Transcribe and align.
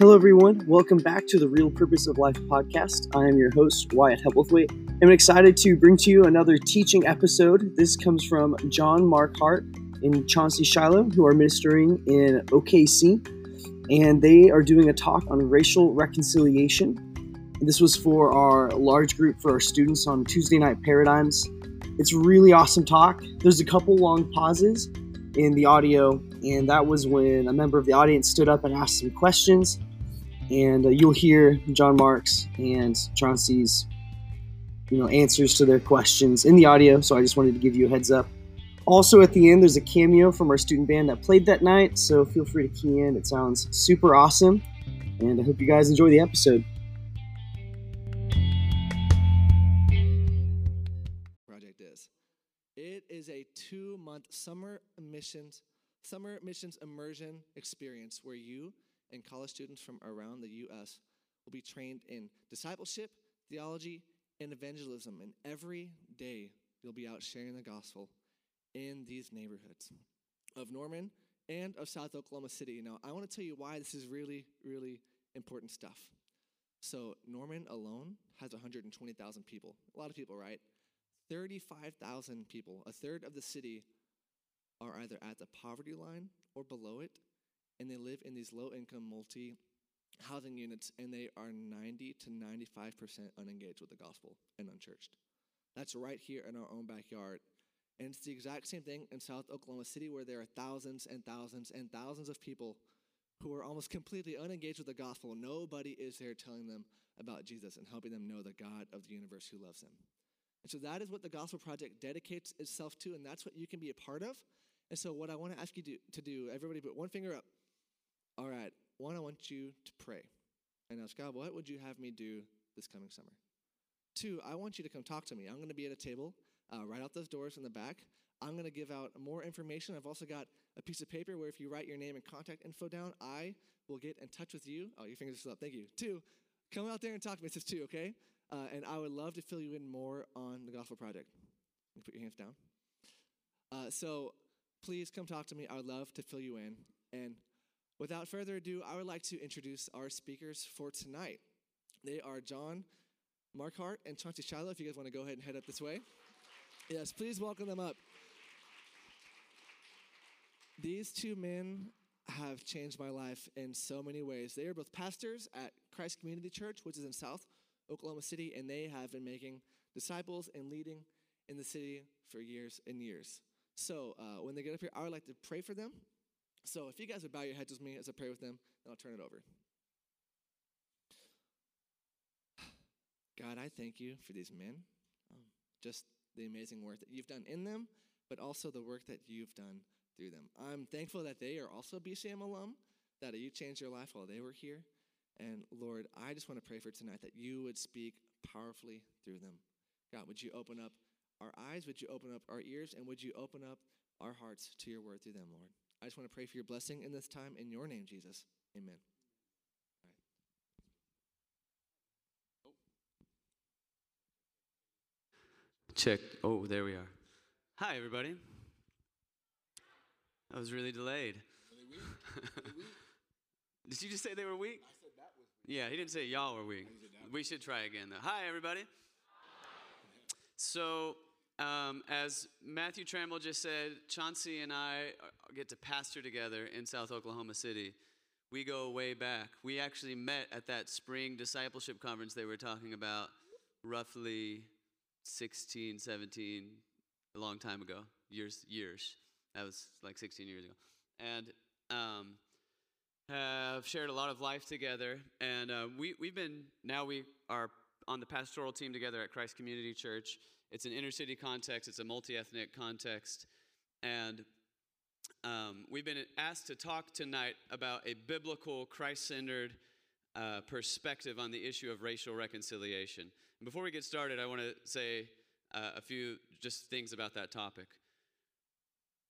Hello, 0.00 0.14
everyone. 0.14 0.64
Welcome 0.66 0.96
back 0.96 1.26
to 1.26 1.38
the 1.38 1.46
Real 1.46 1.70
Purpose 1.70 2.06
of 2.06 2.16
Life 2.16 2.36
podcast. 2.48 3.14
I 3.14 3.28
am 3.28 3.36
your 3.36 3.50
host, 3.50 3.92
Wyatt 3.92 4.22
Hebblethwaite. 4.24 4.72
I'm 5.02 5.10
excited 5.10 5.58
to 5.58 5.76
bring 5.76 5.98
to 5.98 6.10
you 6.10 6.24
another 6.24 6.56
teaching 6.56 7.06
episode. 7.06 7.76
This 7.76 7.98
comes 7.98 8.24
from 8.24 8.56
John 8.70 9.04
Mark 9.04 9.36
Hart 9.38 9.64
and 10.02 10.26
Chauncey 10.26 10.64
Shiloh, 10.64 11.10
who 11.10 11.26
are 11.26 11.34
ministering 11.34 12.02
in 12.06 12.40
OKC, 12.46 13.20
and 13.90 14.22
they 14.22 14.48
are 14.48 14.62
doing 14.62 14.88
a 14.88 14.94
talk 14.94 15.22
on 15.28 15.50
racial 15.50 15.92
reconciliation. 15.92 16.96
This 17.60 17.78
was 17.78 17.94
for 17.94 18.32
our 18.32 18.70
large 18.70 19.18
group 19.18 19.38
for 19.42 19.50
our 19.50 19.60
students 19.60 20.06
on 20.06 20.24
Tuesday 20.24 20.56
Night 20.56 20.80
Paradigms. 20.82 21.46
It's 21.98 22.14
a 22.14 22.18
really 22.18 22.54
awesome 22.54 22.86
talk. 22.86 23.22
There's 23.40 23.60
a 23.60 23.66
couple 23.66 23.96
long 23.96 24.32
pauses 24.32 24.86
in 25.36 25.52
the 25.52 25.66
audio, 25.66 26.12
and 26.42 26.70
that 26.70 26.86
was 26.86 27.06
when 27.06 27.48
a 27.48 27.52
member 27.52 27.76
of 27.78 27.84
the 27.84 27.92
audience 27.92 28.30
stood 28.30 28.48
up 28.48 28.64
and 28.64 28.74
asked 28.74 29.00
some 29.00 29.10
questions. 29.10 29.78
And 30.50 30.86
uh, 30.86 30.88
you'll 30.88 31.12
hear 31.12 31.54
John 31.72 31.96
Marks 31.96 32.48
and 32.58 32.96
Chauncey's, 33.14 33.86
you 34.90 34.98
know, 34.98 35.08
answers 35.08 35.54
to 35.54 35.64
their 35.64 35.80
questions 35.80 36.44
in 36.44 36.56
the 36.56 36.66
audio. 36.66 37.00
So 37.00 37.16
I 37.16 37.22
just 37.22 37.36
wanted 37.36 37.54
to 37.54 37.60
give 37.60 37.76
you 37.76 37.86
a 37.86 37.88
heads 37.88 38.10
up. 38.10 38.26
Also, 38.86 39.20
at 39.20 39.32
the 39.32 39.50
end, 39.50 39.62
there's 39.62 39.76
a 39.76 39.80
cameo 39.80 40.32
from 40.32 40.50
our 40.50 40.58
student 40.58 40.88
band 40.88 41.08
that 41.08 41.22
played 41.22 41.46
that 41.46 41.62
night. 41.62 41.98
So 41.98 42.24
feel 42.24 42.44
free 42.44 42.68
to 42.68 42.74
key 42.74 43.00
in. 43.00 43.16
It 43.16 43.26
sounds 43.26 43.68
super 43.70 44.16
awesome, 44.16 44.62
and 45.20 45.40
I 45.40 45.44
hope 45.44 45.60
you 45.60 45.66
guys 45.66 45.90
enjoy 45.90 46.10
the 46.10 46.20
episode. 46.20 46.64
project 51.46 51.80
is. 51.80 52.08
It 52.76 53.04
is 53.08 53.28
a 53.28 53.46
two-month 53.54 54.26
summer 54.30 54.80
missions 54.98 55.62
summer 56.02 56.40
missions 56.42 56.78
immersion 56.80 57.40
experience 57.56 58.20
where 58.22 58.34
you 58.34 58.72
and 59.12 59.24
college 59.24 59.50
students 59.50 59.80
from 59.80 60.00
around 60.04 60.42
the 60.42 60.48
U.S. 60.48 60.98
will 61.44 61.52
be 61.52 61.60
trained 61.60 62.02
in 62.08 62.28
discipleship, 62.48 63.10
theology, 63.50 64.02
and 64.40 64.52
evangelism. 64.52 65.18
And 65.20 65.32
every 65.44 65.90
day 66.16 66.50
you'll 66.82 66.92
be 66.92 67.08
out 67.08 67.22
sharing 67.22 67.56
the 67.56 67.62
gospel 67.62 68.08
in 68.74 69.04
these 69.08 69.30
neighborhoods 69.32 69.92
of 70.56 70.72
Norman 70.72 71.10
and 71.48 71.76
of 71.76 71.88
South 71.88 72.14
Oklahoma 72.14 72.48
City. 72.48 72.80
Now, 72.82 72.98
I 73.04 73.12
want 73.12 73.28
to 73.28 73.34
tell 73.34 73.44
you 73.44 73.54
why 73.56 73.78
this 73.78 73.94
is 73.94 74.06
really, 74.06 74.46
really 74.64 75.00
important 75.34 75.70
stuff. 75.70 75.98
So, 76.80 77.16
Norman 77.26 77.66
alone 77.68 78.14
has 78.40 78.52
120,000 78.52 79.46
people. 79.46 79.74
A 79.94 79.98
lot 79.98 80.08
of 80.08 80.16
people, 80.16 80.36
right? 80.36 80.60
35,000 81.28 82.48
people, 82.48 82.82
a 82.86 82.92
third 82.92 83.22
of 83.24 83.34
the 83.34 83.42
city, 83.42 83.82
are 84.80 84.98
either 85.02 85.18
at 85.28 85.38
the 85.38 85.46
poverty 85.62 85.94
line 85.94 86.30
or 86.54 86.64
below 86.64 87.00
it, 87.00 87.10
and 87.80 87.90
they 87.90 87.96
live 87.96 88.20
in 88.24 88.34
these 88.34 88.52
low 88.52 88.70
income 88.76 89.08
multi 89.10 89.56
housing 90.28 90.56
units, 90.56 90.92
and 90.98 91.12
they 91.12 91.30
are 91.36 91.50
90 91.50 92.14
to 92.20 92.30
95% 92.30 92.92
unengaged 93.38 93.80
with 93.80 93.90
the 93.90 93.96
gospel 93.96 94.36
and 94.58 94.68
unchurched. 94.68 95.16
That's 95.74 95.94
right 95.94 96.20
here 96.20 96.42
in 96.46 96.56
our 96.56 96.68
own 96.70 96.86
backyard. 96.86 97.40
And 97.98 98.08
it's 98.08 98.20
the 98.20 98.32
exact 98.32 98.66
same 98.66 98.82
thing 98.82 99.06
in 99.10 99.20
South 99.20 99.46
Oklahoma 99.52 99.84
City, 99.84 100.10
where 100.10 100.24
there 100.24 100.40
are 100.40 100.46
thousands 100.56 101.06
and 101.10 101.24
thousands 101.24 101.70
and 101.74 101.90
thousands 101.90 102.28
of 102.28 102.40
people 102.40 102.76
who 103.42 103.54
are 103.54 103.64
almost 103.64 103.90
completely 103.90 104.36
unengaged 104.36 104.78
with 104.78 104.86
the 104.86 104.94
gospel. 104.94 105.34
Nobody 105.34 105.90
is 105.90 106.18
there 106.18 106.34
telling 106.34 106.66
them 106.66 106.84
about 107.18 107.44
Jesus 107.44 107.76
and 107.76 107.86
helping 107.88 108.12
them 108.12 108.26
know 108.26 108.42
the 108.42 108.54
God 108.58 108.86
of 108.92 109.06
the 109.08 109.14
universe 109.14 109.48
who 109.50 109.64
loves 109.64 109.80
them. 109.80 109.90
And 110.62 110.70
so 110.70 110.78
that 110.78 111.00
is 111.00 111.10
what 111.10 111.22
the 111.22 111.28
Gospel 111.28 111.58
Project 111.58 112.00
dedicates 112.00 112.52
itself 112.58 112.98
to, 112.98 113.14
and 113.14 113.24
that's 113.24 113.46
what 113.46 113.56
you 113.56 113.66
can 113.66 113.80
be 113.80 113.90
a 113.90 113.94
part 113.94 114.22
of. 114.22 114.36
And 114.90 114.98
so, 114.98 115.12
what 115.12 115.30
I 115.30 115.36
want 115.36 115.54
to 115.54 115.60
ask 115.60 115.76
you 115.76 115.82
to, 115.84 115.96
to 116.12 116.20
do, 116.20 116.50
everybody 116.52 116.80
put 116.80 116.96
one 116.96 117.08
finger 117.08 117.34
up. 117.34 117.44
All 118.40 118.48
right, 118.48 118.72
one, 118.96 119.16
I 119.16 119.20
want 119.20 119.50
you 119.50 119.72
to 119.84 119.92
pray 120.02 120.22
and 120.88 120.98
ask 121.04 121.14
God, 121.14 121.34
what 121.34 121.54
would 121.54 121.68
you 121.68 121.78
have 121.86 121.98
me 121.98 122.10
do 122.10 122.40
this 122.74 122.86
coming 122.86 123.10
summer? 123.10 123.32
Two, 124.14 124.40
I 124.42 124.54
want 124.54 124.78
you 124.78 124.82
to 124.82 124.88
come 124.88 125.02
talk 125.02 125.26
to 125.26 125.36
me. 125.36 125.46
I'm 125.46 125.56
going 125.56 125.68
to 125.68 125.74
be 125.74 125.84
at 125.84 125.92
a 125.92 125.96
table 125.96 126.32
uh, 126.72 126.86
right 126.86 127.02
out 127.02 127.12
those 127.12 127.28
doors 127.28 127.58
in 127.58 127.62
the 127.62 127.68
back. 127.68 127.98
I'm 128.40 128.52
going 128.52 128.64
to 128.64 128.70
give 128.70 128.90
out 128.90 129.10
more 129.22 129.44
information. 129.44 129.94
I've 129.94 130.06
also 130.06 130.24
got 130.24 130.46
a 130.78 130.80
piece 130.80 131.02
of 131.02 131.10
paper 131.10 131.36
where 131.36 131.50
if 131.50 131.60
you 131.60 131.68
write 131.68 131.86
your 131.86 131.98
name 131.98 132.14
and 132.14 132.24
contact 132.24 132.64
info 132.64 132.88
down, 132.88 133.12
I 133.20 133.56
will 133.88 133.98
get 133.98 134.16
in 134.22 134.28
touch 134.28 134.54
with 134.54 134.66
you. 134.66 134.88
Oh, 134.98 135.04
your 135.04 135.16
fingers 135.16 135.36
are 135.36 135.40
still 135.40 135.52
up. 135.52 135.60
Thank 135.60 135.74
you. 135.74 135.84
Two, 135.98 136.22
come 136.74 136.90
out 136.90 137.02
there 137.02 137.12
and 137.12 137.22
talk 137.22 137.36
to 137.36 137.42
me. 137.42 137.48
This 137.48 137.58
is 137.58 137.64
two, 137.64 137.82
okay? 137.84 138.14
Uh, 138.50 138.68
and 138.74 138.86
I 138.86 138.96
would 138.96 139.12
love 139.12 139.34
to 139.34 139.42
fill 139.42 139.60
you 139.60 139.74
in 139.74 139.84
more 139.84 140.24
on 140.34 140.60
the 140.64 140.72
Gospel 140.72 140.96
Project. 140.96 141.26
You 141.94 142.00
put 142.00 142.14
your 142.14 142.22
hands 142.22 142.36
down. 142.36 142.54
Uh, 143.70 143.90
so 143.90 144.32
please 144.82 145.10
come 145.14 145.26
talk 145.26 145.46
to 145.48 145.54
me. 145.54 145.66
I 145.70 145.74
would 145.74 145.86
love 145.86 146.10
to 146.14 146.22
fill 146.22 146.40
you 146.40 146.56
in. 146.56 146.76
And 147.12 147.34
without 148.00 148.26
further 148.26 148.56
ado, 148.56 148.82
I 148.90 148.96
would 148.96 149.06
like 149.06 149.22
to 149.24 149.40
introduce 149.40 149.88
our 149.94 150.08
speakers 150.08 150.66
for 150.74 150.90
tonight. 150.90 151.38
They 152.02 152.20
are 152.20 152.40
John 152.40 152.84
Markhart 153.56 153.98
and 154.06 154.16
Chauncey 154.16 154.42
Shiloh. 154.42 154.70
If 154.70 154.80
you 154.80 154.86
guys 154.86 154.96
want 154.96 155.06
to 155.06 155.12
go 155.12 155.20
ahead 155.20 155.34
and 155.34 155.42
head 155.42 155.54
up 155.54 155.66
this 155.66 155.80
way. 155.80 156.00
Yes, 156.88 157.12
please 157.12 157.38
welcome 157.38 157.68
them 157.68 157.78
up. 157.78 157.96
These 160.82 161.12
two 161.12 161.36
men 161.36 161.88
have 162.30 162.64
changed 162.64 162.98
my 162.98 163.10
life 163.10 163.48
in 163.54 163.74
so 163.74 164.02
many 164.02 164.22
ways. 164.22 164.54
They 164.54 164.64
are 164.64 164.74
both 164.74 164.90
pastors 164.92 165.46
at 165.54 165.72
Christ 165.94 166.20
Community 166.20 166.48
Church, 166.48 166.80
which 166.84 166.96
is 166.96 167.04
in 167.04 167.12
South 167.12 167.46
Oklahoma 167.92 168.22
City, 168.22 168.54
and 168.56 168.68
they 168.68 168.88
have 168.88 169.12
been 169.12 169.24
making 169.24 169.60
disciples 169.94 170.48
and 170.54 170.70
leading 170.70 171.00
in 171.48 171.58
the 171.58 171.64
city 171.64 172.04
for 172.28 172.40
years 172.40 172.80
and 172.86 173.02
years. 173.02 173.42
So 173.74 174.14
uh, 174.18 174.42
when 174.42 174.54
they 174.54 174.62
get 174.62 174.72
up 174.72 174.80
here, 174.80 174.90
I 174.96 175.02
would 175.02 175.12
like 175.12 175.26
to 175.26 175.34
pray 175.46 175.60
for 175.60 175.74
them. 175.74 175.90
So 176.64 176.88
if 176.88 177.00
you 177.00 177.06
guys 177.06 177.22
would 177.22 177.32
bow 177.32 177.42
your 177.42 177.54
heads 177.54 177.72
with 177.72 177.80
me 177.80 177.96
as 177.98 178.08
I 178.08 178.12
pray 178.12 178.28
with 178.28 178.40
them, 178.40 178.58
then 178.84 178.90
I'll 178.90 178.96
turn 178.96 179.14
it 179.14 179.20
over. 179.20 179.42
God, 183.40 183.58
I 183.58 183.70
thank 183.76 184.00
you 184.00 184.16
for 184.26 184.32
these 184.32 184.52
men, 184.56 184.74
um, 185.30 185.44
just 185.82 186.04
the 186.36 186.46
amazing 186.46 186.84
work 186.84 187.00
that 187.00 187.08
you've 187.10 187.26
done 187.26 187.44
in 187.46 187.64
them, 187.64 187.88
but 188.28 188.38
also 188.38 188.70
the 188.70 188.82
work 188.82 189.02
that 189.08 189.20
you've 189.26 189.54
done 189.54 189.80
through 190.16 190.30
them. 190.30 190.50
I'm 190.70 190.86
thankful 190.92 191.24
that 191.24 191.40
they 191.40 191.58
are 191.58 191.66
also 191.66 191.98
BCM 191.98 192.40
alum, 192.42 192.74
that 193.22 193.34
you 193.34 193.48
changed 193.50 193.82
their 193.82 193.88
life 193.88 194.10
while 194.12 194.26
they 194.26 194.40
were 194.40 194.52
here. 194.52 194.82
And 195.38 195.64
Lord, 195.72 196.06
I 196.22 196.34
just 196.34 196.48
want 196.48 196.62
to 196.62 196.68
pray 196.68 196.80
for 196.80 196.90
tonight 196.90 197.22
that 197.22 197.34
you 197.34 197.62
would 197.62 197.78
speak 197.78 198.14
powerfully 198.52 199.02
through 199.24 199.38
them. 199.38 199.56
God, 200.12 200.28
would 200.28 200.42
you 200.42 200.50
open 200.54 200.78
up 200.78 200.92
our 201.40 201.52
eyes? 201.72 201.86
Would 201.86 202.02
you 202.02 202.08
open 202.12 202.34
up 202.34 202.42
our 202.50 202.60
ears? 202.60 202.94
And 202.96 203.06
would 203.06 203.22
you 203.22 203.32
open 203.36 203.62
up 203.64 203.78
our 204.20 204.34
hearts 204.38 204.70
to 204.80 204.90
your 204.90 205.00
word 205.00 205.22
through 205.22 205.32
them, 205.32 205.48
Lord? 205.50 205.70
I 206.02 206.06
just 206.06 206.16
want 206.16 206.28
to 206.30 206.34
pray 206.34 206.46
for 206.46 206.56
your 206.56 206.64
blessing 206.64 207.02
in 207.02 207.12
this 207.12 207.28
time 207.28 207.54
in 207.58 207.70
your 207.70 207.86
name, 207.86 208.04
Jesus. 208.06 208.44
Amen. 208.76 208.94
Check. 215.94 216.20
Oh, 216.42 216.66
there 216.66 216.84
we 216.84 216.94
are. 216.94 217.08
Hi, 217.74 217.96
everybody. 217.96 218.34
I 220.54 220.58
was 220.58 220.72
really 220.72 220.92
delayed. 220.92 221.36
Did 223.88 224.02
you 224.02 224.08
just 224.08 224.22
say 224.22 224.32
they 224.34 224.44
were 224.44 224.56
weak? 224.56 224.80
Yeah, 225.66 225.88
he 225.90 225.96
didn't 225.96 226.10
say 226.10 226.24
y'all 226.24 226.54
were 226.54 226.64
weak. 226.64 226.86
We 227.30 227.44
should 227.44 227.60
try 227.60 227.82
again, 227.82 228.08
though. 228.08 228.16
Hi, 228.22 228.46
everybody. 228.48 228.80
So, 230.56 231.16
um, 231.60 232.02
as 232.08 232.48
Matthew 232.66 233.04
Trammell 233.04 233.40
just 233.40 233.60
said, 233.60 233.92
Chauncey 234.08 234.60
and 234.60 234.72
I 234.72 235.10
get 235.54 235.68
to 235.68 235.76
pastor 235.76 236.22
together 236.22 236.66
in 236.76 236.86
South 236.86 237.12
Oklahoma 237.12 237.54
City. 237.54 237.92
We 238.50 238.64
go 238.64 238.90
way 238.90 239.14
back. 239.14 239.50
We 239.62 239.78
actually 239.78 240.14
met 240.14 240.46
at 240.52 240.66
that 240.68 240.88
spring 240.88 241.36
discipleship 241.36 242.00
conference 242.00 242.34
they 242.34 242.46
were 242.46 242.56
talking 242.56 242.94
about 242.94 243.28
roughly 243.84 244.62
16, 245.24 245.98
17, 245.98 246.64
a 247.36 247.38
long 247.38 247.58
time 247.58 247.82
ago, 247.82 248.00
years, 248.30 248.64
years. 248.68 249.16
That 249.54 249.64
was 249.64 249.88
like 250.02 250.18
16 250.18 250.48
years 250.48 250.64
ago. 250.64 250.74
And 251.20 251.46
um, 251.90 252.34
have 253.28 253.86
shared 253.86 254.10
a 254.10 254.12
lot 254.12 254.30
of 254.30 254.40
life 254.40 254.66
together. 254.66 255.18
And 255.40 255.70
uh, 255.70 255.86
we, 255.98 256.14
we've 256.18 256.34
been, 256.34 256.62
now 256.82 257.04
we 257.04 257.24
are 257.48 257.68
on 258.08 258.18
the 258.18 258.26
pastoral 258.26 258.72
team 258.72 258.92
together 258.92 259.22
at 259.22 259.30
Christ 259.30 259.56
Community 259.56 259.92
Church. 259.92 260.38
It's 260.70 260.84
an 260.84 260.92
inner 260.92 261.10
city 261.10 261.34
context, 261.34 261.88
it's 261.88 261.98
a 261.98 262.04
multi 262.04 262.36
ethnic 262.36 262.72
context. 262.72 263.46
And 264.02 264.44
um, 265.42 265.84
we've 265.90 266.04
been 266.04 266.24
asked 266.38 266.66
to 266.68 266.74
talk 266.74 267.12
tonight 267.12 267.54
about 267.70 268.02
a 268.06 268.14
biblical, 268.14 268.86
Christ 268.86 269.26
centered 269.26 269.74
uh, 270.36 270.60
perspective 270.66 271.38
on 271.38 271.50
the 271.50 271.66
issue 271.66 271.90
of 271.90 272.02
racial 272.02 272.34
reconciliation. 272.34 273.24
And 273.60 273.64
before 273.64 273.82
we 273.82 273.90
get 273.90 274.04
started, 274.04 274.38
I 274.38 274.46
want 274.46 274.60
to 274.60 274.74
say 274.84 275.28
uh, 275.74 275.90
a 275.96 276.00
few 276.00 276.36
just 276.60 276.88
things 276.88 277.12
about 277.12 277.34
that 277.34 277.50
topic. 277.50 277.86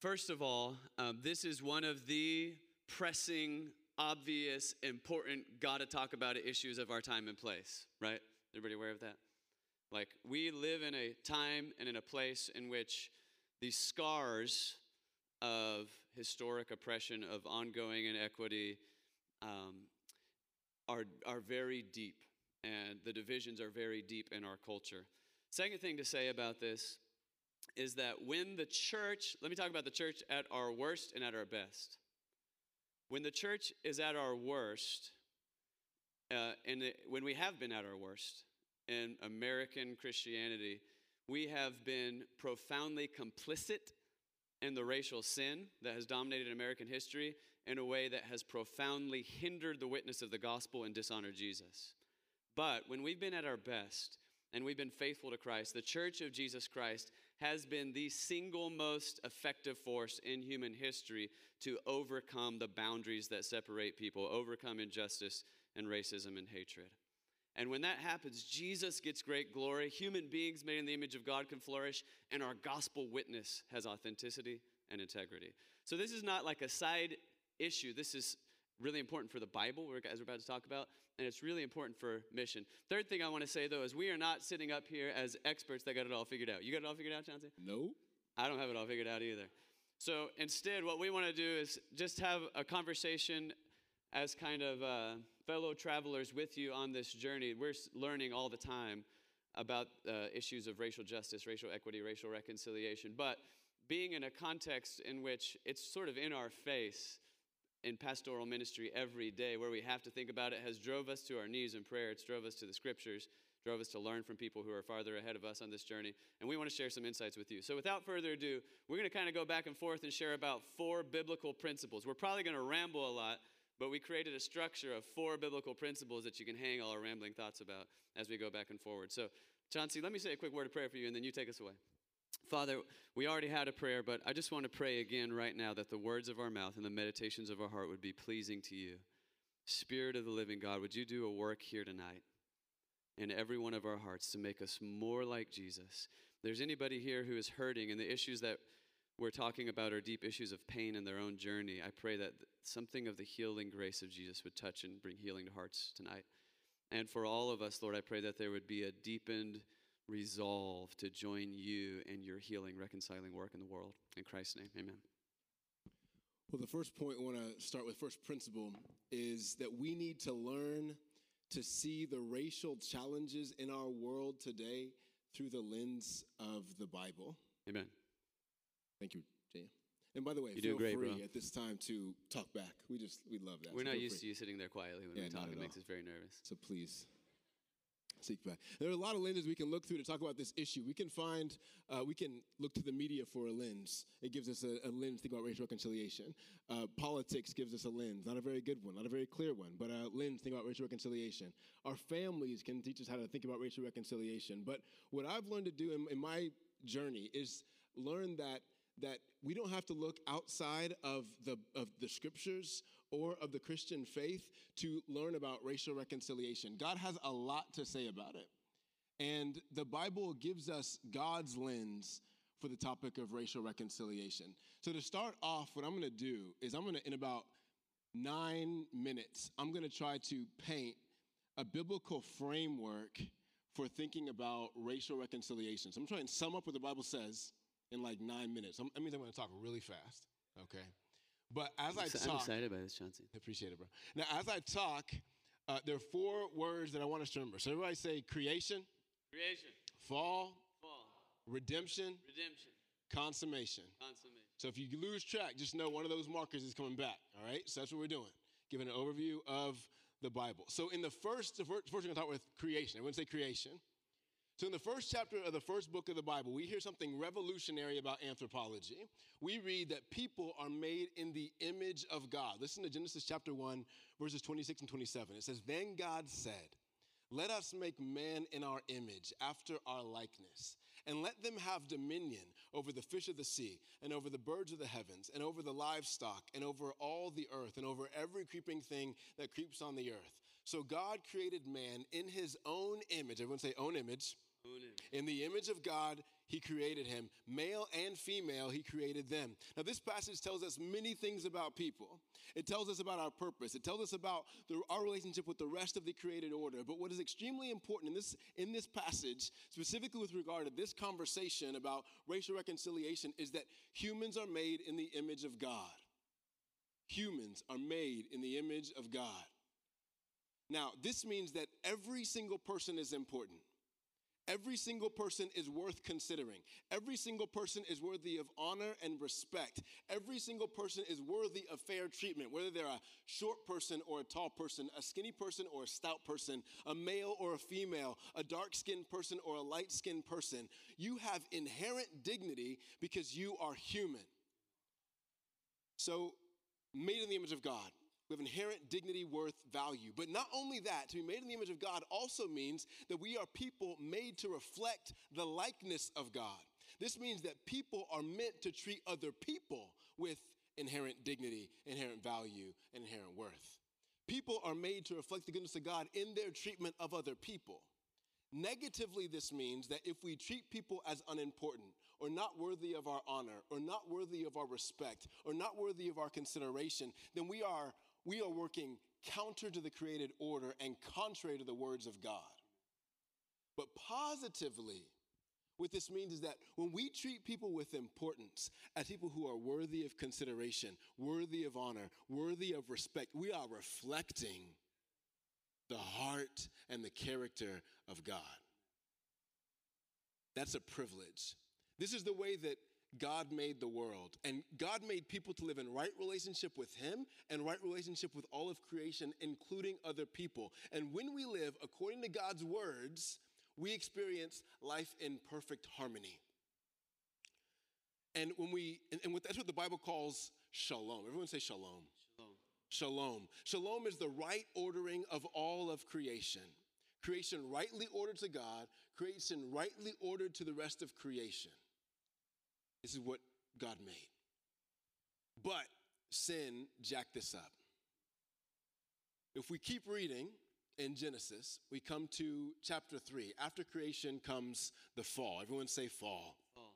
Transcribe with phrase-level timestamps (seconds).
[0.01, 2.55] First of all, um, this is one of the
[2.87, 8.21] pressing, obvious, important, gotta talk about it issues of our time and place, right?
[8.55, 9.17] Everybody aware of that?
[9.93, 13.11] Like, we live in a time and in a place in which
[13.61, 14.77] the scars
[15.43, 18.79] of historic oppression, of ongoing inequity,
[19.43, 19.87] um,
[20.89, 22.17] are, are very deep,
[22.63, 25.07] and the divisions are very deep in our culture.
[25.51, 26.99] Second thing to say about this
[27.77, 31.25] is that when the church, let me talk about the church at our worst and
[31.25, 31.99] at our best.
[33.09, 35.11] When the church is at our worst,
[36.31, 38.45] uh, and it, when we have been at our worst
[38.91, 40.81] in American Christianity,
[41.29, 43.93] we have been profoundly complicit
[44.61, 49.23] in the racial sin that has dominated American history in a way that has profoundly
[49.23, 51.95] hindered the witness of the gospel and dishonored Jesus.
[52.57, 54.19] But when we've been at our best
[54.53, 58.71] and we've been faithful to Christ, the church of Jesus Christ has been the single
[58.71, 65.45] most effective force in human history to overcome the boundaries that separate people, overcome injustice
[65.77, 66.89] and racism and hatred.
[67.61, 69.91] And when that happens, Jesus gets great glory.
[69.91, 73.85] Human beings made in the image of God can flourish, and our gospel witness has
[73.85, 75.53] authenticity and integrity.
[75.85, 77.17] So, this is not like a side
[77.59, 77.93] issue.
[77.93, 78.39] This is
[78.81, 82.01] really important for the Bible, as we're about to talk about, and it's really important
[82.01, 82.65] for mission.
[82.89, 85.37] Third thing I want to say, though, is we are not sitting up here as
[85.45, 86.65] experts that got it all figured out.
[86.65, 87.53] You got it all figured out, Chauncey?
[87.63, 87.91] No.
[88.39, 89.51] I don't have it all figured out either.
[89.99, 93.53] So, instead, what we want to do is just have a conversation
[94.15, 95.13] as kind of uh,
[95.51, 97.55] fellow travelers with you on this journey.
[97.59, 99.03] We're learning all the time
[99.57, 103.39] about uh, issues of racial justice, racial equity, racial reconciliation, but
[103.89, 107.19] being in a context in which it's sort of in our face
[107.83, 111.21] in pastoral ministry every day where we have to think about it has drove us
[111.23, 112.13] to our knees in prayer.
[112.13, 113.27] It's drove us to the scriptures
[113.65, 116.15] drove us to learn from people who are farther ahead of us on this journey.
[116.41, 117.61] And we want to share some insights with you.
[117.61, 120.33] So without further ado we're going to kind of go back and forth and share
[120.33, 122.07] about four biblical principles.
[122.07, 123.39] We're probably going to ramble a lot
[123.81, 127.01] but we created a structure of four biblical principles that you can hang all our
[127.01, 129.11] rambling thoughts about as we go back and forward.
[129.11, 129.29] So,
[129.73, 131.49] Chauncey, let me say a quick word of prayer for you, and then you take
[131.49, 131.73] us away.
[132.51, 132.77] Father,
[133.17, 135.89] we already had a prayer, but I just want to pray again right now that
[135.89, 138.77] the words of our mouth and the meditations of our heart would be pleasing to
[138.77, 138.97] you.
[139.65, 142.23] Spirit of the living God, would you do a work here tonight
[143.17, 146.09] in every one of our hearts to make us more like Jesus?
[146.43, 148.59] There's anybody here who is hurting and the issues that
[149.21, 151.81] we're talking about our deep issues of pain in their own journey.
[151.87, 152.33] I pray that
[152.63, 156.25] something of the healing grace of Jesus would touch and bring healing to hearts tonight.
[156.91, 159.61] And for all of us, Lord, I pray that there would be a deepened
[160.09, 163.93] resolve to join you in your healing, reconciling work in the world.
[164.17, 164.97] In Christ's name, amen.
[166.51, 168.73] Well, the first point I want to start with, first principle,
[169.13, 170.97] is that we need to learn
[171.51, 174.89] to see the racial challenges in our world today
[175.37, 177.37] through the lens of the Bible.
[177.69, 177.85] Amen.
[179.01, 179.65] Thank you, Jay.
[180.15, 181.25] And by the way, You're feel doing great, free bro.
[181.25, 182.73] at this time to talk back.
[182.89, 183.73] We just we love that.
[183.75, 184.21] We're So not used free.
[184.21, 185.53] to you sitting there quietly when Yeah, we not talk.
[185.53, 185.81] It makes all.
[185.81, 186.41] us very nervous.
[186.43, 187.07] So please
[188.21, 188.59] seek back.
[188.79, 190.83] There are a lot of lenses we can look through to talk about this issue.
[190.87, 191.57] We can find,
[191.89, 194.05] uh, we can look to the media for a lens.
[194.21, 196.35] It gives us a, a lens to think about racial reconciliation.
[196.69, 199.55] Uh, politics gives us a lens, not a very good one, not a very clear
[199.55, 201.51] one, but a lens to think about racial reconciliation.
[201.87, 204.65] Our families can teach us how to think about racial reconciliation.
[204.67, 204.81] But
[205.13, 206.51] what I've learned to do in, in my
[206.85, 207.65] journey is
[207.97, 208.61] learn that
[209.03, 213.59] that we don't have to look outside of the of the scriptures or of the
[213.59, 214.43] Christian faith
[214.77, 216.77] to learn about racial reconciliation.
[216.79, 218.49] God has a lot to say about it.
[219.19, 222.23] And the Bible gives us God's lens
[222.61, 224.55] for the topic of racial reconciliation.
[224.81, 227.45] So to start off, what I'm to do is I'm to in about
[228.15, 230.95] 9 minutes, I'm to try to paint
[231.59, 233.21] a biblical framework
[233.75, 235.93] for thinking about racial reconciliation.
[235.93, 237.53] So I'm trying to sum up what the Bible says
[237.93, 238.79] in like nine minutes.
[238.79, 240.27] I'm- That means I'm going to talk really fast,
[240.63, 240.85] okay?
[241.53, 243.25] But as I I'm excited by this, Chauncey.
[243.37, 243.89] appreciate it, bro.
[244.15, 245.11] Now, as I talk,
[245.69, 247.59] uh, there are four words that I want us to remember.
[247.59, 248.83] So everybody say creation,
[249.31, 249.71] Creation,
[250.09, 251.07] fall, fall,
[251.47, 252.73] redemption, redemption,
[253.13, 253.85] consummation.
[254.01, 254.39] consummation.
[254.59, 257.19] So if you lose track, just know one of those markers is coming back.
[257.39, 257.63] All right.
[257.67, 258.31] So that's what we're doing,
[258.71, 259.79] giving an overview of
[260.23, 260.65] the Bible.
[260.69, 262.99] So in the first, the first, first we're going to talk with creation.
[262.99, 263.73] Everyone say creation.
[264.61, 267.19] So in the first chapter of the first book of the Bible, we hear something
[267.19, 269.09] revolutionary about anthropology.
[269.41, 272.57] We read that people are made in the image of God.
[272.61, 273.87] Listen to Genesis chapter 1,
[274.21, 275.35] verses 26 and 27.
[275.35, 276.77] It says, Then God said,
[277.31, 280.77] Let us make man in our image, after our likeness,
[281.07, 284.73] and let them have dominion over the fish of the sea, and over the birds
[284.73, 288.45] of the heavens, and over the livestock, and over all the earth, and over every
[288.45, 290.37] creeping thing that creeps on the earth.
[290.65, 293.41] So God created man in his own image.
[293.41, 294.37] Everyone say, own image.
[295.13, 297.31] In the image of God, he created him.
[297.49, 299.57] Male and female, he created them.
[299.77, 302.21] Now, this passage tells us many things about people.
[302.55, 303.75] It tells us about our purpose.
[303.75, 306.79] It tells us about the, our relationship with the rest of the created order.
[306.87, 310.93] But what is extremely important in this, in this passage, specifically with regard to this
[310.93, 315.91] conversation about racial reconciliation, is that humans are made in the image of God.
[317.09, 319.45] Humans are made in the image of God.
[320.69, 323.59] Now, this means that every single person is important.
[324.51, 326.59] Every single person is worth considering.
[326.91, 329.81] Every single person is worthy of honor and respect.
[330.09, 334.25] Every single person is worthy of fair treatment, whether they're a short person or a
[334.25, 338.43] tall person, a skinny person or a stout person, a male or a female, a
[338.43, 340.69] dark skinned person or a light skinned person.
[340.97, 344.27] You have inherent dignity because you are human.
[345.97, 346.35] So,
[346.93, 347.91] made in the image of God.
[348.31, 350.13] We have inherent dignity, worth, value.
[350.17, 353.21] But not only that, to be made in the image of God also means that
[353.21, 356.61] we are people made to reflect the likeness of God.
[357.01, 360.39] This means that people are meant to treat other people with
[360.77, 363.79] inherent dignity, inherent value, and inherent worth.
[364.29, 367.83] People are made to reflect the goodness of God in their treatment of other people.
[368.53, 373.23] Negatively, this means that if we treat people as unimportant, or not worthy of our
[373.27, 377.63] honor, or not worthy of our respect, or not worthy of our consideration, then we
[377.63, 377.95] are
[378.25, 378.97] we are working
[379.27, 382.41] counter to the created order and contrary to the words of God.
[383.77, 385.05] But positively,
[385.77, 389.57] what this means is that when we treat people with importance as people who are
[389.57, 394.75] worthy of consideration, worthy of honor, worthy of respect, we are reflecting
[395.89, 398.41] the heart and the character of God.
[400.55, 401.57] That's a privilege.
[401.99, 402.77] This is the way that
[403.19, 404.37] God made the world.
[404.45, 408.47] And God made people to live in right relationship with Him and right relationship with
[408.53, 410.73] all of creation, including other people.
[410.93, 413.39] And when we live according to God's words,
[413.77, 416.39] we experience life in perfect harmony.
[418.35, 421.25] And when we, and that's what the Bible calls shalom.
[421.27, 422.05] Everyone say shalom.
[422.37, 422.55] Shalom.
[422.89, 423.49] Shalom.
[423.65, 426.63] Shalom is the right ordering of all of creation.
[427.23, 428.87] Creation rightly ordered to God,
[429.17, 431.71] creation rightly ordered to the rest of creation.
[433.03, 433.39] This is what
[433.79, 434.29] God made.
[435.63, 435.87] But
[436.29, 437.71] sin jacked this up.
[439.55, 440.49] If we keep reading
[440.99, 443.53] in Genesis, we come to chapter 3.
[443.59, 445.61] After creation comes the fall.
[445.63, 446.57] Everyone say fall.
[446.75, 446.95] fall.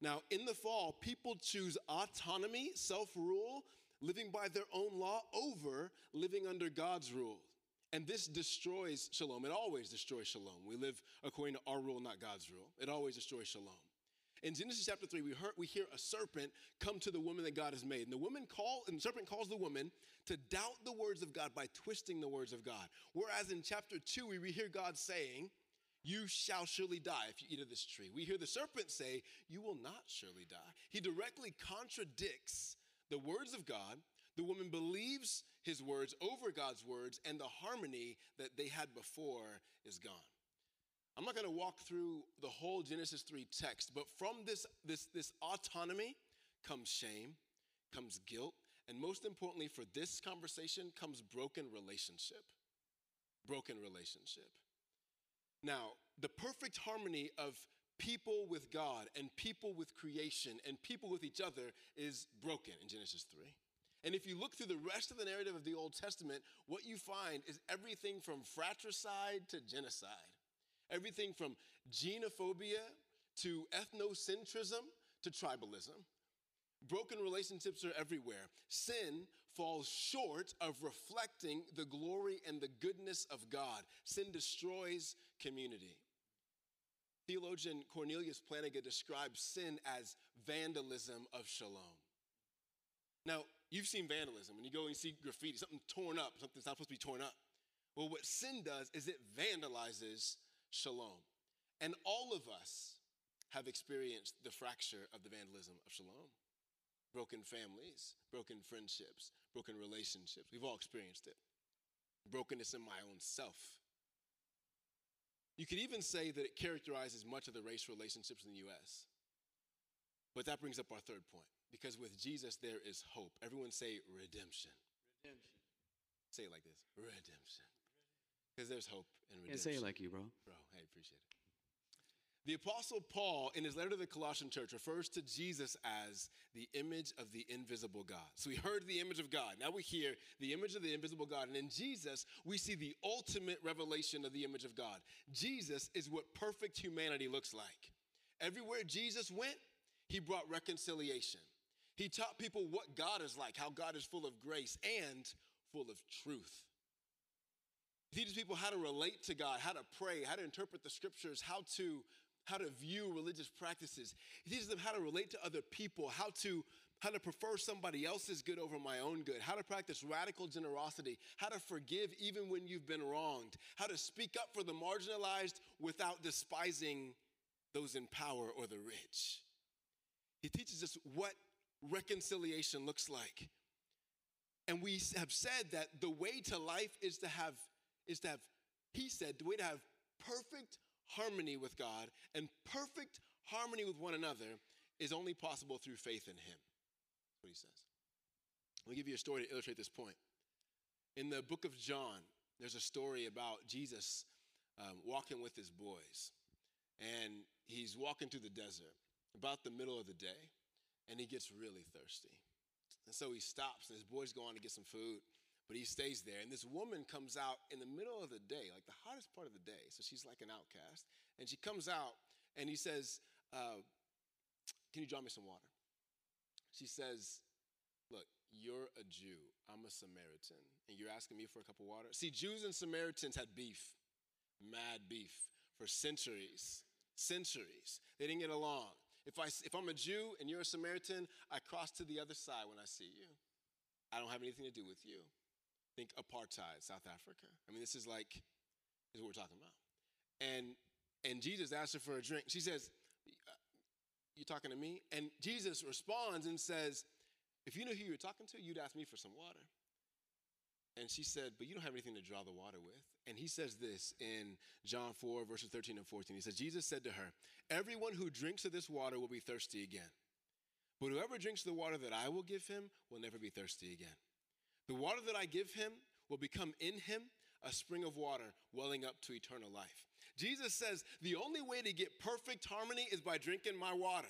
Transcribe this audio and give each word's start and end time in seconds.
Now, 0.00 0.20
in 0.30 0.44
the 0.44 0.54
fall, 0.54 0.94
people 1.00 1.36
choose 1.42 1.76
autonomy, 1.88 2.70
self 2.74 3.08
rule, 3.16 3.64
living 4.00 4.30
by 4.32 4.48
their 4.52 4.64
own 4.72 4.98
law 4.98 5.22
over 5.34 5.90
living 6.12 6.46
under 6.46 6.68
God's 6.68 7.12
rule. 7.12 7.40
And 7.92 8.06
this 8.06 8.26
destroys 8.26 9.08
shalom. 9.12 9.44
It 9.44 9.52
always 9.52 9.88
destroys 9.88 10.26
shalom. 10.26 10.66
We 10.66 10.76
live 10.76 11.00
according 11.24 11.54
to 11.54 11.60
our 11.66 11.80
rule, 11.80 12.00
not 12.00 12.20
God's 12.20 12.50
rule. 12.50 12.68
It 12.78 12.88
always 12.88 13.14
destroys 13.14 13.46
shalom. 13.46 13.68
In 14.46 14.54
Genesis 14.54 14.86
chapter 14.86 15.08
3, 15.08 15.22
we, 15.22 15.32
heard, 15.32 15.54
we 15.58 15.66
hear 15.66 15.86
a 15.92 15.98
serpent 15.98 16.52
come 16.78 17.00
to 17.00 17.10
the 17.10 17.18
woman 17.18 17.42
that 17.42 17.56
God 17.56 17.72
has 17.72 17.84
made. 17.84 18.04
And 18.04 18.12
the 18.12 18.16
woman 18.16 18.46
call, 18.46 18.84
and 18.86 18.96
the 18.96 19.00
serpent 19.00 19.28
calls 19.28 19.48
the 19.48 19.56
woman 19.56 19.90
to 20.26 20.36
doubt 20.50 20.84
the 20.84 20.92
words 20.92 21.20
of 21.20 21.32
God 21.32 21.50
by 21.52 21.66
twisting 21.82 22.20
the 22.20 22.28
words 22.28 22.52
of 22.52 22.64
God. 22.64 22.86
Whereas 23.12 23.50
in 23.50 23.60
chapter 23.60 23.96
2, 23.98 24.28
we 24.40 24.52
hear 24.52 24.68
God 24.72 24.96
saying, 24.96 25.50
You 26.04 26.28
shall 26.28 26.64
surely 26.64 27.00
die 27.00 27.26
if 27.28 27.42
you 27.42 27.48
eat 27.50 27.60
of 27.60 27.68
this 27.68 27.84
tree. 27.84 28.12
We 28.14 28.22
hear 28.22 28.38
the 28.38 28.46
serpent 28.46 28.92
say, 28.92 29.22
You 29.48 29.62
will 29.62 29.78
not 29.82 30.04
surely 30.06 30.46
die. 30.48 30.72
He 30.90 31.00
directly 31.00 31.52
contradicts 31.68 32.76
the 33.10 33.18
words 33.18 33.52
of 33.52 33.66
God. 33.66 33.98
The 34.36 34.44
woman 34.44 34.68
believes 34.70 35.42
his 35.62 35.82
words 35.82 36.14
over 36.22 36.52
God's 36.52 36.84
words, 36.84 37.18
and 37.24 37.40
the 37.40 37.50
harmony 37.62 38.16
that 38.38 38.50
they 38.56 38.68
had 38.68 38.94
before 38.94 39.60
is 39.84 39.98
gone. 39.98 40.12
I'm 41.16 41.24
not 41.24 41.34
going 41.34 41.46
to 41.46 41.50
walk 41.50 41.80
through 41.80 42.24
the 42.42 42.48
whole 42.48 42.82
Genesis 42.82 43.22
3 43.22 43.46
text, 43.58 43.92
but 43.94 44.04
from 44.18 44.36
this, 44.44 44.66
this, 44.84 45.08
this 45.14 45.32
autonomy 45.40 46.14
comes 46.66 46.88
shame, 46.88 47.36
comes 47.94 48.20
guilt, 48.26 48.54
and 48.88 49.00
most 49.00 49.24
importantly 49.24 49.68
for 49.68 49.82
this 49.94 50.20
conversation 50.20 50.92
comes 50.98 51.22
broken 51.22 51.64
relationship. 51.72 52.44
Broken 53.48 53.76
relationship. 53.82 54.50
Now, 55.62 55.94
the 56.20 56.28
perfect 56.28 56.76
harmony 56.76 57.30
of 57.38 57.56
people 57.98 58.46
with 58.50 58.70
God 58.70 59.06
and 59.16 59.34
people 59.36 59.72
with 59.74 59.96
creation 59.96 60.52
and 60.66 60.80
people 60.82 61.10
with 61.10 61.24
each 61.24 61.40
other 61.40 61.72
is 61.96 62.26
broken 62.42 62.74
in 62.82 62.88
Genesis 62.88 63.24
3. 63.32 63.54
And 64.04 64.14
if 64.14 64.26
you 64.26 64.38
look 64.38 64.54
through 64.54 64.66
the 64.66 64.84
rest 64.94 65.10
of 65.10 65.16
the 65.16 65.24
narrative 65.24 65.56
of 65.56 65.64
the 65.64 65.74
Old 65.74 65.94
Testament, 65.96 66.42
what 66.66 66.84
you 66.84 66.98
find 66.98 67.42
is 67.46 67.58
everything 67.68 68.20
from 68.20 68.42
fratricide 68.44 69.48
to 69.48 69.60
genocide. 69.60 70.35
Everything 70.90 71.32
from 71.32 71.56
xenophobia 71.92 72.82
to 73.42 73.66
ethnocentrism 73.72 74.82
to 75.22 75.30
tribalism. 75.30 75.98
Broken 76.88 77.18
relationships 77.18 77.84
are 77.84 77.92
everywhere. 77.98 78.50
Sin 78.68 79.26
falls 79.56 79.88
short 79.88 80.52
of 80.60 80.74
reflecting 80.82 81.62
the 81.76 81.84
glory 81.84 82.38
and 82.46 82.60
the 82.60 82.68
goodness 82.80 83.26
of 83.30 83.50
God. 83.50 83.82
Sin 84.04 84.26
destroys 84.32 85.16
community. 85.40 85.96
Theologian 87.26 87.82
Cornelius 87.92 88.40
Plantinga 88.40 88.84
describes 88.84 89.40
sin 89.40 89.78
as 89.98 90.16
vandalism 90.46 91.26
of 91.32 91.48
shalom. 91.48 91.96
Now, 93.24 93.40
you've 93.70 93.88
seen 93.88 94.06
vandalism. 94.06 94.56
When 94.56 94.64
you 94.64 94.70
go 94.70 94.86
and 94.86 94.96
see 94.96 95.16
graffiti, 95.22 95.58
something 95.58 95.80
torn 95.88 96.18
up, 96.18 96.34
something's 96.38 96.66
not 96.66 96.76
supposed 96.76 96.90
to 96.90 96.94
be 96.94 96.98
torn 96.98 97.20
up. 97.20 97.34
Well, 97.96 98.08
what 98.08 98.24
sin 98.24 98.62
does 98.64 98.90
is 98.94 99.08
it 99.08 99.16
vandalizes 99.36 100.36
shalom. 100.76 101.24
And 101.80 101.96
all 102.04 102.36
of 102.36 102.44
us 102.48 103.00
have 103.50 103.66
experienced 103.66 104.36
the 104.44 104.52
fracture 104.52 105.08
of 105.16 105.24
the 105.24 105.32
vandalism 105.32 105.74
of 105.86 105.92
shalom. 105.92 106.28
Broken 107.12 107.40
families, 107.40 108.20
broken 108.28 108.60
friendships, 108.60 109.32
broken 109.56 109.74
relationships. 109.80 110.52
We've 110.52 110.64
all 110.64 110.76
experienced 110.76 111.26
it. 111.26 111.36
Brokenness 112.28 112.74
in 112.74 112.84
my 112.84 113.00
own 113.08 113.16
self. 113.16 113.56
You 115.56 115.64
could 115.64 115.80
even 115.80 116.02
say 116.02 116.30
that 116.30 116.44
it 116.44 116.56
characterizes 116.56 117.24
much 117.24 117.48
of 117.48 117.54
the 117.54 117.64
race 117.64 117.88
relationships 117.88 118.44
in 118.44 118.52
the 118.52 118.68
US. 118.68 119.08
But 120.34 120.44
that 120.44 120.60
brings 120.60 120.78
up 120.78 120.92
our 120.92 121.00
third 121.00 121.24
point. 121.32 121.48
Because 121.72 121.96
with 121.96 122.20
Jesus, 122.20 122.56
there 122.60 122.84
is 122.84 123.04
hope. 123.08 123.32
Everyone 123.40 123.72
say 123.72 124.04
redemption. 124.04 124.76
Redemption. 125.24 125.56
Say 126.28 126.44
it 126.44 126.52
like 126.52 126.64
this 126.64 126.76
redemption. 126.96 127.64
Because 128.56 128.70
there's 128.70 128.86
hope 128.86 129.06
in 129.30 129.42
redemption. 129.42 129.70
Can't 129.70 129.74
say 129.76 129.80
it 129.80 129.84
like 129.84 130.00
you, 130.00 130.08
bro. 130.08 130.20
Bro, 130.46 130.54
hey, 130.72 130.82
appreciate 130.90 131.18
it. 131.18 131.26
The 132.46 132.54
Apostle 132.54 133.00
Paul, 133.12 133.50
in 133.56 133.64
his 133.64 133.76
letter 133.76 133.90
to 133.90 133.96
the 133.96 134.06
Colossian 134.06 134.50
church, 134.50 134.72
refers 134.72 135.08
to 135.10 135.22
Jesus 135.22 135.76
as 136.08 136.30
the 136.54 136.68
image 136.74 137.12
of 137.18 137.32
the 137.32 137.44
invisible 137.48 138.04
God. 138.04 138.30
So 138.36 138.48
we 138.50 138.56
heard 138.56 138.86
the 138.86 139.00
image 139.00 139.18
of 139.18 139.30
God. 139.30 139.54
Now 139.60 139.72
we 139.72 139.82
hear 139.82 140.12
the 140.38 140.52
image 140.52 140.76
of 140.76 140.82
the 140.82 140.94
invisible 140.94 141.26
God. 141.26 141.48
And 141.48 141.56
in 141.56 141.68
Jesus, 141.68 142.24
we 142.44 142.56
see 142.56 142.76
the 142.76 142.94
ultimate 143.04 143.58
revelation 143.64 144.24
of 144.24 144.32
the 144.32 144.44
image 144.44 144.64
of 144.64 144.76
God. 144.76 144.98
Jesus 145.32 145.90
is 145.92 146.08
what 146.08 146.32
perfect 146.34 146.78
humanity 146.78 147.28
looks 147.28 147.52
like. 147.52 147.92
Everywhere 148.40 148.84
Jesus 148.86 149.30
went, 149.30 149.56
he 150.08 150.20
brought 150.20 150.48
reconciliation. 150.48 151.40
He 151.96 152.08
taught 152.08 152.38
people 152.38 152.66
what 152.70 152.94
God 152.94 153.22
is 153.22 153.36
like, 153.36 153.56
how 153.56 153.70
God 153.70 153.96
is 153.96 154.04
full 154.04 154.24
of 154.24 154.40
grace 154.40 154.78
and 155.02 155.26
full 155.72 155.90
of 155.90 156.00
truth. 156.22 156.62
He 158.10 158.20
teaches 158.20 158.34
people 158.34 158.56
how 158.56 158.70
to 158.70 158.78
relate 158.78 159.22
to 159.24 159.34
God, 159.34 159.60
how 159.60 159.72
to 159.72 159.82
pray, 159.98 160.22
how 160.24 160.36
to 160.36 160.44
interpret 160.44 160.82
the 160.82 160.90
scriptures, 160.90 161.42
how 161.42 161.62
to 161.76 162.02
how 162.44 162.58
to 162.58 162.70
view 162.80 163.12
religious 163.12 163.48
practices. 163.48 164.14
He 164.44 164.50
teaches 164.50 164.68
them 164.68 164.78
how 164.78 164.92
to 164.92 165.00
relate 165.00 165.32
to 165.32 165.44
other 165.44 165.62
people, 165.62 166.08
how 166.08 166.28
to 166.42 166.64
how 167.00 167.10
to 167.10 167.20
prefer 167.20 167.56
somebody 167.56 168.06
else's 168.06 168.42
good 168.42 168.58
over 168.58 168.78
my 168.78 169.00
own 169.00 169.22
good, 169.22 169.40
how 169.40 169.54
to 169.54 169.62
practice 169.62 170.02
radical 170.02 170.46
generosity, 170.46 171.18
how 171.36 171.48
to 171.48 171.60
forgive 171.60 172.10
even 172.18 172.48
when 172.48 172.66
you've 172.66 172.86
been 172.86 173.02
wronged, 173.02 173.56
how 173.76 173.86
to 173.86 173.98
speak 173.98 174.36
up 174.40 174.48
for 174.54 174.62
the 174.62 174.72
marginalized 174.72 175.60
without 175.78 176.22
despising 176.22 177.12
those 177.74 177.94
in 177.94 178.06
power 178.06 178.48
or 178.56 178.66
the 178.66 178.78
rich. 178.78 179.42
He 180.40 180.48
teaches 180.48 180.82
us 180.82 180.96
what 181.12 181.34
reconciliation 181.82 182.86
looks 182.86 183.10
like. 183.10 183.48
And 184.68 184.82
we 184.82 185.00
have 185.16 185.30
said 185.30 185.70
that 185.72 185.88
the 186.00 186.10
way 186.10 186.40
to 186.46 186.58
life 186.58 186.96
is 187.00 187.18
to 187.18 187.28
have, 187.28 187.54
is 188.08 188.20
to 188.20 188.28
have, 188.28 188.40
he 188.92 189.08
said, 189.08 189.34
the 189.38 189.44
way 189.44 189.56
to 189.56 189.64
have 189.64 189.80
perfect 190.26 190.78
harmony 191.08 191.56
with 191.56 191.76
God 191.76 192.08
and 192.34 192.48
perfect 192.64 193.20
harmony 193.44 193.84
with 193.84 193.98
one 193.98 194.14
another 194.14 194.58
is 194.98 195.12
only 195.12 195.34
possible 195.34 195.78
through 195.78 195.96
faith 195.96 196.26
in 196.26 196.34
him. 196.34 196.58
That's 197.30 197.42
what 197.42 197.48
he 197.50 197.54
says. 197.54 197.82
Let 198.86 198.90
me 198.90 198.96
give 198.96 199.08
you 199.08 199.14
a 199.14 199.18
story 199.18 199.44
to 199.44 199.50
illustrate 199.50 199.76
this 199.76 199.88
point. 199.88 200.16
In 201.16 201.30
the 201.30 201.42
book 201.42 201.64
of 201.64 201.76
John, 201.76 202.22
there's 202.60 202.74
a 202.74 202.80
story 202.80 203.26
about 203.26 203.66
Jesus 203.66 204.24
um, 204.80 204.96
walking 205.04 205.42
with 205.42 205.54
his 205.56 205.70
boys. 205.70 206.32
And 207.00 207.44
he's 207.66 207.96
walking 207.96 208.28
through 208.28 208.40
the 208.40 208.56
desert 208.56 208.96
about 209.36 209.64
the 209.64 209.70
middle 209.70 210.00
of 210.00 210.06
the 210.06 210.16
day, 210.16 210.48
and 211.10 211.20
he 211.20 211.26
gets 211.26 211.52
really 211.52 211.84
thirsty. 211.92 212.32
And 213.04 213.14
so 213.14 213.32
he 213.32 213.40
stops, 213.40 213.90
and 213.90 213.96
his 213.96 214.04
boys 214.04 214.32
go 214.32 214.48
on 214.48 214.54
to 214.54 214.60
get 214.60 214.72
some 214.72 214.88
food, 214.88 215.20
but 215.66 215.76
he 215.76 215.84
stays 215.84 216.22
there. 216.22 216.38
And 216.42 216.50
this 216.50 216.64
woman 216.64 217.04
comes 217.04 217.36
out 217.36 217.58
in 217.70 217.82
the 217.82 217.90
middle 217.90 218.22
of 218.22 218.30
the 218.30 218.42
day, 218.46 218.70
like 218.70 218.86
the 218.86 218.98
hottest 219.02 219.34
part 219.34 219.46
of 219.46 219.52
the 219.52 219.64
day. 219.66 219.90
So 219.90 220.02
she's 220.06 220.24
like 220.24 220.38
an 220.40 220.50
outcast. 220.50 221.06
And 221.38 221.48
she 221.48 221.56
comes 221.58 221.88
out, 221.88 222.14
and 222.56 222.70
he 222.70 222.76
says, 222.76 223.20
uh, 223.52 223.82
Can 224.92 225.02
you 225.02 225.08
draw 225.08 225.20
me 225.20 225.28
some 225.28 225.44
water? 225.44 225.66
She 226.72 226.86
says, 226.86 227.42
Look, 228.10 228.30
you're 228.54 228.94
a 228.94 229.04
Jew. 229.10 229.42
I'm 229.66 229.82
a 229.84 229.90
Samaritan. 229.90 230.62
And 230.88 230.94
you're 230.98 231.10
asking 231.10 231.36
me 231.36 231.46
for 231.50 231.58
a 231.58 231.66
cup 231.66 231.82
of 231.82 231.86
water? 231.86 232.08
See, 232.12 232.30
Jews 232.30 232.62
and 232.62 232.74
Samaritans 232.74 233.34
had 233.34 233.50
beef, 233.54 233.82
mad 234.62 235.10
beef, 235.10 235.50
for 235.76 235.86
centuries. 235.86 236.86
Centuries. 237.16 238.00
They 238.18 238.26
didn't 238.26 238.40
get 238.40 238.50
along. 238.50 238.94
If, 239.26 239.40
I, 239.40 239.46
if 239.64 239.74
I'm 239.74 239.88
a 239.88 239.94
Jew 239.94 240.38
and 240.38 240.48
you're 240.48 240.60
a 240.60 240.64
Samaritan, 240.64 241.26
I 241.50 241.58
cross 241.58 241.90
to 241.98 242.04
the 242.04 242.20
other 242.20 242.34
side 242.34 242.70
when 242.70 242.78
I 242.78 242.86
see 242.86 243.10
you. 243.10 243.26
I 244.12 244.20
don't 244.20 244.30
have 244.30 244.42
anything 244.42 244.64
to 244.64 244.70
do 244.70 244.86
with 244.86 245.02
you. 245.04 245.26
Think 245.96 246.10
apartheid, 246.20 246.80
South 246.80 247.08
Africa. 247.08 247.48
I 247.68 247.72
mean, 247.72 247.80
this 247.80 247.96
is 247.96 248.06
like, 248.06 248.28
this 249.10 249.16
is 249.16 249.22
what 249.22 249.28
we're 249.32 249.42
talking 249.42 249.56
about. 249.56 249.72
And, 250.44 250.76
and 251.24 251.40
Jesus 251.40 251.72
asked 251.72 251.94
her 251.94 252.00
for 252.00 252.18
a 252.18 252.22
drink. 252.22 252.44
She 252.48 252.60
says, 252.60 252.90
uh, 253.48 253.56
You 254.36 254.44
talking 254.44 254.70
to 254.70 254.76
me? 254.76 255.00
And 255.10 255.30
Jesus 255.40 255.82
responds 255.82 256.46
and 256.46 256.60
says, 256.60 257.04
If 257.64 257.76
you 257.76 257.84
knew 257.84 257.94
who 257.94 258.04
you 258.04 258.10
were 258.10 258.20
talking 258.20 258.46
to, 258.52 258.60
you'd 258.60 258.78
ask 258.78 258.94
me 258.94 259.04
for 259.04 259.16
some 259.16 259.32
water. 259.36 259.64
And 261.00 261.10
she 261.10 261.24
said, 261.24 261.52
But 261.58 261.66
you 261.66 261.74
don't 261.74 261.84
have 261.84 261.94
anything 261.94 262.14
to 262.14 262.22
draw 262.22 262.44
the 262.44 262.52
water 262.52 262.78
with. 262.84 263.00
And 263.26 263.38
he 263.38 263.48
says 263.48 263.76
this 263.76 264.12
in 264.20 264.56
John 264.84 265.12
4, 265.18 265.44
verses 265.44 265.70
13 265.70 265.96
and 265.96 266.06
14. 266.06 266.36
He 266.36 266.42
says, 266.42 266.54
Jesus 266.54 266.84
said 266.84 267.04
to 267.04 267.10
her, 267.10 267.32
Everyone 267.70 268.12
who 268.12 268.30
drinks 268.30 268.64
of 268.64 268.72
this 268.72 268.88
water 268.88 269.18
will 269.18 269.28
be 269.28 269.40
thirsty 269.40 269.82
again. 269.82 270.12
But 271.00 271.10
whoever 271.10 271.38
drinks 271.38 271.62
the 271.62 271.74
water 271.74 271.98
that 271.98 272.12
I 272.12 272.28
will 272.28 272.42
give 272.42 272.66
him 272.66 272.84
will 273.10 273.20
never 273.20 273.38
be 273.38 273.50
thirsty 273.50 273.92
again. 273.92 274.16
The 274.88 274.94
water 274.94 275.20
that 275.26 275.36
I 275.36 275.46
give 275.46 275.72
him 275.72 275.92
will 276.28 276.38
become 276.38 276.72
in 276.80 276.98
him 276.98 277.22
a 277.64 277.72
spring 277.72 278.04
of 278.04 278.16
water 278.16 278.54
welling 278.72 279.04
up 279.04 279.14
to 279.22 279.32
eternal 279.32 279.70
life. 279.72 280.04
Jesus 280.36 280.74
says 280.74 281.02
the 281.22 281.36
only 281.36 281.62
way 281.62 281.82
to 281.82 281.92
get 281.92 282.20
perfect 282.20 282.66
harmony 282.66 283.08
is 283.10 283.20
by 283.20 283.38
drinking 283.38 283.78
my 283.78 283.92
water. 283.92 284.28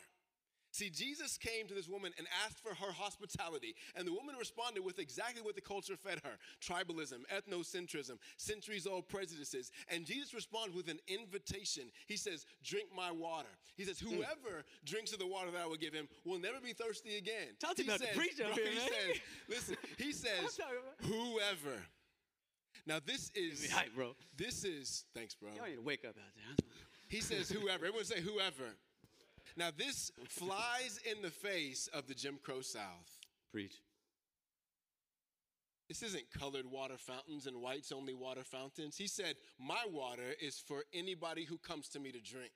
See, 0.76 0.90
Jesus 0.90 1.38
came 1.38 1.66
to 1.68 1.74
this 1.74 1.88
woman 1.88 2.12
and 2.18 2.26
asked 2.44 2.58
for 2.58 2.74
her 2.74 2.92
hospitality, 2.92 3.74
and 3.94 4.06
the 4.06 4.12
woman 4.12 4.34
responded 4.38 4.84
with 4.84 4.98
exactly 4.98 5.40
what 5.40 5.54
the 5.54 5.62
culture 5.62 5.96
fed 5.96 6.20
her 6.22 6.36
tribalism, 6.60 7.20
ethnocentrism, 7.32 8.18
centuries 8.36 8.86
old 8.86 9.08
prejudices. 9.08 9.72
And 9.88 10.04
Jesus 10.04 10.34
responds 10.34 10.76
with 10.76 10.90
an 10.90 10.98
invitation. 11.08 11.84
He 12.06 12.18
says, 12.18 12.44
Drink 12.62 12.90
my 12.94 13.10
water. 13.10 13.48
He 13.78 13.84
says, 13.84 13.98
Hmm. 13.98 14.16
Whoever 14.16 14.66
drinks 14.84 15.14
of 15.14 15.18
the 15.18 15.26
water 15.26 15.50
that 15.50 15.62
I 15.62 15.66
will 15.66 15.76
give 15.76 15.94
him 15.94 16.08
will 16.26 16.38
never 16.38 16.60
be 16.62 16.74
thirsty 16.74 17.16
again. 17.16 17.56
Talk 17.58 17.76
to 17.76 17.82
he 17.82 17.88
about 17.88 18.00
the 18.00 18.08
preacher 18.14 18.44
up 18.44 18.54
bro, 18.54 18.62
here, 18.62 18.72
he 18.72 18.78
man. 18.78 18.88
says, 18.88 19.20
Listen, 19.48 19.76
he 19.96 20.12
says, 20.24 20.60
Whoever. 21.04 21.80
Now, 22.86 22.98
this 23.02 23.32
is. 23.34 23.72
Hype, 23.72 23.94
bro. 23.94 24.14
This 24.36 24.62
is. 24.62 25.06
Thanks, 25.14 25.34
bro. 25.34 25.48
Y'all 25.56 25.66
need 25.66 25.76
to 25.76 25.80
wake 25.80 26.04
up 26.04 26.10
out 26.10 26.34
there. 26.36 26.66
He 27.08 27.20
says, 27.20 27.48
whoever. 27.48 27.86
Everyone 27.86 28.04
say, 28.04 28.20
whoever. 28.20 28.74
Now, 29.56 29.70
this 29.76 30.12
flies 30.28 31.00
in 31.10 31.22
the 31.22 31.30
face 31.30 31.88
of 31.92 32.06
the 32.06 32.14
Jim 32.14 32.38
Crow 32.42 32.60
South. 32.60 33.20
Preach. 33.50 33.74
This 35.88 36.02
isn't 36.02 36.30
colored 36.36 36.66
water 36.66 36.98
fountains 36.98 37.46
and 37.46 37.62
whites 37.62 37.92
only 37.92 38.12
water 38.12 38.42
fountains. 38.42 38.96
He 38.96 39.06
said, 39.06 39.36
My 39.58 39.84
water 39.90 40.34
is 40.40 40.58
for 40.58 40.82
anybody 40.92 41.44
who 41.44 41.58
comes 41.58 41.88
to 41.90 42.00
me 42.00 42.10
to 42.12 42.20
drink. 42.20 42.52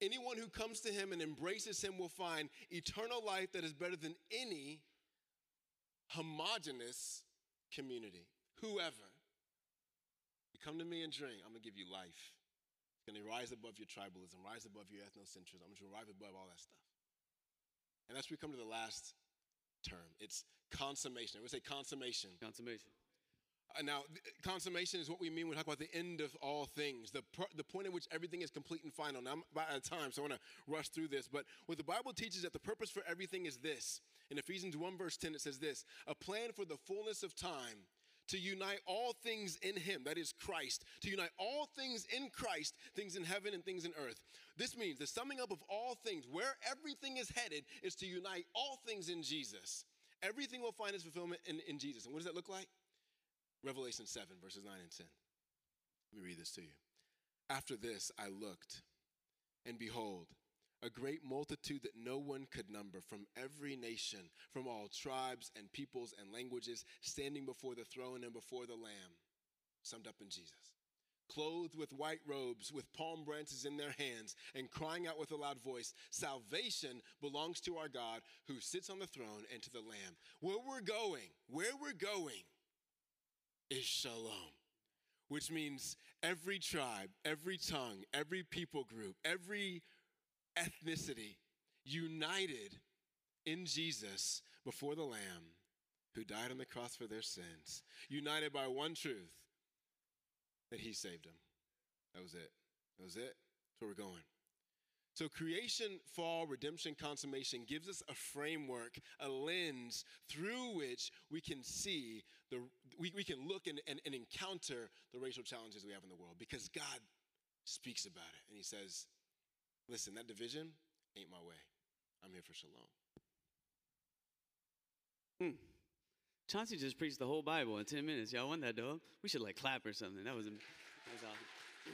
Anyone 0.00 0.36
who 0.36 0.48
comes 0.48 0.80
to 0.80 0.92
him 0.92 1.12
and 1.12 1.20
embraces 1.20 1.82
him 1.82 1.98
will 1.98 2.08
find 2.08 2.48
eternal 2.70 3.24
life 3.24 3.52
that 3.52 3.64
is 3.64 3.72
better 3.72 3.96
than 3.96 4.14
any 4.30 4.80
homogenous 6.08 7.22
community. 7.74 8.26
Whoever. 8.60 9.10
You 10.52 10.60
come 10.64 10.78
to 10.78 10.84
me 10.84 11.02
and 11.02 11.12
drink, 11.12 11.36
I'm 11.44 11.52
going 11.52 11.62
to 11.62 11.68
give 11.68 11.76
you 11.76 11.92
life. 11.92 12.32
It's 13.02 13.10
going 13.10 13.18
to 13.18 13.28
rise 13.28 13.50
above 13.50 13.82
your 13.82 13.90
tribalism, 13.90 14.38
rise 14.46 14.62
above 14.62 14.86
your 14.94 15.02
ethnocentrism. 15.02 15.58
I'm 15.66 15.74
going 15.74 15.90
to 15.90 15.90
rise 15.90 16.06
above 16.06 16.38
all 16.38 16.46
that 16.46 16.60
stuff. 16.62 16.78
And 18.06 18.14
that's 18.14 18.30
where 18.30 18.38
we 18.38 18.46
come 18.46 18.54
to 18.54 18.62
the 18.62 18.62
last 18.62 19.18
term. 19.82 20.06
It's 20.20 20.44
consummation. 20.70 21.38
I 21.38 21.42
would 21.42 21.50
say 21.50 21.58
consummation. 21.58 22.30
Consummation. 22.40 22.94
Uh, 23.74 23.82
now, 23.82 24.02
consummation 24.46 25.00
is 25.00 25.10
what 25.10 25.20
we 25.20 25.30
mean 25.30 25.50
when 25.50 25.50
we 25.50 25.56
talk 25.56 25.66
about 25.66 25.80
the 25.80 25.90
end 25.92 26.20
of 26.20 26.30
all 26.40 26.66
things, 26.66 27.10
the, 27.10 27.22
the 27.56 27.64
point 27.64 27.88
at 27.88 27.92
which 27.92 28.06
everything 28.12 28.42
is 28.42 28.50
complete 28.50 28.84
and 28.84 28.94
final. 28.94 29.20
Now, 29.20 29.32
I'm 29.32 29.42
about 29.50 29.70
out 29.70 29.78
of 29.78 29.82
time, 29.82 30.12
so 30.12 30.22
I 30.22 30.28
want 30.28 30.34
to 30.34 30.72
rush 30.72 30.88
through 30.90 31.08
this. 31.08 31.26
But 31.26 31.42
what 31.66 31.78
the 31.78 31.84
Bible 31.84 32.12
teaches 32.12 32.42
that 32.42 32.52
the 32.52 32.60
purpose 32.60 32.90
for 32.90 33.02
everything 33.10 33.46
is 33.46 33.56
this. 33.56 34.00
In 34.30 34.38
Ephesians 34.38 34.76
1, 34.76 34.96
verse 34.96 35.16
10, 35.16 35.34
it 35.34 35.40
says 35.40 35.58
this 35.58 35.84
a 36.06 36.14
plan 36.14 36.52
for 36.54 36.64
the 36.64 36.76
fullness 36.86 37.24
of 37.24 37.34
time 37.34 37.82
to 38.28 38.38
unite 38.38 38.80
all 38.86 39.14
things 39.22 39.58
in 39.62 39.76
Him, 39.76 40.02
that 40.04 40.18
is 40.18 40.32
Christ, 40.32 40.84
to 41.02 41.10
unite 41.10 41.30
all 41.38 41.68
things 41.76 42.06
in 42.16 42.28
Christ, 42.30 42.74
things 42.94 43.16
in 43.16 43.24
heaven 43.24 43.54
and 43.54 43.64
things 43.64 43.84
in 43.84 43.92
earth. 43.98 44.22
This 44.56 44.76
means 44.76 44.98
the 44.98 45.06
summing 45.06 45.40
up 45.40 45.50
of 45.50 45.62
all 45.68 45.96
things, 46.04 46.26
where 46.30 46.54
everything 46.70 47.16
is 47.16 47.30
headed, 47.30 47.64
is 47.82 47.94
to 47.96 48.06
unite 48.06 48.44
all 48.54 48.78
things 48.86 49.08
in 49.08 49.22
Jesus. 49.22 49.84
Everything 50.22 50.62
will 50.62 50.72
find 50.72 50.94
its 50.94 51.02
fulfillment 51.02 51.40
in, 51.46 51.60
in 51.68 51.78
Jesus. 51.78 52.04
And 52.04 52.14
what 52.14 52.20
does 52.20 52.26
that 52.26 52.36
look 52.36 52.48
like? 52.48 52.68
Revelation 53.64 54.06
7, 54.06 54.26
verses 54.42 54.64
9 54.64 54.72
and 54.80 54.90
10. 54.90 55.06
Let 56.12 56.22
me 56.22 56.28
read 56.28 56.38
this 56.38 56.52
to 56.52 56.62
you. 56.62 56.68
After 57.50 57.76
this, 57.76 58.10
I 58.18 58.28
looked, 58.28 58.82
and 59.66 59.78
behold, 59.78 60.26
a 60.82 60.90
great 60.90 61.24
multitude 61.24 61.82
that 61.82 61.96
no 61.96 62.18
one 62.18 62.46
could 62.50 62.70
number 62.70 63.00
from 63.00 63.26
every 63.36 63.76
nation, 63.76 64.20
from 64.50 64.66
all 64.66 64.88
tribes 64.88 65.50
and 65.56 65.72
peoples 65.72 66.14
and 66.20 66.32
languages, 66.32 66.84
standing 67.00 67.46
before 67.46 67.74
the 67.74 67.84
throne 67.84 68.24
and 68.24 68.32
before 68.32 68.66
the 68.66 68.74
Lamb, 68.74 69.16
summed 69.82 70.06
up 70.06 70.16
in 70.20 70.28
Jesus. 70.28 70.72
Clothed 71.32 71.76
with 71.78 71.92
white 71.92 72.20
robes, 72.26 72.72
with 72.72 72.92
palm 72.92 73.24
branches 73.24 73.64
in 73.64 73.76
their 73.76 73.94
hands, 73.98 74.34
and 74.54 74.70
crying 74.70 75.06
out 75.06 75.18
with 75.18 75.30
a 75.30 75.36
loud 75.36 75.62
voice, 75.62 75.94
Salvation 76.10 77.00
belongs 77.20 77.60
to 77.60 77.76
our 77.76 77.88
God 77.88 78.20
who 78.48 78.60
sits 78.60 78.90
on 78.90 78.98
the 78.98 79.06
throne 79.06 79.44
and 79.52 79.62
to 79.62 79.70
the 79.70 79.78
Lamb. 79.78 80.16
Where 80.40 80.58
we're 80.66 80.80
going, 80.80 81.30
where 81.48 81.72
we're 81.80 81.92
going 81.92 82.42
is 83.70 83.84
shalom, 83.84 84.52
which 85.28 85.50
means 85.50 85.96
every 86.22 86.58
tribe, 86.58 87.08
every 87.24 87.56
tongue, 87.56 88.02
every 88.12 88.42
people 88.42 88.84
group, 88.84 89.16
every 89.24 89.82
ethnicity 90.58 91.36
united 91.84 92.78
in 93.44 93.66
Jesus 93.66 94.42
before 94.64 94.94
the 94.94 95.02
Lamb 95.02 95.56
who 96.14 96.24
died 96.24 96.50
on 96.50 96.58
the 96.58 96.66
cross 96.66 96.94
for 96.94 97.06
their 97.06 97.22
sins, 97.22 97.82
united 98.08 98.52
by 98.52 98.66
one 98.66 98.94
truth 98.94 99.32
that 100.70 100.80
He 100.80 100.92
saved 100.92 101.24
them. 101.24 101.34
That 102.14 102.22
was 102.22 102.34
it. 102.34 102.50
That 102.98 103.04
was 103.04 103.16
it. 103.16 103.34
That's 103.34 103.80
where 103.80 103.88
we're 103.88 103.94
going. 103.94 104.22
So, 105.14 105.28
creation, 105.28 106.00
fall, 106.16 106.46
redemption, 106.46 106.96
consummation 106.98 107.64
gives 107.66 107.86
us 107.86 108.02
a 108.08 108.14
framework, 108.14 108.98
a 109.20 109.28
lens 109.28 110.04
through 110.28 110.76
which 110.76 111.10
we 111.30 111.40
can 111.40 111.62
see 111.62 112.22
the, 112.50 112.60
we, 112.98 113.12
we 113.14 113.24
can 113.24 113.46
look 113.46 113.66
and, 113.66 113.80
and, 113.86 114.00
and 114.06 114.14
encounter 114.14 114.90
the 115.12 115.20
racial 115.20 115.42
challenges 115.42 115.84
we 115.84 115.92
have 115.92 116.02
in 116.02 116.08
the 116.08 116.16
world 116.16 116.36
because 116.38 116.68
God 116.68 117.00
speaks 117.64 118.06
about 118.06 118.32
it 118.32 118.48
and 118.48 118.56
He 118.56 118.62
says, 118.62 119.06
Listen, 119.88 120.14
that 120.14 120.26
division 120.26 120.68
ain't 121.16 121.30
my 121.30 121.38
way. 121.46 121.56
I'm 122.24 122.32
here 122.32 122.42
for 122.42 122.54
shalom. 122.54 122.74
Hmm. 125.40 125.56
Chauncey 126.48 126.76
just 126.76 126.98
preached 126.98 127.18
the 127.18 127.26
whole 127.26 127.42
Bible 127.42 127.78
in 127.78 127.84
10 127.84 128.04
minutes. 128.04 128.32
Y'all 128.32 128.48
want 128.48 128.62
that, 128.62 128.76
dog? 128.76 129.00
We 129.22 129.28
should 129.28 129.40
like 129.40 129.56
clap 129.56 129.84
or 129.86 129.92
something. 129.92 130.22
That 130.24 130.34
was, 130.34 130.44
that 130.44 130.52
was 130.52 131.22
awesome. 131.22 131.46
Hmm. 131.84 131.90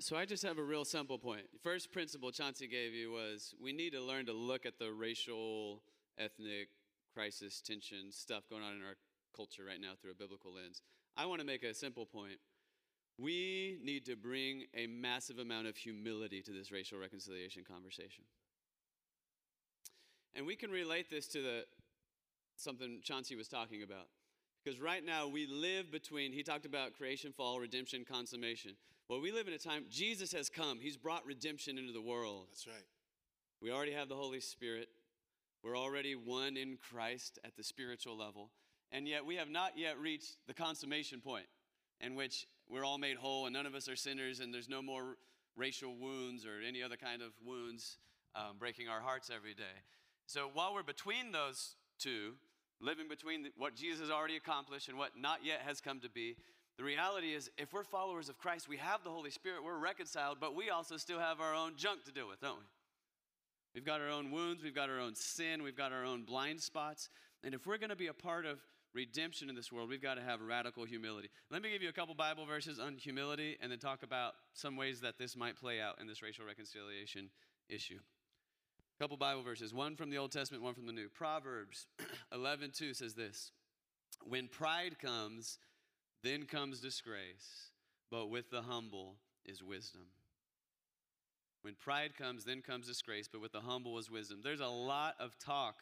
So 0.00 0.16
I 0.16 0.24
just 0.24 0.42
have 0.42 0.58
a 0.58 0.62
real 0.62 0.84
simple 0.84 1.18
point. 1.18 1.42
First 1.62 1.92
principle 1.92 2.32
Chauncey 2.32 2.66
gave 2.66 2.94
you 2.94 3.12
was 3.12 3.54
we 3.62 3.72
need 3.72 3.92
to 3.92 4.00
learn 4.00 4.26
to 4.26 4.32
look 4.32 4.64
at 4.64 4.78
the 4.78 4.90
racial, 4.90 5.82
ethnic 6.18 6.68
crisis, 7.12 7.60
tension, 7.60 8.10
stuff 8.10 8.44
going 8.48 8.62
on 8.62 8.76
in 8.76 8.82
our 8.82 8.96
culture 9.36 9.64
right 9.66 9.80
now 9.80 9.92
through 10.00 10.12
a 10.12 10.14
biblical 10.14 10.54
lens. 10.54 10.80
I 11.16 11.26
want 11.26 11.40
to 11.40 11.46
make 11.46 11.62
a 11.62 11.74
simple 11.74 12.06
point. 12.06 12.38
We 13.20 13.78
need 13.84 14.06
to 14.06 14.16
bring 14.16 14.64
a 14.74 14.86
massive 14.86 15.38
amount 15.38 15.66
of 15.66 15.76
humility 15.76 16.40
to 16.42 16.52
this 16.52 16.72
racial 16.72 16.98
reconciliation 16.98 17.64
conversation. 17.64 18.24
And 20.34 20.46
we 20.46 20.56
can 20.56 20.70
relate 20.70 21.10
this 21.10 21.26
to 21.28 21.42
the 21.42 21.64
something 22.56 23.00
Chauncey 23.02 23.36
was 23.36 23.48
talking 23.48 23.82
about. 23.82 24.06
Because 24.64 24.80
right 24.80 25.04
now 25.04 25.26
we 25.26 25.46
live 25.46 25.90
between, 25.90 26.32
he 26.32 26.42
talked 26.42 26.66
about 26.66 26.94
creation, 26.94 27.32
fall, 27.32 27.58
redemption, 27.58 28.04
consummation. 28.04 28.72
Well, 29.08 29.20
we 29.20 29.32
live 29.32 29.48
in 29.48 29.54
a 29.54 29.58
time, 29.58 29.84
Jesus 29.90 30.32
has 30.32 30.48
come. 30.48 30.78
He's 30.80 30.96
brought 30.96 31.24
redemption 31.26 31.78
into 31.78 31.92
the 31.92 32.02
world. 32.02 32.46
That's 32.50 32.66
right. 32.66 32.86
We 33.60 33.72
already 33.72 33.92
have 33.92 34.08
the 34.08 34.16
Holy 34.16 34.40
Spirit. 34.40 34.88
We're 35.62 35.76
already 35.76 36.14
one 36.14 36.56
in 36.56 36.76
Christ 36.76 37.38
at 37.44 37.56
the 37.56 37.64
spiritual 37.64 38.16
level. 38.16 38.50
And 38.92 39.08
yet 39.08 39.24
we 39.24 39.36
have 39.36 39.50
not 39.50 39.76
yet 39.76 39.98
reached 39.98 40.36
the 40.46 40.54
consummation 40.54 41.20
point 41.20 41.46
in 42.00 42.14
which 42.14 42.46
we're 42.70 42.84
all 42.84 42.98
made 42.98 43.16
whole 43.16 43.46
and 43.46 43.54
none 43.54 43.66
of 43.66 43.74
us 43.74 43.88
are 43.88 43.96
sinners 43.96 44.40
and 44.40 44.54
there's 44.54 44.68
no 44.68 44.80
more 44.80 45.16
racial 45.56 45.96
wounds 45.96 46.46
or 46.46 46.60
any 46.66 46.82
other 46.82 46.96
kind 46.96 47.22
of 47.22 47.32
wounds 47.44 47.98
um, 48.34 48.56
breaking 48.58 48.88
our 48.88 49.00
hearts 49.00 49.30
every 49.34 49.54
day. 49.54 49.82
So 50.26 50.48
while 50.52 50.72
we're 50.72 50.82
between 50.82 51.32
those 51.32 51.74
two, 51.98 52.34
living 52.80 53.08
between 53.08 53.48
what 53.56 53.74
Jesus 53.74 54.00
has 54.00 54.10
already 54.10 54.36
accomplished 54.36 54.88
and 54.88 54.96
what 54.96 55.18
not 55.18 55.40
yet 55.44 55.60
has 55.66 55.80
come 55.80 56.00
to 56.00 56.08
be, 56.08 56.36
the 56.78 56.84
reality 56.84 57.34
is 57.34 57.50
if 57.58 57.72
we're 57.72 57.84
followers 57.84 58.28
of 58.28 58.38
Christ, 58.38 58.68
we 58.68 58.78
have 58.78 59.04
the 59.04 59.10
Holy 59.10 59.30
Spirit, 59.30 59.64
we're 59.64 59.78
reconciled, 59.78 60.38
but 60.40 60.54
we 60.54 60.70
also 60.70 60.96
still 60.96 61.18
have 61.18 61.40
our 61.40 61.54
own 61.54 61.72
junk 61.76 62.04
to 62.04 62.12
deal 62.12 62.28
with, 62.28 62.40
don't 62.40 62.58
we? 62.58 62.64
We've 63.74 63.84
got 63.84 64.00
our 64.00 64.08
own 64.08 64.30
wounds, 64.30 64.62
we've 64.62 64.74
got 64.74 64.88
our 64.88 64.98
own 64.98 65.14
sin, 65.14 65.62
we've 65.62 65.76
got 65.76 65.92
our 65.92 66.04
own 66.04 66.22
blind 66.22 66.60
spots. 66.60 67.08
And 67.44 67.54
if 67.54 67.66
we're 67.66 67.78
going 67.78 67.90
to 67.90 67.96
be 67.96 68.08
a 68.08 68.14
part 68.14 68.46
of 68.46 68.60
redemption 68.94 69.48
in 69.48 69.54
this 69.54 69.70
world, 69.70 69.88
we've 69.88 70.02
got 70.02 70.14
to 70.14 70.22
have 70.22 70.40
radical 70.40 70.84
humility. 70.84 71.30
Let 71.50 71.62
me 71.62 71.70
give 71.70 71.82
you 71.82 71.88
a 71.88 71.92
couple 71.92 72.14
Bible 72.14 72.46
verses 72.46 72.78
on 72.78 72.96
humility 72.96 73.56
and 73.60 73.70
then 73.70 73.78
talk 73.78 74.02
about 74.02 74.34
some 74.52 74.76
ways 74.76 75.00
that 75.00 75.18
this 75.18 75.36
might 75.36 75.56
play 75.56 75.80
out 75.80 76.00
in 76.00 76.06
this 76.06 76.22
racial 76.22 76.44
reconciliation 76.44 77.30
issue. 77.68 77.98
A 77.98 79.02
couple 79.02 79.16
Bible 79.16 79.42
verses, 79.42 79.72
one 79.72 79.96
from 79.96 80.10
the 80.10 80.18
Old 80.18 80.32
Testament, 80.32 80.62
one 80.62 80.74
from 80.74 80.86
the 80.86 80.92
New. 80.92 81.08
Proverbs 81.08 81.86
11 82.32 82.72
2 82.74 82.94
says 82.94 83.14
this 83.14 83.52
When 84.26 84.48
pride 84.48 84.98
comes, 84.98 85.58
then 86.22 86.44
comes 86.44 86.80
disgrace, 86.80 87.70
but 88.10 88.28
with 88.28 88.50
the 88.50 88.62
humble 88.62 89.16
is 89.46 89.62
wisdom. 89.62 90.06
When 91.62 91.74
pride 91.74 92.16
comes, 92.16 92.44
then 92.44 92.62
comes 92.62 92.86
disgrace, 92.86 93.28
but 93.30 93.40
with 93.40 93.52
the 93.52 93.60
humble 93.60 93.98
is 93.98 94.10
wisdom. 94.10 94.40
There's 94.42 94.60
a 94.60 94.66
lot 94.66 95.14
of 95.20 95.38
talk 95.38 95.76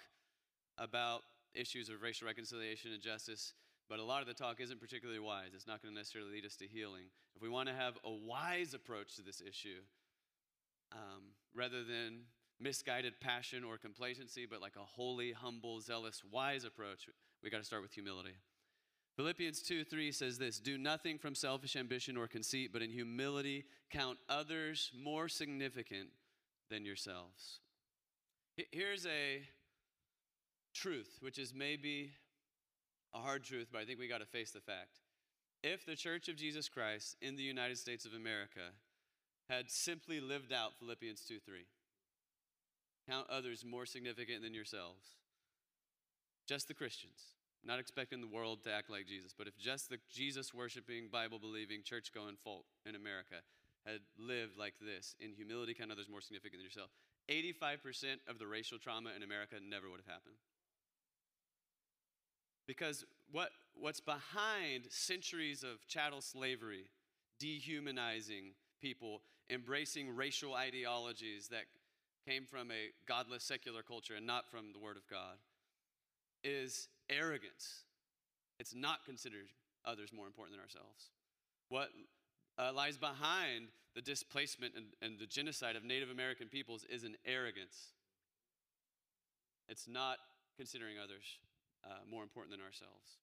about 0.77 1.23
issues 1.55 1.89
of 1.89 2.03
racial 2.03 2.27
reconciliation 2.27 2.93
and 2.93 3.03
justice, 3.03 3.55
but 3.89 3.99
a 3.99 4.05
lot 4.05 4.21
of 4.21 4.29
the 4.29 4.35
talk 4.35 4.61
isn't 4.61 4.81
particularly 4.81 5.21
wise. 5.21 5.51
It's 5.55 5.67
not 5.67 5.83
going 5.83 5.95
to 5.95 5.99
necessarily 5.99 6.33
lead 6.33 6.45
us 6.45 6.57
to 6.57 6.67
healing. 6.67 7.05
If 7.35 7.43
we 7.43 7.49
want 7.49 7.69
to 7.69 7.75
have 7.75 7.97
a 8.05 8.11
wise 8.11 8.75
approach 8.75 9.17
to 9.17 9.23
this 9.23 9.41
issue, 9.41 9.81
um, 10.93 11.33
rather 11.55 11.85
than 11.85 12.21
misguided 12.61 13.21
passion 13.21 13.65
or 13.65 13.79
complacency, 13.79 14.47
but 14.47 14.61
like 14.61 14.77
a 14.77 14.85
holy, 14.85 15.33
humble, 15.33 15.81
zealous, 15.81 16.23
wise 16.31 16.65
approach, 16.65 17.09
we 17.43 17.51
got 17.51 17.59
to 17.59 17.65
start 17.65 17.83
with 17.83 17.93
humility. 17.93 18.37
Philippians 19.17 19.63
2 19.63 19.85
3 19.85 20.13
says 20.13 20.39
this 20.39 20.61
Do 20.61 20.79
nothing 20.79 21.19
from 21.19 21.35
selfish 21.35 21.77
ambition 21.77 22.17
or 22.17 22.29
conceit, 22.29 22.73
but 22.73 22.83
in 22.83 22.91
humility 22.91 23.65
count 23.91 24.19
others 24.29 24.93
more 24.97 25.29
significant 25.29 26.11
than 26.71 26.85
yourselves. 26.85 27.61
Here's 28.71 29.07
a 29.07 29.43
truth, 30.79 31.19
which 31.21 31.39
is 31.39 31.53
maybe 31.55 32.13
a 33.15 33.19
hard 33.19 33.45
truth, 33.45 33.69
but 33.73 33.81
I 33.81 33.85
think 33.85 33.99
we 33.99 34.09
got 34.09 34.21
to 34.21 34.27
face 34.27 34.51
the 34.51 34.61
fact. 34.61 35.01
If 35.63 35.85
the 35.85 35.97
Church 35.97 36.29
of 36.29 36.37
Jesus 36.37 36.69
Christ 36.69 37.17
in 37.21 37.37
the 37.37 37.43
United 37.43 37.79
States 37.79 38.05
of 38.05 38.15
America 38.15 38.71
had 39.49 39.71
simply 39.71 40.21
lived 40.21 40.53
out 40.53 40.79
Philippians 40.79 41.25
2 41.27 41.39
3, 41.41 41.67
count 43.09 43.27
others 43.29 43.65
more 43.65 43.87
significant 43.87 44.43
than 44.43 44.55
yourselves, 44.55 45.17
just 46.47 46.69
the 46.69 46.75
Christians, 46.75 47.35
not 47.65 47.81
expecting 47.81 48.21
the 48.21 48.29
world 48.29 48.63
to 48.65 48.73
act 48.73 48.89
like 48.89 49.07
Jesus, 49.07 49.35
but 49.37 49.49
if 49.49 49.59
just 49.59 49.89
the 49.89 49.99
Jesus 50.13 50.55
worshiping, 50.55 51.09
Bible 51.11 51.39
believing, 51.39 51.83
church 51.83 52.13
going 52.15 52.37
folk 52.37 52.67
in 52.87 52.95
America 52.95 53.43
had 53.85 54.01
lived 54.19 54.57
like 54.57 54.75
this 54.81 55.17
in 55.19 55.33
humility, 55.33 55.75
count 55.75 55.91
others 55.91 56.09
more 56.09 56.21
significant 56.21 56.61
than 56.61 56.65
yourself, 56.65 56.91
85% 57.29 58.23
of 58.29 58.39
the 58.39 58.47
racial 58.47 58.79
trauma 58.79 59.11
in 59.17 59.23
America 59.23 59.57
never 59.61 59.91
would 59.91 60.01
have 60.01 60.15
happened. 60.15 60.37
Because 62.69 63.07
what, 63.33 63.49
what's 63.75 63.99
behind 63.99 64.85
centuries 64.91 65.65
of 65.65 65.89
chattel 65.89 66.21
slavery, 66.21 66.85
dehumanizing 67.41 68.53
people, 68.81 69.23
embracing 69.51 70.15
racial 70.15 70.55
ideologies 70.55 71.49
that 71.49 71.65
came 72.29 72.45
from 72.45 72.71
a 72.71 72.91
godless 73.09 73.43
secular 73.43 73.83
culture 73.83 74.15
and 74.15 74.27
not 74.27 74.51
from 74.51 74.73
the 74.75 74.79
Word 74.79 74.99
of 74.99 75.09
God, 75.09 75.39
is 76.45 76.89
arrogance. 77.09 77.85
It's 78.61 78.75
not 78.75 79.07
considered 79.07 79.49
others 79.87 80.13
more 80.13 80.27
important 80.27 80.59
than 80.59 80.63
ourselves. 80.63 81.11
What 81.71 81.89
uh, 82.59 82.73
lies 82.75 82.99
behind 82.99 83.69
the 83.95 84.03
displacement 84.03 84.75
and, 84.77 84.87
and 85.01 85.19
the 85.19 85.27
genocide 85.27 85.75
of 85.75 85.85
Native 85.85 86.11
American 86.11 86.49
peoples 86.49 86.85
is 86.91 87.05
an 87.05 87.17
arrogance. 87.25 87.95
It's 89.71 89.89
not 89.89 90.19
considering 90.59 90.97
others 91.03 91.39
uh, 91.89 91.93
more 92.11 92.23
important 92.23 92.53
than 92.53 92.65
ourselves. 92.65 93.19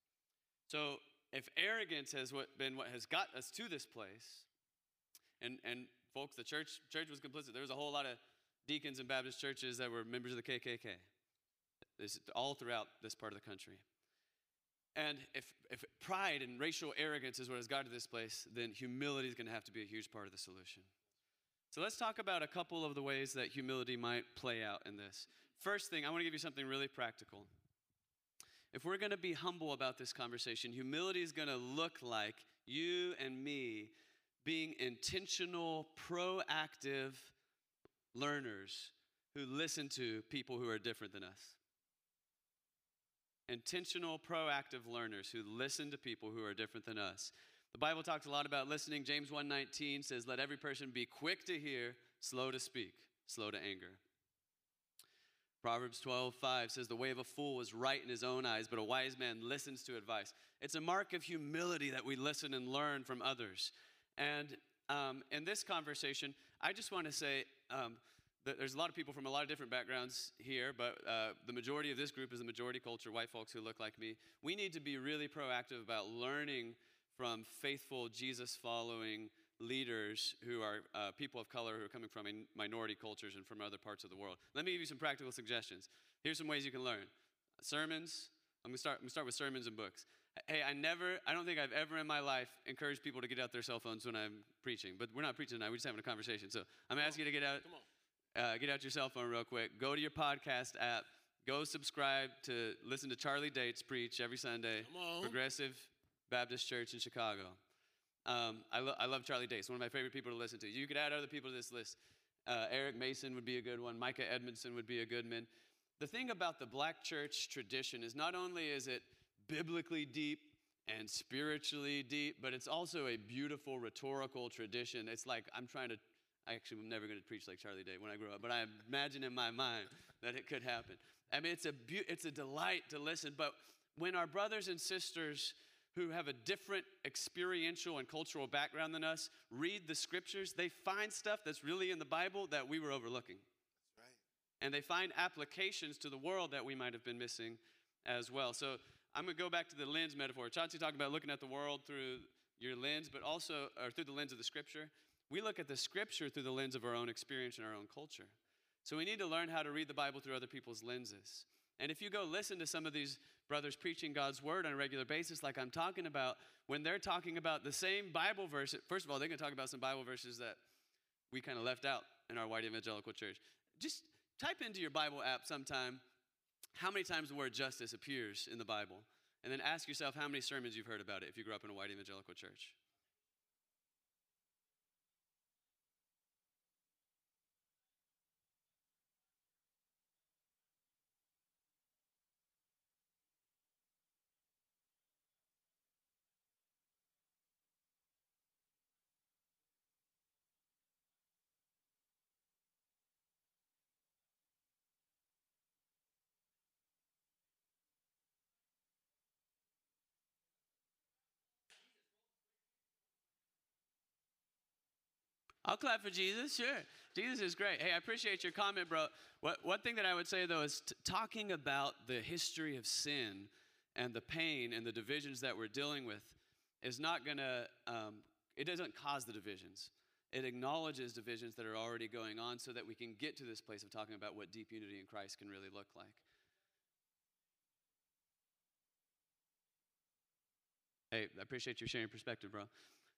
So, 0.68 0.98
if 1.32 1.50
arrogance 1.58 2.12
has 2.14 2.34
what, 2.34 2.58
been 2.58 2.76
what 2.76 2.88
has 2.88 3.06
got 3.06 3.28
us 3.38 3.52
to 3.52 3.68
this 3.68 3.86
place, 3.86 4.46
and, 5.42 5.58
and 5.64 5.86
folks, 6.14 6.36
the 6.36 6.44
church, 6.44 6.82
church 6.92 7.08
was 7.10 7.20
complicit. 7.20 7.54
There 7.54 7.62
was 7.62 7.72
a 7.72 7.76
whole 7.76 7.92
lot 7.92 8.06
of 8.06 8.18
deacons 8.68 9.00
in 9.00 9.08
Baptist 9.08 9.40
churches 9.40 9.78
that 9.78 9.92
were 9.92 10.04
members 10.04 10.32
of 10.32 10.38
the 10.38 10.44
KKK. 10.44 10.98
This, 12.00 12.20
all 12.36 12.56
throughout 12.56 12.88
this 13.02 13.16
part 13.16 13.34
of 13.34 13.40
the 13.42 13.48
country. 13.48 13.76
And 14.96 15.18
if, 15.34 15.44
if 15.70 15.84
pride 16.02 16.42
and 16.42 16.60
racial 16.60 16.94
arrogance 16.98 17.40
is 17.40 17.50
what 17.50 17.58
has 17.58 17.68
got 17.68 17.86
to 17.86 17.92
this 17.92 18.08
place, 18.08 18.48
then 18.54 18.72
humility 18.74 19.28
is 19.28 19.36
going 19.36 19.48
to 19.48 19.54
have 19.54 19.66
to 19.66 19.72
be 19.72 19.82
a 19.82 19.86
huge 19.86 20.12
part 20.12 20.26
of 20.26 20.32
the 20.32 20.38
solution. 20.38 20.84
So 21.70 21.82
let's 21.82 21.98
talk 21.98 22.20
about 22.20 22.44
a 22.44 22.48
couple 22.48 22.86
of 22.86 22.96
the 22.96 23.02
ways 23.02 23.34
that 23.34 23.48
humility 23.48 23.98
might 23.98 24.24
play 24.36 24.64
out 24.64 24.84
in 24.86 24.96
this. 24.96 25.28
First 25.62 25.90
thing, 25.90 26.06
I 26.06 26.10
want 26.10 26.22
to 26.22 26.24
give 26.24 26.34
you 26.34 26.40
something 26.40 26.66
really 26.66 26.88
practical. 26.88 27.46
If 28.76 28.84
we're 28.84 28.98
going 28.98 29.12
to 29.12 29.18
be 29.18 29.32
humble 29.32 29.72
about 29.72 29.98
this 29.98 30.12
conversation, 30.12 30.74
humility 30.74 31.24
is 31.24 31.32
going 31.32 31.48
to 31.48 31.56
look 31.56 32.00
like 32.02 32.36
you 32.68 33.14
and 33.24 33.42
me 33.42 33.92
being 34.44 34.76
intentional, 34.80 35.88
proactive 36.10 37.14
learners 38.14 38.90
who 39.34 39.46
listen 39.46 39.88
to 39.96 40.24
people 40.30 40.60
who 40.60 40.68
are 40.68 40.78
different 40.78 41.14
than 41.14 41.24
us. 41.24 41.56
Intentional, 43.48 44.20
proactive 44.20 44.86
learners 44.86 45.30
who 45.32 45.42
listen 45.46 45.90
to 45.92 45.98
people 45.98 46.32
who 46.32 46.44
are 46.44 46.54
different 46.54 46.86
than 46.86 46.98
us. 46.98 47.32
The 47.72 47.80
Bible 47.80 48.04
talks 48.04 48.26
a 48.26 48.30
lot 48.30 48.46
about 48.46 48.68
listening. 48.68 49.06
James 49.06 49.32
1:19 49.32 50.04
says, 50.04 50.28
"Let 50.28 50.42
every 50.42 50.58
person 50.58 50.92
be 50.92 51.06
quick 51.06 51.46
to 51.46 51.58
hear, 51.58 51.96
slow 52.20 52.52
to 52.52 52.60
speak, 52.60 52.96
slow 53.26 53.52
to 53.52 53.58
anger." 53.58 54.00
Proverbs 55.66 56.00
12, 56.00 56.36
5 56.36 56.70
says, 56.70 56.88
The 56.88 56.96
way 56.96 57.10
of 57.10 57.18
a 57.18 57.24
fool 57.24 57.60
is 57.60 57.74
right 57.74 58.00
in 58.00 58.08
his 58.08 58.24
own 58.24 58.46
eyes, 58.46 58.68
but 58.68 58.78
a 58.78 58.84
wise 58.84 59.18
man 59.18 59.38
listens 59.42 59.82
to 59.86 59.98
advice. 59.98 60.32
It's 60.62 60.76
a 60.76 60.80
mark 60.80 61.14
of 61.14 61.24
humility 61.24 61.90
that 61.90 62.06
we 62.06 62.16
listen 62.16 62.54
and 62.54 62.68
learn 62.68 63.04
from 63.04 63.24
others. 63.24 63.72
And 64.16 64.56
um, 64.90 65.24
in 65.32 65.44
this 65.44 65.64
conversation, 65.64 66.36
I 66.62 66.72
just 66.72 66.92
want 66.92 67.08
to 67.08 67.12
say 67.12 67.46
um, 67.72 67.98
that 68.46 68.60
there's 68.60 68.76
a 68.76 68.78
lot 68.78 68.90
of 68.90 68.96
people 68.96 69.12
from 69.12 69.26
a 69.26 69.30
lot 69.32 69.42
of 69.42 69.50
different 69.50 69.72
backgrounds 69.72 70.34
here, 70.38 70.72
but 70.72 71.00
uh, 71.10 71.30
the 71.48 71.54
majority 71.54 71.90
of 71.90 71.98
this 71.98 72.12
group 72.12 72.32
is 72.32 72.38
the 72.38 72.46
majority 72.46 72.80
culture, 72.80 73.12
white 73.12 73.32
folks 73.32 73.52
who 73.52 73.60
look 73.60 73.80
like 73.80 74.00
me. 74.00 74.18
We 74.44 74.56
need 74.56 74.72
to 74.74 74.80
be 74.80 75.00
really 75.00 75.28
proactive 75.28 75.82
about 75.84 76.10
learning 76.10 76.76
from 77.18 77.44
faithful, 77.64 78.08
Jesus 78.10 78.56
following 78.62 79.30
leaders 79.60 80.36
who 80.46 80.62
are 80.62 80.80
uh, 80.94 81.12
people 81.18 81.40
of 81.40 81.50
color 81.50 81.74
who 81.80 81.86
are 81.86 81.90
coming 81.90 82.10
from 82.10 82.26
minority 82.56 82.96
cultures 83.00 83.36
and 83.36 83.46
from 83.46 83.62
other 83.62 83.78
parts 83.78 84.04
of 84.04 84.10
the 84.10 84.18
world. 84.18 84.38
Let 84.54 84.66
me 84.66 84.72
give 84.72 84.82
you 84.82 84.88
some 84.88 84.98
practical 84.98 85.32
suggestions. 85.32 85.90
Here's 86.24 86.38
some 86.38 86.48
ways 86.48 86.66
you 86.66 86.72
can 86.72 86.84
learn 86.84 87.08
sermons. 87.62 88.30
I'm 88.64 88.72
gonna 88.72 88.78
start. 88.78 88.98
I'm 88.98 89.04
gonna 89.04 89.12
start 89.12 89.26
with 89.26 89.36
sermons 89.36 89.68
and 89.68 89.78
books. 89.78 90.06
Hey, 90.48 90.62
I 90.68 90.74
never, 90.74 91.18
I 91.26 91.34
don't 91.34 91.46
think 91.46 91.60
I've 91.60 91.72
ever 91.72 91.98
in 91.98 92.08
my 92.08 92.20
life 92.20 92.50
encouraged 92.66 93.04
people 93.04 93.22
to 93.22 93.28
get 93.28 93.40
out 93.40 93.54
their 93.54 93.62
cell 93.62 93.80
phones 93.80 94.06
when 94.06 94.16
I'm 94.16 94.44
preaching. 94.64 94.94
But 95.00 95.10
we're 95.16 95.22
not 95.22 95.38
preaching 95.38 95.58
tonight. 95.58 95.70
We're 95.70 95.78
just 95.78 95.86
having 95.86 96.00
a 96.00 96.04
conversation. 96.04 96.52
So 96.52 96.62
I'm 96.90 97.00
asking 97.00 97.26
you 97.26 97.32
to 97.32 97.40
get 97.40 97.48
out, 97.48 97.62
uh, 98.36 98.58
get 98.58 98.70
out 98.70 98.84
your 98.84 98.92
cell 98.92 99.08
phone 99.08 99.30
real 99.30 99.46
quick. 99.46 99.80
Go 99.80 99.96
to 99.96 100.02
your 100.02 100.12
podcast 100.12 100.74
app. 100.80 101.06
Go 101.48 101.64
subscribe 101.64 102.32
to 102.44 102.74
listen 102.86 103.10
to 103.12 103.16
Charlie 103.16 103.50
Dates 103.50 103.82
preach 103.82 104.20
every 104.20 104.38
Sunday. 104.38 104.82
Progressive 105.22 105.78
Baptist 106.32 106.68
Church 106.68 106.94
in 106.94 107.00
Chicago. 107.00 107.44
Um, 108.26 108.58
I, 108.72 108.80
lo- 108.80 108.96
I 109.00 109.06
love 109.06 109.24
Charlie 109.24 109.48
Dates, 109.48 109.70
one 109.70 109.76
of 109.76 109.82
my 109.82 109.90
favorite 109.90 110.14
people 110.14 110.32
to 110.32 110.38
listen 110.38 110.60
to. 110.60 110.68
You 110.68 110.88
could 110.88 110.98
add 110.98 111.14
other 111.14 111.28
people 111.28 111.52
to 111.52 111.56
this 111.56 111.72
list. 111.72 111.98
Uh, 112.48 112.66
Eric 112.72 112.98
Mason 112.98 113.36
would 113.36 113.46
be 113.46 113.58
a 113.58 113.62
good 113.62 113.80
one. 113.80 114.00
Mika 114.00 114.32
Edmondson 114.32 114.76
would 114.76 114.88
be 114.88 115.02
a 115.02 115.06
good 115.06 115.26
man. 115.26 115.48
The 116.00 116.08
thing 116.08 116.30
about 116.30 116.60
the 116.60 116.66
black 116.66 117.04
church 117.04 117.50
tradition 117.50 118.04
is 118.04 118.16
not 118.16 118.36
only 118.36 118.68
is 118.68 118.88
it 118.88 119.02
biblically 119.48 120.06
deep 120.06 120.40
and 120.88 121.10
spiritually 121.10 122.04
deep, 122.04 122.38
but 122.42 122.54
it's 122.54 122.68
also 122.68 123.08
a 123.08 123.18
beautiful 123.18 123.80
rhetorical 123.80 124.50
tradition. 124.50 125.08
It's 125.08 125.26
like 125.26 125.46
I'm 125.56 125.68
trying 125.68 125.90
to, 125.90 125.98
I 126.48 126.54
actually 126.54 126.80
am 126.80 126.90
never 126.90 127.08
going 127.08 127.20
to 127.20 127.26
preach 127.26 127.48
like 127.48 127.60
Charlie 127.60 127.84
Day 127.84 127.96
when 128.00 128.12
I 128.12 128.18
grow 128.18 128.34
up, 128.34 128.42
but 128.42 128.52
I 128.52 128.66
imagine 128.88 129.24
in 129.24 129.34
my 129.34 129.52
mind 129.52 129.86
that 130.22 130.36
it 130.36 130.48
could 130.48 130.64
happen. 130.64 130.96
I 131.34 131.40
mean, 131.40 131.52
it's 131.52 131.66
a, 131.66 131.74
it's 131.90 132.26
a 132.26 132.32
delight 132.32 132.84
to 132.90 133.00
listen, 133.00 133.34
but 133.36 133.54
when 133.98 134.16
our 134.16 134.28
brothers 134.28 134.68
and 134.68 134.80
sisters 134.80 135.54
who 135.96 136.10
have 136.10 136.28
a 136.28 136.34
different 136.34 136.84
experiential 137.06 137.98
and 138.00 138.08
cultural 138.08 138.48
background 138.48 138.94
than 138.94 139.04
us 139.04 139.30
read 139.50 139.88
the 139.88 139.96
scriptures, 139.96 140.54
they 140.54 140.70
find 140.70 141.12
stuff 141.12 141.40
that's 141.46 141.64
really 141.64 141.92
in 141.92 142.00
the 142.00 142.06
Bible 142.06 142.48
that 142.48 142.68
we 142.68 142.80
were 142.80 142.92
overlooking. 142.92 143.38
That's 143.38 143.98
right. 143.98 144.66
And 144.66 144.74
they 144.74 144.82
find 144.82 145.12
applications 145.18 145.98
to 146.00 146.10
the 146.10 146.18
world 146.18 146.52
that 146.52 146.66
we 146.66 146.76
might 146.76 146.94
have 146.94 147.04
been 147.04 147.18
missing 147.18 147.58
as 148.06 148.30
well. 148.30 148.54
So 148.54 148.76
I'm 149.16 149.24
going 149.24 149.36
to 149.38 149.42
go 149.42 149.50
back 149.50 149.70
to 149.70 149.76
the 149.76 149.86
lens 149.86 150.16
metaphor. 150.16 150.50
Chauncey 150.50 150.78
talked 150.78 150.96
about 150.96 151.12
looking 151.12 151.30
at 151.30 151.40
the 151.40 151.48
world 151.48 151.82
through 151.88 152.18
your 152.60 152.76
lens, 152.76 153.10
but 153.12 153.22
also 153.22 153.70
or 153.84 153.90
through 153.92 154.06
the 154.06 154.12
lens 154.12 154.32
of 154.32 154.38
the 154.38 154.44
scripture. 154.44 154.90
We 155.30 155.42
look 155.42 155.60
at 155.60 155.68
the 155.68 155.78
scripture 155.78 156.30
through 156.30 156.44
the 156.44 156.52
lens 156.52 156.76
of 156.76 156.84
our 156.84 156.94
own 156.94 157.10
experience 157.10 157.58
and 157.58 157.66
our 157.66 157.74
own 157.74 157.88
culture. 157.94 158.28
So 158.84 158.98
we 158.98 159.06
need 159.06 159.20
to 159.20 159.28
learn 159.28 159.50
how 159.50 159.64
to 159.64 159.72
read 159.72 159.88
the 159.88 159.94
Bible 159.94 160.20
through 160.20 160.36
other 160.36 160.48
people's 160.48 160.84
lenses. 160.84 161.46
And 161.80 161.92
if 161.92 162.02
you 162.02 162.10
go 162.10 162.24
listen 162.24 162.60
to 162.60 162.68
some 162.68 162.86
of 162.86 162.94
these 162.94 163.18
brothers 163.48 163.76
preaching 163.76 164.14
God's 164.14 164.42
word 164.42 164.66
on 164.66 164.74
a 164.74 164.76
regular 164.76 165.06
basis, 165.06 165.44
like 165.44 165.58
I'm 165.58 165.70
talking 165.70 166.06
about, 166.06 166.38
when 166.68 166.84
they're 166.84 167.00
talking 167.00 167.38
about 167.38 167.64
the 167.64 167.72
same 167.72 168.12
Bible 168.12 168.48
verse, 168.48 168.76
first 168.88 169.06
of 169.06 169.12
all, 169.12 169.20
they're 169.20 169.28
going 169.28 169.38
to 169.38 169.44
talk 169.44 169.54
about 169.54 169.70
some 169.70 169.80
Bible 169.80 170.04
verses 170.04 170.38
that 170.40 170.56
we 171.32 171.42
kind 171.42 171.58
of 171.58 171.64
left 171.64 171.86
out 171.86 172.04
in 172.30 172.38
our 172.38 172.48
white 172.48 172.66
evangelical 172.66 173.14
church. 173.14 173.38
Just 173.80 174.04
type 174.40 174.62
into 174.66 174.82
your 174.82 174.90
Bible 174.90 175.22
app 175.24 175.46
sometime 175.46 176.00
how 176.74 176.92
many 176.92 177.04
times 177.04 177.30
the 177.30 177.36
word 177.36 177.54
justice 177.54 177.94
appears 177.94 178.50
in 178.52 178.58
the 178.58 178.66
Bible, 178.66 178.98
and 179.44 179.52
then 179.52 179.62
ask 179.62 179.88
yourself 179.88 180.16
how 180.16 180.28
many 180.28 180.42
sermons 180.42 180.76
you've 180.76 180.88
heard 180.88 181.02
about 181.02 181.24
it 181.24 181.30
if 181.30 181.38
you 181.38 181.44
grew 181.44 181.54
up 181.54 181.64
in 181.64 181.70
a 181.70 181.74
white 181.74 181.92
evangelical 181.92 182.34
church. 182.34 182.74
I'll 215.66 215.78
clap 215.78 216.04
for 216.04 216.12
Jesus, 216.12 216.56
sure. 216.56 216.84
Jesus 217.16 217.40
is 217.42 217.56
great. 217.56 217.82
Hey, 217.82 217.92
I 217.94 217.98
appreciate 217.98 218.44
your 218.44 218.52
comment, 218.52 218.88
bro. 218.88 219.08
What, 219.42 219.58
one 219.64 219.80
thing 219.80 219.96
that 219.96 220.06
I 220.06 220.14
would 220.14 220.28
say, 220.28 220.46
though, 220.46 220.62
is 220.62 220.82
t- 220.82 220.96
talking 221.04 221.52
about 221.52 221.94
the 222.08 222.22
history 222.22 222.78
of 222.78 222.86
sin 222.86 223.48
and 223.96 224.14
the 224.14 224.22
pain 224.22 224.74
and 224.74 224.86
the 224.86 224.92
divisions 224.92 225.42
that 225.42 225.58
we're 225.58 225.68
dealing 225.68 226.06
with 226.06 226.22
is 226.84 227.00
not 227.00 227.26
going 227.26 227.38
to, 227.38 227.66
um, 227.88 228.16
it 228.56 228.66
doesn't 228.66 228.94
cause 228.96 229.26
the 229.26 229.34
divisions. 229.34 229.90
It 230.32 230.46
acknowledges 230.46 231.14
divisions 231.14 231.56
that 231.56 231.66
are 231.66 231.78
already 231.78 232.08
going 232.08 232.38
on 232.38 232.60
so 232.60 232.72
that 232.74 232.86
we 232.86 232.94
can 232.94 233.16
get 233.18 233.38
to 233.38 233.44
this 233.44 233.62
place 233.62 233.82
of 233.82 233.90
talking 233.90 234.16
about 234.16 234.36
what 234.36 234.52
deep 234.52 234.68
unity 234.72 235.00
in 235.00 235.06
Christ 235.06 235.40
can 235.40 235.48
really 235.48 235.70
look 235.74 235.88
like. 235.96 236.14
Hey, 241.10 241.28
I 241.40 241.42
appreciate 241.42 241.82
you 241.82 241.88
sharing 241.88 242.10
perspective, 242.10 242.52
bro. 242.52 242.64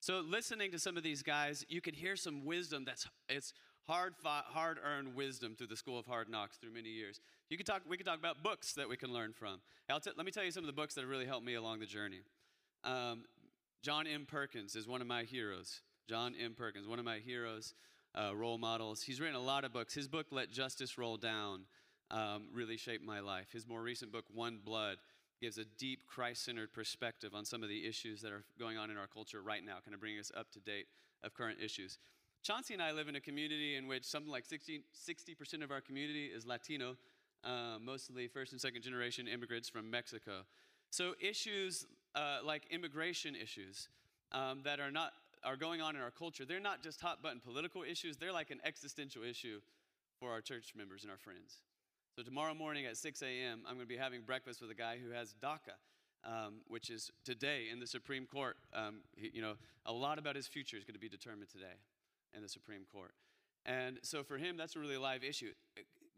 So 0.00 0.20
listening 0.20 0.70
to 0.72 0.78
some 0.78 0.96
of 0.96 1.02
these 1.02 1.22
guys, 1.22 1.64
you 1.68 1.80
can 1.80 1.94
hear 1.94 2.16
some 2.16 2.44
wisdom 2.44 2.84
that's 2.84 3.06
it's 3.28 3.52
hard 3.86 4.14
fought, 4.16 4.44
hard 4.46 4.78
earned 4.84 5.14
wisdom 5.14 5.54
through 5.56 5.66
the 5.66 5.76
school 5.76 5.98
of 5.98 6.06
hard 6.06 6.28
knocks 6.28 6.56
through 6.56 6.72
many 6.72 6.90
years. 6.90 7.20
You 7.50 7.56
could 7.56 7.66
talk 7.66 7.82
we 7.88 7.96
could 7.96 8.06
talk 8.06 8.18
about 8.18 8.42
books 8.42 8.74
that 8.74 8.88
we 8.88 8.96
can 8.96 9.12
learn 9.12 9.32
from. 9.32 9.60
T- 9.88 10.10
let 10.16 10.24
me 10.24 10.30
tell 10.30 10.44
you 10.44 10.50
some 10.50 10.62
of 10.62 10.66
the 10.66 10.72
books 10.72 10.94
that 10.94 11.00
have 11.00 11.10
really 11.10 11.26
helped 11.26 11.44
me 11.44 11.54
along 11.54 11.80
the 11.80 11.86
journey. 11.86 12.20
Um, 12.84 13.24
John 13.82 14.06
M. 14.06 14.26
Perkins 14.26 14.76
is 14.76 14.86
one 14.86 15.00
of 15.00 15.06
my 15.06 15.24
heroes. 15.24 15.80
John 16.08 16.34
M. 16.40 16.54
Perkins, 16.54 16.86
one 16.86 16.98
of 16.98 17.04
my 17.04 17.18
heroes, 17.18 17.74
uh, 18.14 18.34
role 18.34 18.58
models. 18.58 19.02
He's 19.02 19.20
written 19.20 19.36
a 19.36 19.42
lot 19.42 19.64
of 19.64 19.72
books. 19.72 19.94
His 19.94 20.08
book, 20.08 20.26
Let 20.30 20.50
Justice 20.50 20.96
Roll 20.96 21.16
Down, 21.16 21.62
um, 22.10 22.48
really 22.52 22.76
shaped 22.76 23.04
my 23.04 23.20
life. 23.20 23.48
His 23.52 23.66
more 23.66 23.82
recent 23.82 24.10
book, 24.10 24.24
One 24.32 24.58
Blood, 24.64 24.96
gives 25.40 25.58
a 25.58 25.64
deep 25.78 26.06
Christ 26.06 26.44
centered 26.44 26.72
perspective 26.72 27.34
on 27.34 27.44
some 27.44 27.62
of 27.62 27.68
the 27.68 27.86
issues 27.86 28.22
that 28.22 28.32
are 28.32 28.44
going 28.58 28.76
on 28.76 28.90
in 28.90 28.96
our 28.96 29.06
culture 29.06 29.40
right 29.40 29.64
now, 29.64 29.76
kind 29.84 29.94
of 29.94 30.00
bringing 30.00 30.18
us 30.18 30.32
up 30.36 30.50
to 30.52 30.60
date 30.60 30.86
of 31.22 31.34
current 31.34 31.58
issues. 31.62 31.98
Chauncey 32.42 32.74
and 32.74 32.82
I 32.82 32.92
live 32.92 33.08
in 33.08 33.16
a 33.16 33.20
community 33.20 33.76
in 33.76 33.88
which 33.88 34.04
something 34.04 34.30
like 34.30 34.46
60, 34.46 34.82
60% 35.08 35.62
of 35.62 35.70
our 35.70 35.80
community 35.80 36.26
is 36.26 36.46
Latino, 36.46 36.96
uh, 37.44 37.78
mostly 37.80 38.28
first 38.28 38.52
and 38.52 38.60
second 38.60 38.82
generation 38.82 39.28
immigrants 39.28 39.68
from 39.68 39.90
Mexico. 39.90 40.42
So 40.90 41.14
issues 41.20 41.86
uh, 42.14 42.38
like 42.44 42.62
immigration 42.70 43.34
issues 43.36 43.88
um, 44.32 44.60
that 44.64 44.80
are 44.80 44.90
not 44.90 45.12
are 45.44 45.56
going 45.56 45.80
on 45.80 45.94
in 45.94 46.02
our 46.02 46.10
culture, 46.10 46.44
they're 46.44 46.58
not 46.58 46.82
just 46.82 47.00
hot 47.00 47.22
button 47.22 47.40
political 47.40 47.84
issues, 47.84 48.16
they're 48.16 48.32
like 48.32 48.50
an 48.50 48.60
existential 48.64 49.22
issue 49.22 49.60
for 50.18 50.32
our 50.32 50.40
church 50.40 50.72
members 50.76 51.02
and 51.02 51.12
our 51.12 51.18
friends. 51.18 51.58
So 52.18 52.24
tomorrow 52.24 52.52
morning 52.52 52.84
at 52.84 52.96
6 52.96 53.22
a.m., 53.22 53.60
I'm 53.64 53.76
going 53.76 53.86
to 53.86 53.88
be 53.88 53.96
having 53.96 54.22
breakfast 54.22 54.60
with 54.60 54.72
a 54.72 54.74
guy 54.74 54.98
who 55.00 55.12
has 55.12 55.36
DACA, 55.40 55.76
um, 56.24 56.54
which 56.66 56.90
is 56.90 57.12
today 57.24 57.66
in 57.70 57.78
the 57.78 57.86
Supreme 57.86 58.26
Court. 58.26 58.56
Um, 58.74 59.02
he, 59.14 59.30
you 59.34 59.40
know, 59.40 59.52
a 59.86 59.92
lot 59.92 60.18
about 60.18 60.34
his 60.34 60.48
future 60.48 60.76
is 60.76 60.82
going 60.82 60.94
to 60.94 60.98
be 60.98 61.08
determined 61.08 61.48
today 61.48 61.78
in 62.34 62.42
the 62.42 62.48
Supreme 62.48 62.82
Court. 62.92 63.12
And 63.66 64.00
so 64.02 64.24
for 64.24 64.36
him, 64.36 64.56
that's 64.56 64.74
a 64.74 64.80
really 64.80 64.96
live 64.96 65.22
issue. 65.22 65.52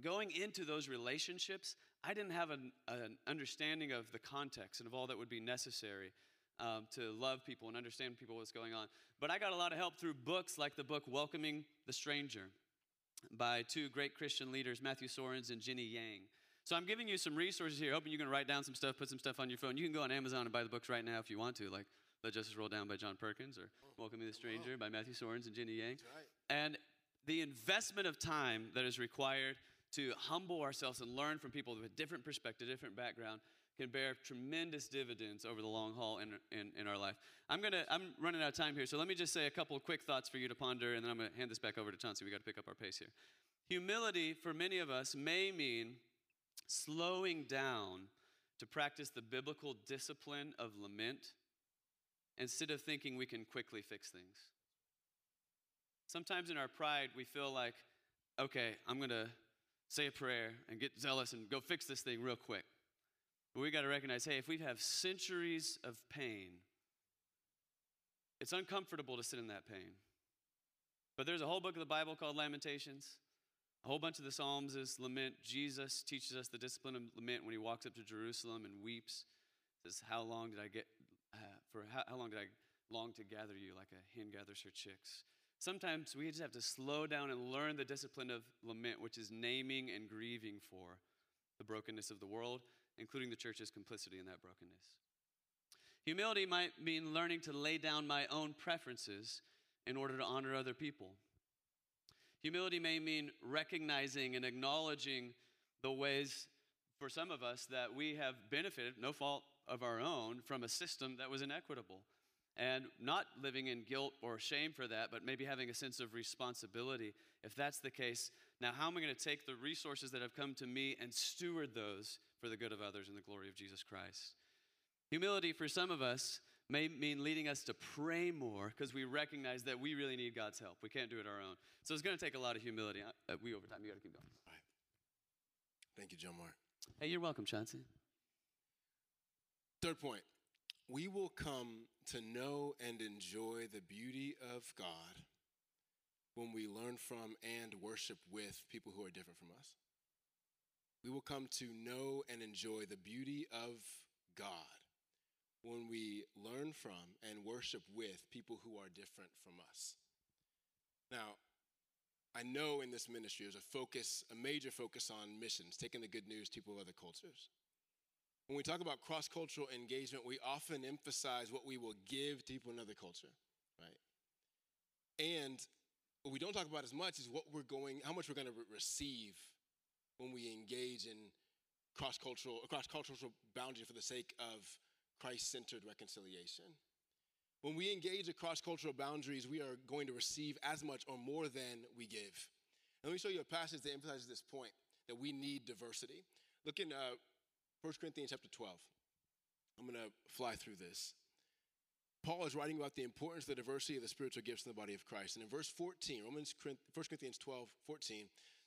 Going 0.02 0.30
into 0.30 0.64
those 0.64 0.88
relationships, 0.88 1.76
I 2.02 2.14
didn't 2.14 2.32
have 2.32 2.48
an, 2.48 2.72
an 2.88 3.18
understanding 3.26 3.92
of 3.92 4.10
the 4.10 4.20
context 4.20 4.80
and 4.80 4.86
of 4.86 4.94
all 4.94 5.06
that 5.08 5.18
would 5.18 5.28
be 5.28 5.40
necessary 5.40 6.12
um, 6.60 6.86
to 6.94 7.12
love 7.12 7.44
people 7.44 7.68
and 7.68 7.76
understand 7.76 8.18
people 8.18 8.36
what's 8.36 8.52
going 8.52 8.72
on. 8.72 8.86
But 9.20 9.30
I 9.30 9.38
got 9.38 9.52
a 9.52 9.56
lot 9.56 9.72
of 9.72 9.76
help 9.76 9.98
through 9.98 10.14
books 10.14 10.56
like 10.56 10.76
the 10.76 10.84
book 10.84 11.02
Welcoming 11.06 11.64
the 11.86 11.92
Stranger 11.92 12.52
by 13.36 13.62
two 13.68 13.88
great 13.88 14.14
Christian 14.14 14.52
leaders, 14.52 14.82
Matthew 14.82 15.08
Soerens 15.08 15.50
and 15.50 15.60
Jenny 15.60 15.84
Yang. 15.84 16.20
So 16.64 16.76
I'm 16.76 16.86
giving 16.86 17.08
you 17.08 17.16
some 17.16 17.34
resources 17.34 17.78
here, 17.78 17.92
hoping 17.92 18.12
you 18.12 18.18
can 18.18 18.28
write 18.28 18.46
down 18.46 18.64
some 18.64 18.74
stuff, 18.74 18.96
put 18.96 19.08
some 19.08 19.18
stuff 19.18 19.40
on 19.40 19.48
your 19.48 19.58
phone. 19.58 19.76
You 19.76 19.84
can 19.84 19.92
go 19.92 20.02
on 20.02 20.12
Amazon 20.12 20.42
and 20.42 20.52
buy 20.52 20.62
the 20.62 20.68
books 20.68 20.88
right 20.88 21.04
now 21.04 21.18
if 21.18 21.30
you 21.30 21.38
want 21.38 21.56
to, 21.56 21.70
like 21.70 21.86
Let 22.22 22.34
Justice 22.34 22.56
Roll 22.56 22.68
Down 22.68 22.86
by 22.86 22.96
John 22.96 23.16
Perkins 23.18 23.58
or 23.58 23.68
Welcoming 23.98 24.26
the 24.26 24.32
Stranger 24.32 24.76
by 24.78 24.88
Matthew 24.88 25.14
Soerens 25.14 25.46
and 25.46 25.54
Jenny 25.54 25.72
Yang. 25.72 25.98
right. 26.14 26.24
And 26.48 26.78
the 27.26 27.40
investment 27.40 28.06
of 28.06 28.18
time 28.18 28.68
that 28.74 28.84
is 28.84 28.98
required 28.98 29.56
to 29.92 30.12
humble 30.16 30.62
ourselves 30.62 31.00
and 31.00 31.16
learn 31.16 31.38
from 31.38 31.50
people 31.50 31.74
with 31.74 31.84
a 31.84 31.94
different 31.96 32.24
perspective, 32.24 32.68
different 32.68 32.96
background, 32.96 33.40
can 33.80 33.88
bear 33.88 34.14
tremendous 34.22 34.88
dividends 34.88 35.46
over 35.46 35.62
the 35.62 35.66
long 35.66 35.94
haul 35.94 36.18
in, 36.18 36.34
in, 36.52 36.70
in 36.78 36.86
our 36.86 36.98
life. 36.98 37.14
I'm 37.48 37.62
gonna 37.62 37.84
I'm 37.88 38.12
running 38.20 38.42
out 38.42 38.48
of 38.48 38.54
time 38.54 38.76
here, 38.76 38.84
so 38.84 38.98
let 38.98 39.08
me 39.08 39.14
just 39.14 39.32
say 39.32 39.46
a 39.46 39.50
couple 39.50 39.78
quick 39.80 40.02
thoughts 40.02 40.28
for 40.28 40.36
you 40.36 40.48
to 40.48 40.54
ponder, 40.54 40.94
and 40.94 41.02
then 41.02 41.10
I'm 41.10 41.16
gonna 41.16 41.30
hand 41.38 41.50
this 41.50 41.58
back 41.58 41.78
over 41.78 41.90
to 41.90 41.96
Chauncey. 41.96 42.26
We 42.26 42.30
got 42.30 42.38
to 42.38 42.44
pick 42.44 42.58
up 42.58 42.68
our 42.68 42.74
pace 42.74 42.98
here. 42.98 43.08
Humility 43.68 44.34
for 44.34 44.52
many 44.52 44.80
of 44.80 44.90
us 44.90 45.14
may 45.14 45.50
mean 45.50 45.94
slowing 46.66 47.44
down 47.44 48.02
to 48.58 48.66
practice 48.66 49.08
the 49.08 49.22
biblical 49.22 49.76
discipline 49.88 50.52
of 50.58 50.72
lament 50.78 51.28
instead 52.36 52.70
of 52.70 52.82
thinking 52.82 53.16
we 53.16 53.24
can 53.24 53.46
quickly 53.50 53.80
fix 53.80 54.10
things. 54.10 54.50
Sometimes 56.06 56.50
in 56.50 56.58
our 56.58 56.68
pride, 56.68 57.10
we 57.16 57.24
feel 57.24 57.50
like, 57.52 57.74
okay, 58.38 58.72
I'm 58.86 58.98
going 58.98 59.10
to 59.10 59.28
say 59.88 60.06
a 60.06 60.10
prayer 60.10 60.50
and 60.68 60.80
get 60.80 60.90
zealous 61.00 61.32
and 61.32 61.48
go 61.48 61.60
fix 61.60 61.86
this 61.86 62.00
thing 62.00 62.20
real 62.20 62.36
quick. 62.36 62.64
But 63.54 63.60
we 63.60 63.70
got 63.70 63.82
to 63.82 63.88
recognize 63.88 64.24
hey, 64.24 64.38
if 64.38 64.48
we 64.48 64.58
have 64.58 64.80
centuries 64.80 65.78
of 65.82 65.96
pain, 66.08 66.50
it's 68.40 68.52
uncomfortable 68.52 69.16
to 69.16 69.22
sit 69.22 69.38
in 69.38 69.48
that 69.48 69.66
pain. 69.68 69.92
But 71.16 71.26
there's 71.26 71.42
a 71.42 71.46
whole 71.46 71.60
book 71.60 71.74
of 71.74 71.80
the 71.80 71.86
Bible 71.86 72.16
called 72.16 72.36
Lamentations. 72.36 73.18
A 73.84 73.88
whole 73.88 73.98
bunch 73.98 74.18
of 74.18 74.24
the 74.24 74.32
Psalms 74.32 74.74
is 74.74 74.98
lament. 74.98 75.34
Jesus 75.42 76.02
teaches 76.02 76.36
us 76.36 76.48
the 76.48 76.58
discipline 76.58 76.96
of 76.96 77.02
lament 77.16 77.44
when 77.44 77.52
he 77.52 77.58
walks 77.58 77.86
up 77.86 77.94
to 77.94 78.04
Jerusalem 78.04 78.64
and 78.64 78.82
weeps. 78.84 79.24
He 79.82 79.88
Says, 79.88 80.02
How 80.08 80.22
long 80.22 80.50
did 80.50 80.60
I 80.60 80.68
get, 80.68 80.86
uh, 81.34 81.38
for 81.72 81.84
how, 81.92 82.02
how 82.06 82.16
long 82.16 82.30
did 82.30 82.38
I 82.38 82.44
long 82.90 83.12
to 83.14 83.24
gather 83.24 83.54
you 83.54 83.72
like 83.76 83.88
a 83.92 84.18
hen 84.18 84.30
gathers 84.32 84.62
her 84.64 84.70
chicks? 84.74 85.24
Sometimes 85.58 86.16
we 86.16 86.28
just 86.28 86.40
have 86.40 86.52
to 86.52 86.62
slow 86.62 87.06
down 87.06 87.30
and 87.30 87.52
learn 87.52 87.76
the 87.76 87.84
discipline 87.84 88.30
of 88.30 88.42
lament, 88.62 89.00
which 89.00 89.18
is 89.18 89.30
naming 89.30 89.90
and 89.94 90.08
grieving 90.08 90.56
for 90.70 90.98
the 91.58 91.64
brokenness 91.64 92.10
of 92.10 92.18
the 92.18 92.26
world, 92.26 92.62
including 93.00 93.30
the 93.30 93.36
church's 93.36 93.70
complicity 93.70 94.18
in 94.20 94.26
that 94.26 94.42
brokenness. 94.42 94.94
Humility 96.04 96.46
might 96.46 96.70
mean 96.82 97.12
learning 97.12 97.40
to 97.40 97.52
lay 97.52 97.78
down 97.78 98.06
my 98.06 98.26
own 98.30 98.54
preferences 98.56 99.42
in 99.86 99.96
order 99.96 100.16
to 100.16 100.24
honor 100.24 100.54
other 100.54 100.74
people. 100.74 101.12
Humility 102.42 102.78
may 102.78 102.98
mean 102.98 103.30
recognizing 103.42 104.36
and 104.36 104.44
acknowledging 104.44 105.34
the 105.82 105.92
ways 105.92 106.46
for 106.98 107.08
some 107.08 107.30
of 107.30 107.42
us 107.42 107.66
that 107.70 107.94
we 107.94 108.16
have 108.16 108.34
benefited, 108.50 108.94
no 109.00 109.12
fault 109.12 109.42
of 109.68 109.82
our 109.82 110.00
own, 110.00 110.40
from 110.44 110.62
a 110.62 110.68
system 110.68 111.16
that 111.18 111.30
was 111.30 111.42
inequitable. 111.42 112.00
And 112.56 112.84
not 113.00 113.26
living 113.40 113.68
in 113.68 113.84
guilt 113.88 114.12
or 114.20 114.38
shame 114.38 114.72
for 114.72 114.86
that, 114.86 115.10
but 115.10 115.24
maybe 115.24 115.44
having 115.44 115.70
a 115.70 115.74
sense 115.74 116.00
of 116.00 116.12
responsibility. 116.12 117.14
If 117.42 117.54
that's 117.54 117.78
the 117.78 117.90
case, 117.90 118.30
now 118.60 118.72
how 118.76 118.88
am 118.88 118.96
I 118.96 119.00
going 119.00 119.14
to 119.14 119.20
take 119.20 119.46
the 119.46 119.54
resources 119.54 120.10
that 120.10 120.20
have 120.20 120.34
come 120.34 120.54
to 120.54 120.66
me 120.66 120.96
and 121.00 121.12
steward 121.14 121.70
those 121.74 122.18
for 122.40 122.48
the 122.48 122.56
good 122.56 122.72
of 122.72 122.80
others 122.80 123.08
and 123.08 123.16
the 123.16 123.22
glory 123.22 123.48
of 123.48 123.54
Jesus 123.54 123.82
Christ? 123.82 124.34
Humility 125.10 125.52
for 125.52 125.68
some 125.68 125.90
of 125.90 126.00
us 126.00 126.40
may 126.68 126.88
mean 126.88 127.24
leading 127.24 127.48
us 127.48 127.62
to 127.64 127.74
pray 127.74 128.30
more 128.30 128.72
because 128.76 128.94
we 128.94 129.04
recognize 129.04 129.64
that 129.64 129.80
we 129.80 129.94
really 129.94 130.16
need 130.16 130.34
God's 130.34 130.58
help. 130.58 130.76
We 130.82 130.88
can't 130.88 131.10
do 131.10 131.18
it 131.18 131.26
our 131.26 131.40
own. 131.40 131.56
So 131.82 131.94
it's 131.94 132.02
going 132.02 132.16
to 132.16 132.24
take 132.24 132.34
a 132.34 132.38
lot 132.38 132.56
of 132.56 132.62
humility. 132.62 133.00
Uh, 133.02 133.34
we 133.42 133.54
over 133.54 133.66
time. 133.66 133.78
You 133.82 133.88
got 133.88 133.96
to 133.96 134.00
keep 134.00 134.14
going. 134.14 134.26
All 134.46 134.52
right. 134.52 134.62
Thank 135.98 136.12
you, 136.12 136.18
John 136.18 136.34
Mark. 136.38 136.54
Hey, 137.00 137.08
you're 137.08 137.20
welcome, 137.20 137.44
Chauncey. 137.44 137.84
Third 139.82 140.00
point 140.00 140.22
we 140.88 141.08
will 141.08 141.28
come 141.28 141.86
to 142.10 142.20
know 142.20 142.74
and 142.86 143.00
enjoy 143.00 143.68
the 143.72 143.80
beauty 143.80 144.34
of 144.56 144.72
God 144.76 145.22
when 146.34 146.52
we 146.52 146.66
learn 146.66 146.96
from 146.96 147.36
and 147.62 147.74
worship 147.80 148.18
with 148.32 148.62
people 148.70 148.92
who 148.94 149.04
are 149.04 149.10
different 149.10 149.38
from 149.38 149.48
us. 149.56 149.72
We 151.04 151.10
will 151.10 151.22
come 151.22 151.48
to 151.58 151.66
know 151.72 152.22
and 152.28 152.42
enjoy 152.42 152.84
the 152.88 152.96
beauty 152.96 153.46
of 153.52 153.80
God 154.36 154.68
when 155.62 155.88
we 155.88 156.24
learn 156.36 156.72
from 156.72 157.16
and 157.28 157.44
worship 157.44 157.82
with 157.94 158.30
people 158.30 158.60
who 158.64 158.78
are 158.78 158.88
different 158.88 159.30
from 159.42 159.54
us. 159.70 159.94
Now, 161.10 161.36
I 162.36 162.42
know 162.42 162.80
in 162.80 162.90
this 162.90 163.08
ministry 163.08 163.46
there's 163.46 163.56
a 163.56 163.76
focus, 163.76 164.24
a 164.30 164.36
major 164.36 164.70
focus 164.70 165.10
on 165.10 165.40
missions, 165.40 165.76
taking 165.76 166.00
the 166.00 166.08
good 166.08 166.28
news 166.28 166.48
to 166.50 166.60
people 166.60 166.74
of 166.74 166.80
other 166.80 166.96
cultures. 166.98 167.50
When 168.46 168.56
we 168.56 168.62
talk 168.62 168.80
about 168.80 169.00
cross 169.00 169.28
cultural 169.28 169.66
engagement, 169.74 170.26
we 170.26 170.38
often 170.46 170.84
emphasize 170.84 171.52
what 171.52 171.66
we 171.66 171.78
will 171.78 171.94
give 172.08 172.44
to 172.44 172.52
people 172.52 172.72
in 172.72 172.78
another 172.78 172.94
culture, 172.98 173.32
right? 173.80 173.98
And 175.18 175.58
what 176.22 176.32
we 176.32 176.38
don't 176.38 176.52
talk 176.52 176.66
about 176.70 176.84
as 176.84 176.92
much 176.92 177.18
is 177.18 177.28
what 177.30 177.44
we're 177.52 177.62
going, 177.62 178.00
how 178.04 178.12
much 178.12 178.28
we're 178.28 178.34
going 178.34 178.48
to 178.48 178.52
re- 178.52 178.74
receive 178.74 179.34
when 180.20 180.32
we 180.32 180.52
engage 180.52 181.06
in 181.06 181.16
cross 181.96 182.18
cultural, 182.18 182.60
cross 182.68 182.86
cultural 182.86 183.32
boundary 183.56 183.84
for 183.84 183.94
the 183.94 184.02
sake 184.02 184.34
of 184.38 184.60
Christ 185.18 185.50
centered 185.50 185.80
reconciliation. 185.88 186.76
When 187.62 187.74
we 187.74 187.92
engage 187.92 188.28
across 188.28 188.60
cultural 188.60 188.92
boundaries, 188.92 189.48
we 189.48 189.60
are 189.60 189.80
going 189.88 190.06
to 190.06 190.12
receive 190.12 190.56
as 190.62 190.84
much 190.84 191.04
or 191.08 191.16
more 191.16 191.48
than 191.48 191.84
we 191.96 192.06
give. 192.06 192.36
And 193.02 193.08
let 193.08 193.12
me 193.12 193.18
show 193.18 193.28
you 193.28 193.40
a 193.40 193.54
passage 193.54 193.82
that 193.82 193.92
emphasizes 193.92 194.26
this 194.26 194.42
point 194.42 194.72
that 195.08 195.18
we 195.18 195.32
need 195.32 195.64
diversity. 195.64 196.24
Look 196.64 196.80
in 196.80 196.92
uh, 196.92 197.16
1 197.82 197.94
Corinthians 198.00 198.30
chapter 198.30 198.48
12. 198.48 198.76
I'm 199.78 199.86
going 199.86 199.96
to 199.96 200.12
fly 200.28 200.54
through 200.56 200.76
this. 200.76 201.14
Paul 202.24 202.44
is 202.44 202.54
writing 202.54 202.78
about 202.78 202.94
the 202.94 203.04
importance 203.04 203.44
of 203.44 203.56
the 203.56 203.62
diversity 203.62 203.96
of 203.96 204.02
the 204.02 204.08
spiritual 204.08 204.42
gifts 204.44 204.64
in 204.64 204.70
the 204.70 204.78
body 204.78 204.92
of 204.92 205.04
Christ. 205.04 205.36
And 205.36 205.42
in 205.42 205.48
verse 205.48 205.68
14, 205.68 206.24
Romans 206.24 206.54
1 206.62 206.76
Corinthians 207.08 207.38
12, 207.38 207.68
14, 207.86 208.26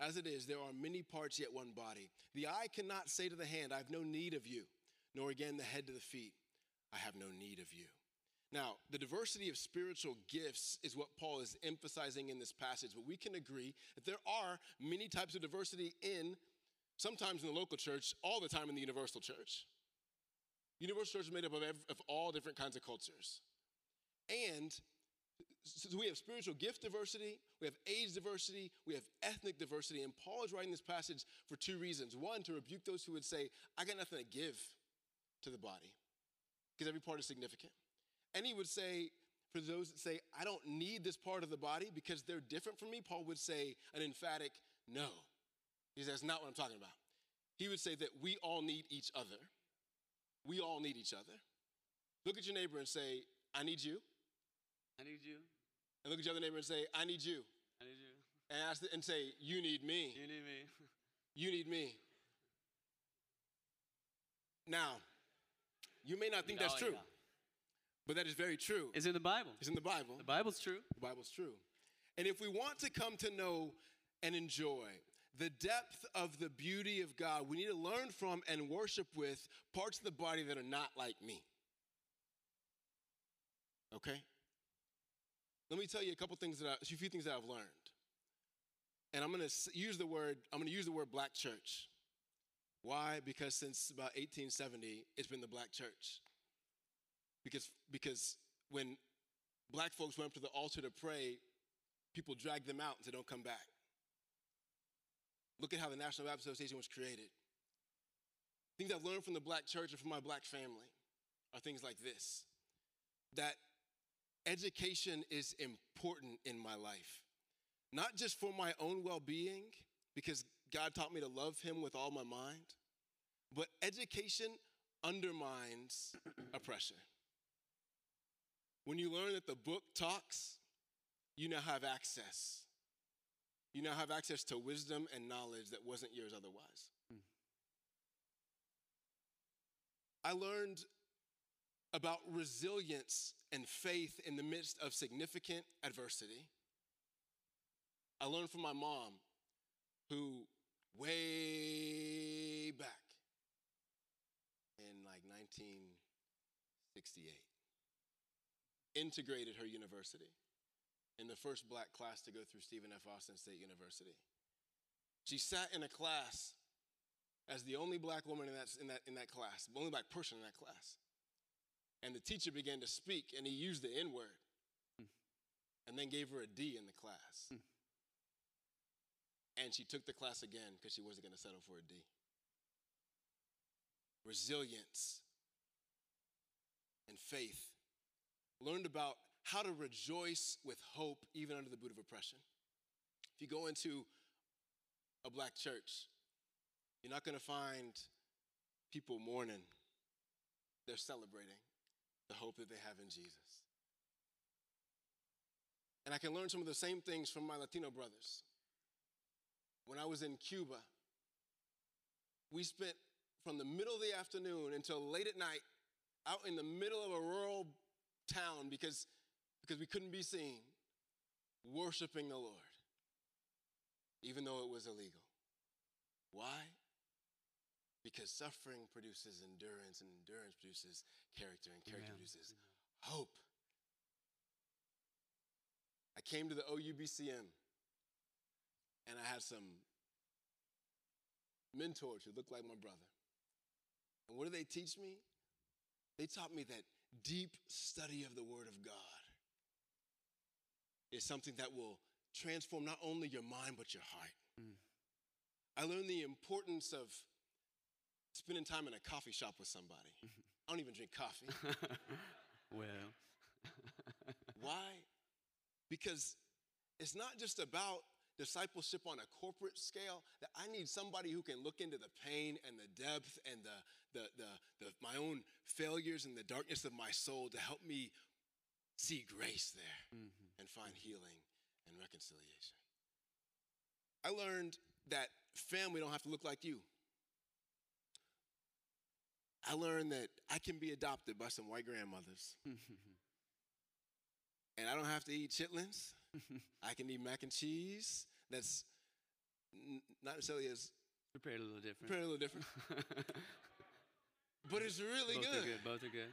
As 0.00 0.16
it 0.16 0.26
is, 0.26 0.46
there 0.46 0.56
are 0.58 0.72
many 0.72 1.02
parts, 1.02 1.38
yet 1.38 1.52
one 1.52 1.72
body. 1.76 2.08
The 2.34 2.48
eye 2.48 2.68
cannot 2.72 3.10
say 3.10 3.28
to 3.28 3.36
the 3.36 3.44
hand, 3.44 3.72
I 3.72 3.76
have 3.76 3.90
no 3.90 4.02
need 4.02 4.32
of 4.32 4.46
you, 4.46 4.62
nor 5.14 5.30
again 5.30 5.58
the 5.58 5.62
head 5.62 5.86
to 5.88 5.92
the 5.92 6.00
feet, 6.00 6.32
I 6.92 6.96
have 6.96 7.14
no 7.14 7.26
need 7.38 7.58
of 7.60 7.72
you. 7.72 7.84
Now, 8.52 8.76
the 8.90 8.98
diversity 8.98 9.48
of 9.48 9.56
spiritual 9.56 10.16
gifts 10.28 10.78
is 10.82 10.96
what 10.96 11.08
Paul 11.18 11.40
is 11.40 11.56
emphasizing 11.62 12.30
in 12.30 12.38
this 12.38 12.52
passage, 12.52 12.92
but 12.94 13.06
we 13.06 13.16
can 13.16 13.34
agree 13.36 13.74
that 13.94 14.04
there 14.04 14.16
are 14.26 14.58
many 14.80 15.08
types 15.08 15.34
of 15.36 15.42
diversity 15.42 15.94
in, 16.02 16.34
sometimes 16.96 17.42
in 17.42 17.52
the 17.52 17.58
local 17.58 17.76
church, 17.76 18.14
all 18.24 18.40
the 18.40 18.48
time 18.48 18.68
in 18.68 18.74
the 18.74 18.80
universal 18.80 19.20
church. 19.20 19.66
Universal 20.80 21.20
church 21.20 21.28
is 21.28 21.32
made 21.32 21.44
up 21.44 21.52
of, 21.52 21.62
every, 21.62 21.82
of 21.90 22.00
all 22.08 22.32
different 22.32 22.58
kinds 22.58 22.74
of 22.74 22.82
cultures. 22.82 23.42
And 24.28 24.72
so 25.64 25.98
we 25.98 26.06
have 26.06 26.16
spiritual 26.16 26.54
gift 26.54 26.82
diversity, 26.82 27.38
we 27.60 27.66
have 27.66 27.74
age 27.86 28.14
diversity, 28.14 28.72
we 28.86 28.94
have 28.94 29.02
ethnic 29.22 29.58
diversity. 29.58 30.02
And 30.02 30.12
Paul 30.24 30.44
is 30.44 30.52
writing 30.52 30.70
this 30.70 30.80
passage 30.80 31.24
for 31.48 31.56
two 31.56 31.78
reasons. 31.78 32.16
One, 32.16 32.42
to 32.44 32.54
rebuke 32.54 32.84
those 32.84 33.04
who 33.04 33.12
would 33.12 33.24
say, 33.24 33.50
I 33.78 33.84
got 33.84 33.98
nothing 33.98 34.18
to 34.18 34.24
give 34.24 34.58
to 35.42 35.50
the 35.50 35.58
body, 35.58 35.92
because 36.76 36.88
every 36.88 37.00
part 37.00 37.18
is 37.18 37.26
significant. 37.26 37.72
And 38.34 38.46
he 38.46 38.54
would 38.54 38.68
say, 38.68 39.10
for 39.52 39.60
those 39.60 39.90
that 39.90 39.98
say, 39.98 40.20
I 40.38 40.44
don't 40.44 40.64
need 40.66 41.02
this 41.02 41.16
part 41.16 41.42
of 41.42 41.50
the 41.50 41.56
body 41.56 41.90
because 41.94 42.22
they're 42.22 42.40
different 42.40 42.78
from 42.78 42.90
me, 42.90 43.02
Paul 43.06 43.24
would 43.24 43.38
say 43.38 43.74
an 43.94 44.02
emphatic 44.02 44.52
no. 44.92 45.08
He 45.94 46.02
says, 46.02 46.14
That's 46.14 46.22
not 46.22 46.40
what 46.40 46.48
I'm 46.48 46.54
talking 46.54 46.76
about. 46.76 46.94
He 47.56 47.68
would 47.68 47.80
say 47.80 47.94
that 47.96 48.10
we 48.22 48.38
all 48.42 48.62
need 48.62 48.84
each 48.88 49.10
other. 49.14 49.36
We 50.46 50.60
all 50.60 50.80
need 50.80 50.96
each 50.96 51.12
other. 51.12 51.36
Look 52.24 52.38
at 52.38 52.46
your 52.46 52.54
neighbor 52.54 52.78
and 52.78 52.88
say, 52.88 53.22
I 53.54 53.64
need 53.64 53.82
you. 53.82 53.98
I 55.00 55.04
need 55.04 55.20
you. 55.22 55.36
And 56.04 56.10
look 56.10 56.18
at 56.18 56.24
your 56.24 56.32
other 56.34 56.40
neighbor 56.40 56.56
and 56.56 56.64
say, 56.64 56.84
I 56.94 57.04
need 57.04 57.24
you. 57.24 57.40
I 57.80 57.84
need 57.84 58.00
you. 58.00 58.14
And 58.50 58.58
ask 58.70 58.82
and 58.92 59.02
say, 59.02 59.32
You 59.38 59.62
need 59.62 59.82
me. 59.84 60.12
You 60.14 60.26
need 60.26 60.44
me. 60.44 60.58
You 61.34 61.50
need 61.50 61.68
me. 61.68 61.96
Now, 64.66 64.96
you 66.04 66.18
may 66.18 66.28
not 66.28 66.46
think 66.46 66.58
that's 66.60 66.74
Oh, 66.74 66.78
true, 66.78 66.92
yeah. 66.92 66.98
but 68.06 68.16
that 68.16 68.26
is 68.26 68.34
very 68.34 68.56
true. 68.56 68.90
It's 68.94 69.06
in 69.06 69.12
the 69.14 69.20
Bible. 69.20 69.52
It's 69.60 69.68
in 69.68 69.74
the 69.74 69.80
Bible. 69.80 70.16
The 70.18 70.24
Bible's 70.24 70.58
true. 70.58 70.78
The 70.94 71.00
Bible's 71.00 71.30
true. 71.30 71.52
And 72.18 72.26
if 72.26 72.40
we 72.40 72.48
want 72.48 72.78
to 72.80 72.90
come 72.90 73.16
to 73.18 73.30
know 73.36 73.72
and 74.22 74.34
enjoy 74.34 74.86
the 75.38 75.50
depth 75.50 76.04
of 76.14 76.38
the 76.38 76.48
beauty 76.50 77.00
of 77.00 77.16
God, 77.16 77.48
we 77.48 77.56
need 77.56 77.68
to 77.68 77.76
learn 77.76 78.08
from 78.16 78.42
and 78.48 78.68
worship 78.68 79.06
with 79.14 79.48
parts 79.74 79.98
of 79.98 80.04
the 80.04 80.10
body 80.10 80.42
that 80.44 80.58
are 80.58 80.62
not 80.62 80.88
like 80.96 81.16
me. 81.24 81.42
Okay? 83.96 84.22
Let 85.70 85.78
me 85.78 85.86
tell 85.86 86.02
you 86.02 86.12
a 86.12 86.16
couple 86.16 86.36
things 86.36 86.58
that 86.58 86.68
I, 86.68 86.74
a 86.82 86.84
few 86.84 87.08
things 87.08 87.24
that 87.24 87.34
I've 87.34 87.48
learned. 87.48 87.62
And 89.14 89.24
I'm 89.24 89.30
going 89.32 89.46
to 89.46 89.78
use 89.78 89.98
the 89.98 90.06
word 90.06 90.36
I'm 90.52 90.58
going 90.58 90.68
to 90.68 90.74
use 90.74 90.84
the 90.84 90.92
word 90.92 91.10
black 91.10 91.32
church. 91.32 91.88
Why? 92.82 93.20
Because 93.24 93.54
since 93.54 93.90
about 93.90 94.16
1870, 94.16 95.04
it's 95.16 95.28
been 95.28 95.40
the 95.40 95.48
black 95.48 95.70
church. 95.72 96.20
Because 97.44 97.70
because 97.90 98.36
when 98.70 98.96
black 99.72 99.92
folks 99.92 100.18
went 100.18 100.26
up 100.26 100.34
to 100.34 100.40
the 100.40 100.48
altar 100.48 100.80
to 100.80 100.90
pray, 100.90 101.38
people 102.14 102.34
dragged 102.34 102.66
them 102.66 102.80
out 102.80 102.96
and 102.96 103.04
said, 103.04 103.14
Don't 103.14 103.26
come 103.26 103.42
back. 103.42 103.70
Look 105.60 105.72
at 105.72 105.78
how 105.78 105.88
the 105.88 105.96
National 105.96 106.26
Baptist 106.26 106.48
Association 106.48 106.78
was 106.78 106.88
created. 106.88 107.28
Things 108.78 108.92
I've 108.92 109.04
learned 109.04 109.24
from 109.24 109.34
the 109.34 109.40
black 109.40 109.66
church 109.66 109.90
and 109.90 110.00
from 110.00 110.10
my 110.10 110.20
black 110.20 110.42
family 110.42 110.88
are 111.54 111.60
things 111.60 111.82
like 111.82 111.96
this 112.02 112.44
that 113.36 113.54
education 114.46 115.22
is 115.30 115.54
important 115.58 116.38
in 116.44 116.58
my 116.58 116.74
life, 116.74 117.22
not 117.92 118.14
just 118.16 118.38
for 118.40 118.52
my 118.56 118.72
own 118.80 119.02
well 119.04 119.20
being, 119.20 119.64
because 120.14 120.44
God 120.72 120.94
taught 120.94 121.12
me 121.12 121.20
to 121.20 121.28
love 121.28 121.60
Him 121.62 121.82
with 121.82 121.94
all 121.94 122.10
my 122.10 122.24
mind, 122.24 122.74
but 123.54 123.66
education 123.82 124.48
undermines 125.04 126.14
oppression. 126.54 126.96
When 128.84 128.98
you 128.98 129.12
learn 129.12 129.34
that 129.34 129.46
the 129.46 129.56
book 129.56 129.82
talks, 129.94 130.58
you 131.36 131.48
now 131.48 131.60
have 131.60 131.84
access. 131.84 132.62
You 133.72 133.82
now 133.82 133.92
have 133.92 134.10
access 134.10 134.42
to 134.44 134.58
wisdom 134.58 135.06
and 135.14 135.28
knowledge 135.28 135.70
that 135.70 135.86
wasn't 135.86 136.12
yours 136.14 136.32
otherwise. 136.36 136.90
Hmm. 137.10 137.18
I 140.24 140.32
learned 140.32 140.84
about 141.92 142.18
resilience 142.30 143.34
and 143.52 143.66
faith 143.66 144.20
in 144.24 144.36
the 144.36 144.42
midst 144.42 144.76
of 144.84 144.94
significant 144.94 145.64
adversity. 145.84 146.46
I 148.20 148.26
learned 148.26 148.50
from 148.50 148.62
my 148.62 148.72
mom, 148.72 149.14
who 150.08 150.46
way 150.98 152.72
back 152.78 153.02
in 154.78 155.04
like 155.04 155.22
1968 155.26 157.40
integrated 158.94 159.56
her 159.58 159.66
university 159.66 160.30
in 161.18 161.26
the 161.28 161.36
first 161.36 161.68
black 161.68 161.92
class 161.92 162.20
to 162.22 162.32
go 162.32 162.40
through 162.50 162.60
Stephen 162.60 162.90
F. 162.94 163.06
Austin 163.06 163.36
State 163.36 163.60
University. 163.60 164.16
She 165.24 165.38
sat 165.38 165.68
in 165.74 165.82
a 165.82 165.88
class 165.88 166.54
as 167.48 167.62
the 167.62 167.76
only 167.76 167.98
black 167.98 168.26
woman 168.26 168.48
in 168.48 168.54
that, 168.54 168.68
in 168.80 168.86
that, 168.88 169.00
in 169.06 169.14
that 169.14 169.30
class, 169.30 169.68
the 169.72 169.78
only 169.78 169.90
black 169.90 170.10
person 170.10 170.38
in 170.38 170.44
that 170.44 170.58
class. 170.58 170.96
And 172.02 172.14
the 172.14 172.20
teacher 172.20 172.50
began 172.50 172.80
to 172.80 172.86
speak, 172.86 173.34
and 173.36 173.46
he 173.46 173.52
used 173.52 173.82
the 173.82 173.90
N 173.98 174.12
word 174.12 174.32
mm. 175.00 175.04
and 175.86 175.98
then 175.98 176.08
gave 176.08 176.30
her 176.30 176.40
a 176.40 176.46
D 176.46 176.76
in 176.78 176.86
the 176.86 176.96
class. 177.00 177.52
Mm. 177.52 177.58
And 179.62 179.74
she 179.74 179.84
took 179.84 180.06
the 180.06 180.14
class 180.14 180.42
again 180.42 180.78
because 180.78 180.94
she 180.94 181.02
wasn't 181.02 181.24
going 181.24 181.34
to 181.34 181.40
settle 181.40 181.60
for 181.66 181.74
a 181.76 181.84
D. 181.86 181.96
Resilience 184.24 185.20
and 187.08 187.18
faith. 187.18 187.72
Learned 188.60 188.86
about 188.86 189.16
how 189.44 189.62
to 189.62 189.72
rejoice 189.72 190.56
with 190.64 190.78
hope 190.94 191.18
even 191.34 191.56
under 191.56 191.68
the 191.68 191.76
boot 191.76 191.90
of 191.90 191.98
oppression. 191.98 192.38
If 193.34 193.42
you 193.42 193.48
go 193.48 193.66
into 193.66 194.06
a 195.26 195.30
black 195.30 195.54
church, 195.54 196.08
you're 197.02 197.12
not 197.12 197.24
going 197.24 197.36
to 197.36 197.44
find 197.44 197.92
people 198.92 199.18
mourning. 199.18 199.64
They're 200.86 200.96
celebrating 200.96 201.60
the 202.30 202.36
hope 202.36 202.56
that 202.58 202.70
they 202.70 202.78
have 202.86 202.94
in 203.02 203.10
Jesus. 203.10 203.66
And 206.06 206.14
I 206.14 206.18
can 206.18 206.32
learn 206.32 206.48
some 206.48 206.60
of 206.60 206.66
the 206.66 206.74
same 206.74 207.00
things 207.00 207.28
from 207.28 207.46
my 207.46 207.56
Latino 207.56 207.90
brothers. 207.90 208.44
When 209.86 209.98
I 209.98 210.06
was 210.06 210.22
in 210.22 210.36
Cuba, 210.36 210.78
we 212.52 212.62
spent 212.62 212.94
from 213.42 213.58
the 213.58 213.64
middle 213.64 213.94
of 213.94 214.00
the 214.00 214.16
afternoon 214.18 214.72
until 214.74 215.10
late 215.10 215.26
at 215.26 215.36
night 215.36 215.60
out 216.26 216.40
in 216.46 216.54
the 216.54 216.62
middle 216.62 217.04
of 217.04 217.12
a 217.12 217.20
rural 217.20 217.66
town 218.32 218.68
because, 218.70 219.06
because 219.60 219.78
we 219.80 219.86
couldn't 219.86 220.12
be 220.12 220.22
seen, 220.22 220.58
worshiping 221.64 222.28
the 222.28 222.36
Lord, 222.36 222.70
even 224.22 224.44
though 224.44 224.62
it 224.62 224.70
was 224.70 224.86
illegal. 224.86 225.20
Why? 226.30 226.60
Because 228.02 228.30
suffering 228.32 228.88
produces 228.92 229.44
endurance, 229.44 230.00
and 230.00 230.08
endurance 230.24 230.56
produces 230.56 231.04
character, 231.36 231.70
and 231.76 231.84
character 231.84 232.16
Amen. 232.16 232.24
produces 232.24 232.56
hope. 233.00 233.28
I 236.16 236.20
came 236.22 236.48
to 236.48 236.54
the 236.54 236.64
OUBCM 236.68 237.48
and 239.08 239.16
I 239.18 239.26
had 239.32 239.42
some 239.42 239.80
mentors 241.74 242.22
who 242.24 242.32
looked 242.36 242.52
like 242.52 242.62
my 242.66 242.74
brother. 242.80 243.08
And 244.28 244.38
what 244.38 244.44
did 244.44 244.54
they 244.54 244.64
teach 244.64 244.98
me? 244.98 245.18
They 246.18 246.26
taught 246.26 246.54
me 246.54 246.64
that 246.68 246.82
deep 247.24 247.56
study 247.66 248.24
of 248.28 248.34
the 248.36 248.44
Word 248.44 248.68
of 248.68 248.84
God 248.84 249.22
is 251.12 251.24
something 251.24 251.54
that 251.58 251.74
will 251.74 251.98
transform 252.34 252.84
not 252.84 252.98
only 253.02 253.28
your 253.28 253.42
mind, 253.42 253.74
but 253.76 253.94
your 253.94 254.02
heart. 254.14 254.30
Mm. 254.60 254.76
I 255.76 255.84
learned 255.84 256.08
the 256.08 256.22
importance 256.22 256.92
of 256.92 257.08
spending 258.32 258.64
time 258.64 258.86
in 258.86 258.94
a 258.94 259.00
coffee 259.00 259.32
shop 259.32 259.54
with 259.58 259.68
somebody. 259.68 260.14
I 260.68 260.72
don't 260.72 260.80
even 260.80 260.94
drink 260.94 261.10
coffee. 261.16 261.46
well, 262.70 263.14
Why? 264.60 265.02
Because 265.88 266.36
it's 266.98 267.16
not 267.16 267.38
just 267.38 267.58
about 267.58 268.00
discipleship 268.38 269.02
on 269.06 269.18
a 269.18 269.28
corporate 269.36 269.76
scale 269.76 270.22
that 270.40 270.48
i 270.56 270.64
need 270.72 270.88
somebody 270.88 271.30
who 271.30 271.42
can 271.42 271.60
look 271.62 271.76
into 271.76 271.98
the 271.98 272.08
pain 272.24 272.56
and 272.64 272.80
the 272.80 272.88
depth 272.96 273.36
and 273.44 273.60
the, 273.60 273.78
the, 274.16 274.24
the, 274.38 274.50
the, 274.80 274.86
my 275.02 275.12
own 275.20 275.42
failures 275.68 276.24
and 276.24 276.34
the 276.34 276.42
darkness 276.44 276.86
of 276.86 276.92
my 276.96 277.10
soul 277.10 277.50
to 277.52 277.60
help 277.60 277.84
me 277.86 278.10
see 278.96 279.26
grace 279.28 279.76
there 279.76 280.00
mhm. 280.18 280.32
and 280.58 280.70
find 280.70 280.88
healing 280.94 281.36
and 281.84 282.00
reconciliation 282.00 282.80
i 284.24 284.30
learned 284.32 284.78
that 285.10 285.28
family 285.52 286.00
don't 286.00 286.12
have 286.12 286.22
to 286.22 286.30
look 286.30 286.44
like 286.44 286.64
you 286.64 286.78
i 289.68 289.74
learned 289.74 290.12
that 290.12 290.28
i 290.50 290.58
can 290.58 290.78
be 290.78 290.90
adopted 290.92 291.38
by 291.38 291.48
some 291.48 291.68
white 291.68 291.84
grandmothers 291.86 292.56
and 294.78 294.88
i 294.88 294.94
don't 294.94 295.04
have 295.06 295.24
to 295.24 295.32
eat 295.32 295.50
chitlins 295.50 296.12
I 296.88 296.94
can 296.94 297.10
eat 297.10 297.20
mac 297.20 297.42
and 297.42 297.50
cheese. 297.50 298.24
That's 298.52 298.84
n- 299.74 300.00
not 300.22 300.36
necessarily 300.36 300.68
as 300.68 300.92
prepared 301.32 301.58
a 301.58 301.64
little 301.64 301.80
different. 301.80 302.06
prepared 302.06 302.22
a 302.22 302.28
little 302.28 302.38
different, 302.38 302.66
but 304.70 304.82
it's 304.82 305.00
really 305.00 305.34
Both 305.34 305.44
good. 305.44 305.58
are 305.58 305.66
good. 305.66 305.84
Both 305.84 306.02
are 306.04 306.08
good. 306.14 306.32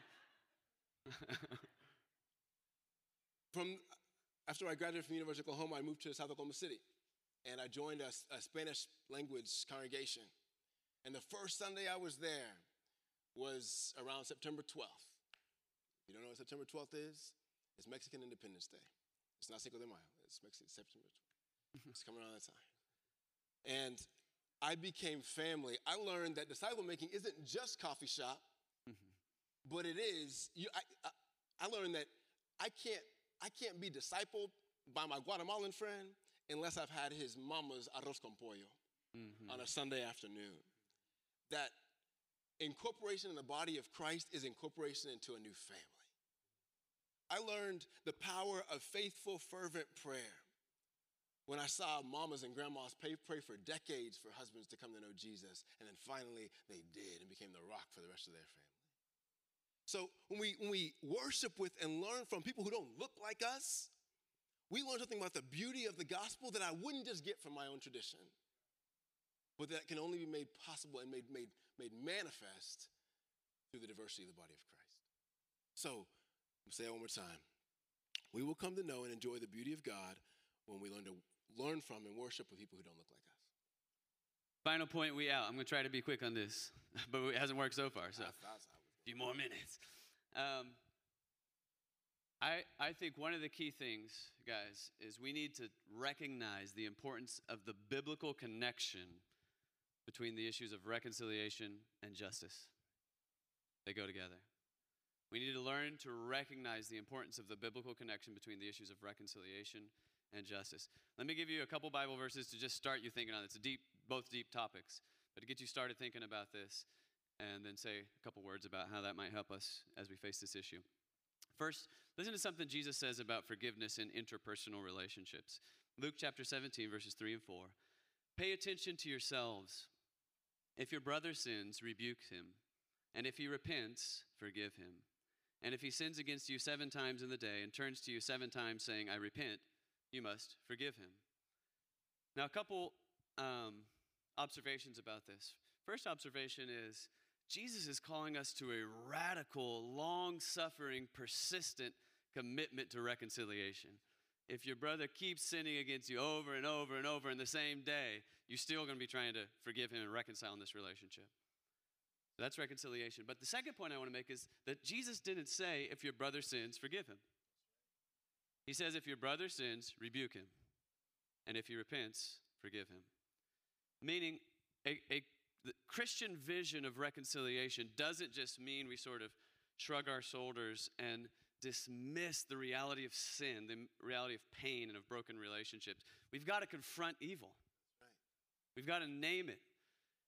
From 3.53 3.79
after 4.47 4.67
I 4.67 4.75
graduated 4.75 5.05
from 5.07 5.15
University 5.15 5.41
of 5.49 5.53
Oklahoma, 5.53 5.77
I 5.79 5.81
moved 5.81 6.03
to 6.03 6.13
South 6.13 6.29
Oklahoma 6.29 6.53
City, 6.53 6.79
and 7.51 7.59
I 7.59 7.67
joined 7.67 8.01
a, 8.01 8.11
a 8.35 8.39
Spanish 8.39 8.85
language 9.09 9.49
congregation. 9.69 10.23
And 11.05 11.15
the 11.15 11.21
first 11.35 11.57
Sunday 11.57 11.87
I 11.91 11.97
was 11.97 12.17
there 12.17 12.53
was 13.37 13.93
around 14.01 14.25
September 14.25 14.63
12th. 14.63 15.05
You 16.07 16.13
don't 16.13 16.23
know 16.23 16.29
what 16.33 16.37
September 16.41 16.65
12th 16.65 16.95
is? 16.97 17.31
It's 17.77 17.87
Mexican 17.87 18.23
Independence 18.23 18.67
Day. 18.67 18.81
It's 19.39 19.49
not 19.49 19.61
Cinco 19.61 19.77
de 19.77 19.85
Mayo. 19.85 20.01
It's 20.25 20.39
Mexican 20.43 20.67
September 20.67 21.05
12th. 21.05 21.89
It's 21.89 22.03
coming 22.03 22.21
around 22.23 22.33
that 22.33 22.47
time. 22.47 22.65
And 23.85 23.97
I 24.61 24.73
became 24.75 25.21
family. 25.21 25.77
I 25.85 25.95
learned 25.95 26.35
that 26.37 26.49
disciple 26.49 26.83
making 26.83 27.09
isn't 27.13 27.45
just 27.45 27.79
coffee 27.79 28.07
shop, 28.07 28.39
but 29.69 29.85
it 29.85 29.97
is. 29.99 30.49
You, 30.55 30.67
I, 30.73 30.81
I, 31.05 31.09
I 31.61 31.67
learned 31.69 31.93
that 31.95 32.05
I 32.59 32.69
can't, 32.81 33.03
I 33.43 33.49
can't 33.61 33.79
be 33.79 33.91
discipled 33.91 34.49
by 34.95 35.05
my 35.05 35.19
Guatemalan 35.23 35.71
friend 35.73 36.09
unless 36.49 36.77
I've 36.77 36.89
had 36.89 37.11
his 37.11 37.37
mama's 37.37 37.87
arroz 37.95 38.19
con 38.21 38.31
pollo 38.39 38.65
Mhm. 39.15 39.51
on 39.53 39.61
a 39.61 39.67
Sunday 39.67 40.03
afternoon. 40.03 40.57
That 41.51 41.69
incorporation 42.59 43.29
in 43.29 43.35
the 43.35 43.43
body 43.43 43.77
of 43.77 43.91
Christ 43.93 44.27
is 44.31 44.43
incorporation 44.43 45.11
into 45.11 45.33
a 45.33 45.39
new 45.39 45.53
family. 45.53 45.83
I 47.29 47.39
learned 47.39 47.85
the 48.05 48.13
power 48.13 48.63
of 48.71 48.81
faithful, 48.81 49.39
fervent 49.51 49.87
prayer 50.03 50.37
when 51.47 51.59
I 51.59 51.67
saw 51.67 52.03
mamas 52.03 52.43
and 52.43 52.53
grandmas 52.53 52.93
pray, 52.99 53.15
pray 53.25 53.39
for 53.39 53.55
decades 53.55 54.19
for 54.19 54.35
husbands 54.35 54.67
to 54.67 54.77
come 54.77 54.91
to 54.91 54.99
know 54.99 55.15
Jesus, 55.15 55.63
and 55.79 55.87
then 55.87 55.95
finally 56.03 56.51
they 56.67 56.83
did 56.91 57.23
and 57.23 57.31
became 57.31 57.55
the 57.55 57.63
rock 57.71 57.87
for 57.95 58.03
the 58.03 58.11
rest 58.11 58.27
of 58.27 58.35
their 58.35 58.43
family. 58.51 58.75
So 59.87 60.11
when 60.27 60.43
we, 60.43 60.55
when 60.59 60.69
we 60.69 60.93
worship 60.99 61.55
with 61.55 61.71
and 61.81 62.03
learn 62.03 62.27
from 62.27 62.43
people 62.43 62.67
who 62.67 62.69
don't 62.69 62.91
look 62.99 63.15
like 63.23 63.39
us, 63.39 63.87
we 64.69 64.83
learn 64.83 64.99
something 64.99 65.23
about 65.23 65.33
the 65.33 65.47
beauty 65.47 65.87
of 65.87 65.95
the 65.95 66.03
gospel 66.03 66.51
that 66.51 66.61
I 66.61 66.75
wouldn't 66.75 67.07
just 67.07 67.23
get 67.23 67.39
from 67.39 67.55
my 67.55 67.71
own 67.71 67.79
tradition, 67.79 68.19
but 69.57 69.69
that 69.69 69.87
can 69.87 69.99
only 69.99 70.19
be 70.19 70.25
made 70.25 70.47
possible 70.65 70.99
and 70.99 71.09
made, 71.09 71.25
made, 71.33 71.49
made 71.79 71.91
manifest 71.97 72.89
through 73.69 73.81
the 73.81 73.87
diversity 73.87 74.23
of 74.23 74.29
the 74.29 74.39
body 74.39 74.53
of 74.53 74.61
Christ. 74.69 75.01
So, 75.75 76.05
I'll 76.65 76.71
say 76.71 76.85
it 76.85 76.91
one 76.91 76.99
more 76.99 77.07
time. 77.07 77.41
We 78.33 78.43
will 78.43 78.55
come 78.55 78.75
to 78.75 78.83
know 78.83 79.03
and 79.03 79.13
enjoy 79.13 79.37
the 79.39 79.47
beauty 79.47 79.73
of 79.73 79.83
God 79.83 80.15
when 80.65 80.81
we 80.81 80.89
learn 80.89 81.05
to 81.05 81.15
learn 81.57 81.81
from 81.81 82.05
and 82.05 82.15
worship 82.15 82.47
with 82.49 82.59
people 82.59 82.77
who 82.77 82.83
don't 82.83 82.97
look 82.97 83.09
like 83.09 83.23
us. 83.33 83.41
Final 84.63 84.85
point, 84.85 85.15
we 85.15 85.31
out. 85.31 85.45
I'm 85.47 85.53
going 85.53 85.65
to 85.65 85.69
try 85.69 85.81
to 85.81 85.89
be 85.89 86.01
quick 86.01 86.23
on 86.23 86.33
this, 86.33 86.71
but 87.11 87.23
it 87.33 87.37
hasn't 87.37 87.57
worked 87.57 87.75
so 87.75 87.89
far. 87.89 88.11
So, 88.11 88.23
I 88.23 88.29
a 88.29 88.35
thought 88.37 88.51
I 88.51 88.55
was 88.55 88.67
few 89.05 89.15
more 89.15 89.33
minutes. 89.33 89.79
Um, 90.35 90.75
I, 92.41 92.63
I 92.79 92.93
think 92.93 93.17
one 93.17 93.33
of 93.33 93.41
the 93.41 93.49
key 93.49 93.71
things, 93.71 94.31
guys, 94.45 94.91
is 95.01 95.19
we 95.19 95.33
need 95.33 95.55
to 95.55 95.69
recognize 95.97 96.73
the 96.73 96.85
importance 96.85 97.41
of 97.49 97.59
the 97.65 97.73
biblical 97.89 98.33
connection 98.33 99.07
between 100.07 100.35
the 100.35 100.47
issues 100.47 100.71
of 100.71 100.87
reconciliation 100.87 101.83
and 102.01 102.15
justice. 102.15 102.65
They 103.85 103.93
go 103.93 104.07
together. 104.07 104.39
We 105.31 105.39
need 105.39 105.53
to 105.53 105.61
learn 105.61 105.99
to 106.03 106.11
recognize 106.11 106.87
the 106.87 106.97
importance 106.97 107.37
of 107.37 107.49
the 107.49 107.59
biblical 107.59 107.93
connection 107.93 108.33
between 108.33 108.59
the 108.59 108.69
issues 108.69 108.89
of 108.89 108.95
reconciliation 109.03 109.91
and 110.33 110.47
justice. 110.47 110.87
Let 111.17 111.27
me 111.27 111.35
give 111.35 111.49
you 111.49 111.61
a 111.61 111.67
couple 111.67 111.89
Bible 111.89 112.15
verses 112.15 112.47
to 112.47 112.57
just 112.57 112.75
start 112.75 113.01
you 113.03 113.11
thinking 113.11 113.35
on. 113.35 113.43
It's 113.43 113.55
a 113.55 113.59
deep, 113.59 113.81
both 114.07 114.31
deep 114.31 114.49
topics, 114.49 115.01
but 115.35 115.41
to 115.41 115.47
get 115.47 115.59
you 115.59 115.67
started 115.67 115.99
thinking 115.99 116.23
about 116.23 116.53
this, 116.53 116.85
and 117.39 117.65
then 117.65 117.75
say 117.77 117.99
a 117.99 118.23
couple 118.23 118.41
words 118.41 118.65
about 118.65 118.87
how 118.91 119.01
that 119.01 119.15
might 119.15 119.31
help 119.31 119.51
us 119.51 119.83
as 119.99 120.09
we 120.09 120.15
face 120.15 120.39
this 120.39 120.55
issue. 120.55 120.79
First, 121.57 121.89
listen 122.17 122.33
to 122.33 122.39
something 122.39 122.67
Jesus 122.67 122.97
says 122.97 123.19
about 123.19 123.45
forgiveness 123.45 123.99
in 123.99 124.09
interpersonal 124.09 124.83
relationships. 124.83 125.59
Luke 125.99 126.15
chapter 126.17 126.43
17, 126.43 126.89
verses 126.89 127.13
3 127.13 127.33
and 127.33 127.41
4. 127.41 127.65
Pay 128.37 128.53
attention 128.53 128.95
to 128.97 129.09
yourselves. 129.09 129.87
If 130.77 130.91
your 130.91 131.01
brother 131.01 131.33
sins, 131.33 131.81
rebuke 131.81 132.29
him. 132.29 132.53
And 133.15 133.25
if 133.25 133.37
he 133.37 133.47
repents, 133.47 134.23
forgive 134.39 134.75
him. 134.75 135.03
And 135.63 135.73
if 135.73 135.81
he 135.81 135.89
sins 135.89 136.19
against 136.19 136.49
you 136.49 136.59
seven 136.59 136.89
times 136.89 137.23
in 137.23 137.29
the 137.29 137.37
day 137.37 137.63
and 137.63 137.73
turns 137.73 137.99
to 138.01 138.11
you 138.11 138.21
seven 138.21 138.49
times 138.49 138.83
saying, 138.83 139.07
I 139.09 139.15
repent, 139.15 139.59
you 140.11 140.21
must 140.21 140.55
forgive 140.67 140.95
him. 140.95 141.09
Now, 142.35 142.45
a 142.45 142.49
couple 142.49 142.93
um, 143.37 143.85
observations 144.37 144.99
about 144.99 145.25
this. 145.27 145.55
First 145.85 146.05
observation 146.05 146.65
is 146.69 147.09
Jesus 147.49 147.87
is 147.87 147.99
calling 147.99 148.37
us 148.37 148.53
to 148.53 148.65
a 148.65 149.09
radical, 149.09 149.83
long 149.95 150.39
suffering, 150.39 151.07
persistent, 151.13 151.93
commitment 152.35 152.91
to 152.91 153.01
reconciliation. 153.01 153.91
If 154.47 154.65
your 154.65 154.75
brother 154.75 155.07
keeps 155.07 155.43
sinning 155.43 155.77
against 155.77 156.09
you 156.09 156.19
over 156.19 156.53
and 156.53 156.65
over 156.65 156.97
and 156.97 157.07
over 157.07 157.29
in 157.31 157.37
the 157.37 157.45
same 157.45 157.81
day, 157.81 158.23
you're 158.47 158.57
still 158.57 158.85
going 158.85 158.97
to 158.97 158.99
be 158.99 159.07
trying 159.07 159.33
to 159.33 159.43
forgive 159.63 159.91
him 159.91 160.01
and 160.01 160.11
reconcile 160.11 160.53
in 160.53 160.59
this 160.59 160.75
relationship. 160.75 161.25
That's 162.39 162.59
reconciliation. 162.59 163.23
But 163.27 163.39
the 163.39 163.45
second 163.45 163.73
point 163.75 163.93
I 163.93 163.97
want 163.97 164.09
to 164.09 164.13
make 164.13 164.29
is 164.29 164.47
that 164.65 164.83
Jesus 164.83 165.19
didn't 165.19 165.49
say, 165.49 165.87
if 165.91 166.03
your 166.03 166.13
brother 166.13 166.41
sins, 166.41 166.77
forgive 166.77 167.07
him. 167.07 167.17
He 168.65 168.73
says, 168.73 168.95
if 168.95 169.07
your 169.07 169.17
brother 169.17 169.49
sins, 169.49 169.95
rebuke 169.99 170.33
him. 170.33 170.45
And 171.47 171.57
if 171.57 171.67
he 171.67 171.75
repents, 171.75 172.39
forgive 172.61 172.89
him. 172.89 173.01
Meaning, 174.01 174.39
a, 174.85 174.99
a 175.11 175.23
Christian 175.87 176.37
vision 176.45 176.85
of 176.85 176.99
reconciliation 176.99 177.89
doesn't 177.97 178.33
just 178.33 178.59
mean 178.59 178.87
we 178.87 178.97
sort 178.97 179.21
of 179.21 179.29
shrug 179.77 180.07
our 180.07 180.21
shoulders 180.21 180.89
and 180.99 181.27
dismiss 181.61 182.43
the 182.43 182.57
reality 182.57 183.05
of 183.05 183.13
sin, 183.13 183.67
the 183.67 184.05
reality 184.05 184.35
of 184.35 184.41
pain 184.61 184.89
and 184.89 184.97
of 184.97 185.07
broken 185.09 185.37
relationships. 185.37 186.03
We've 186.31 186.45
got 186.45 186.59
to 186.61 186.67
confront 186.67 187.17
evil. 187.19 187.53
We've 188.77 188.85
got 188.85 188.99
to 188.99 189.07
name 189.07 189.49
it. 189.49 189.57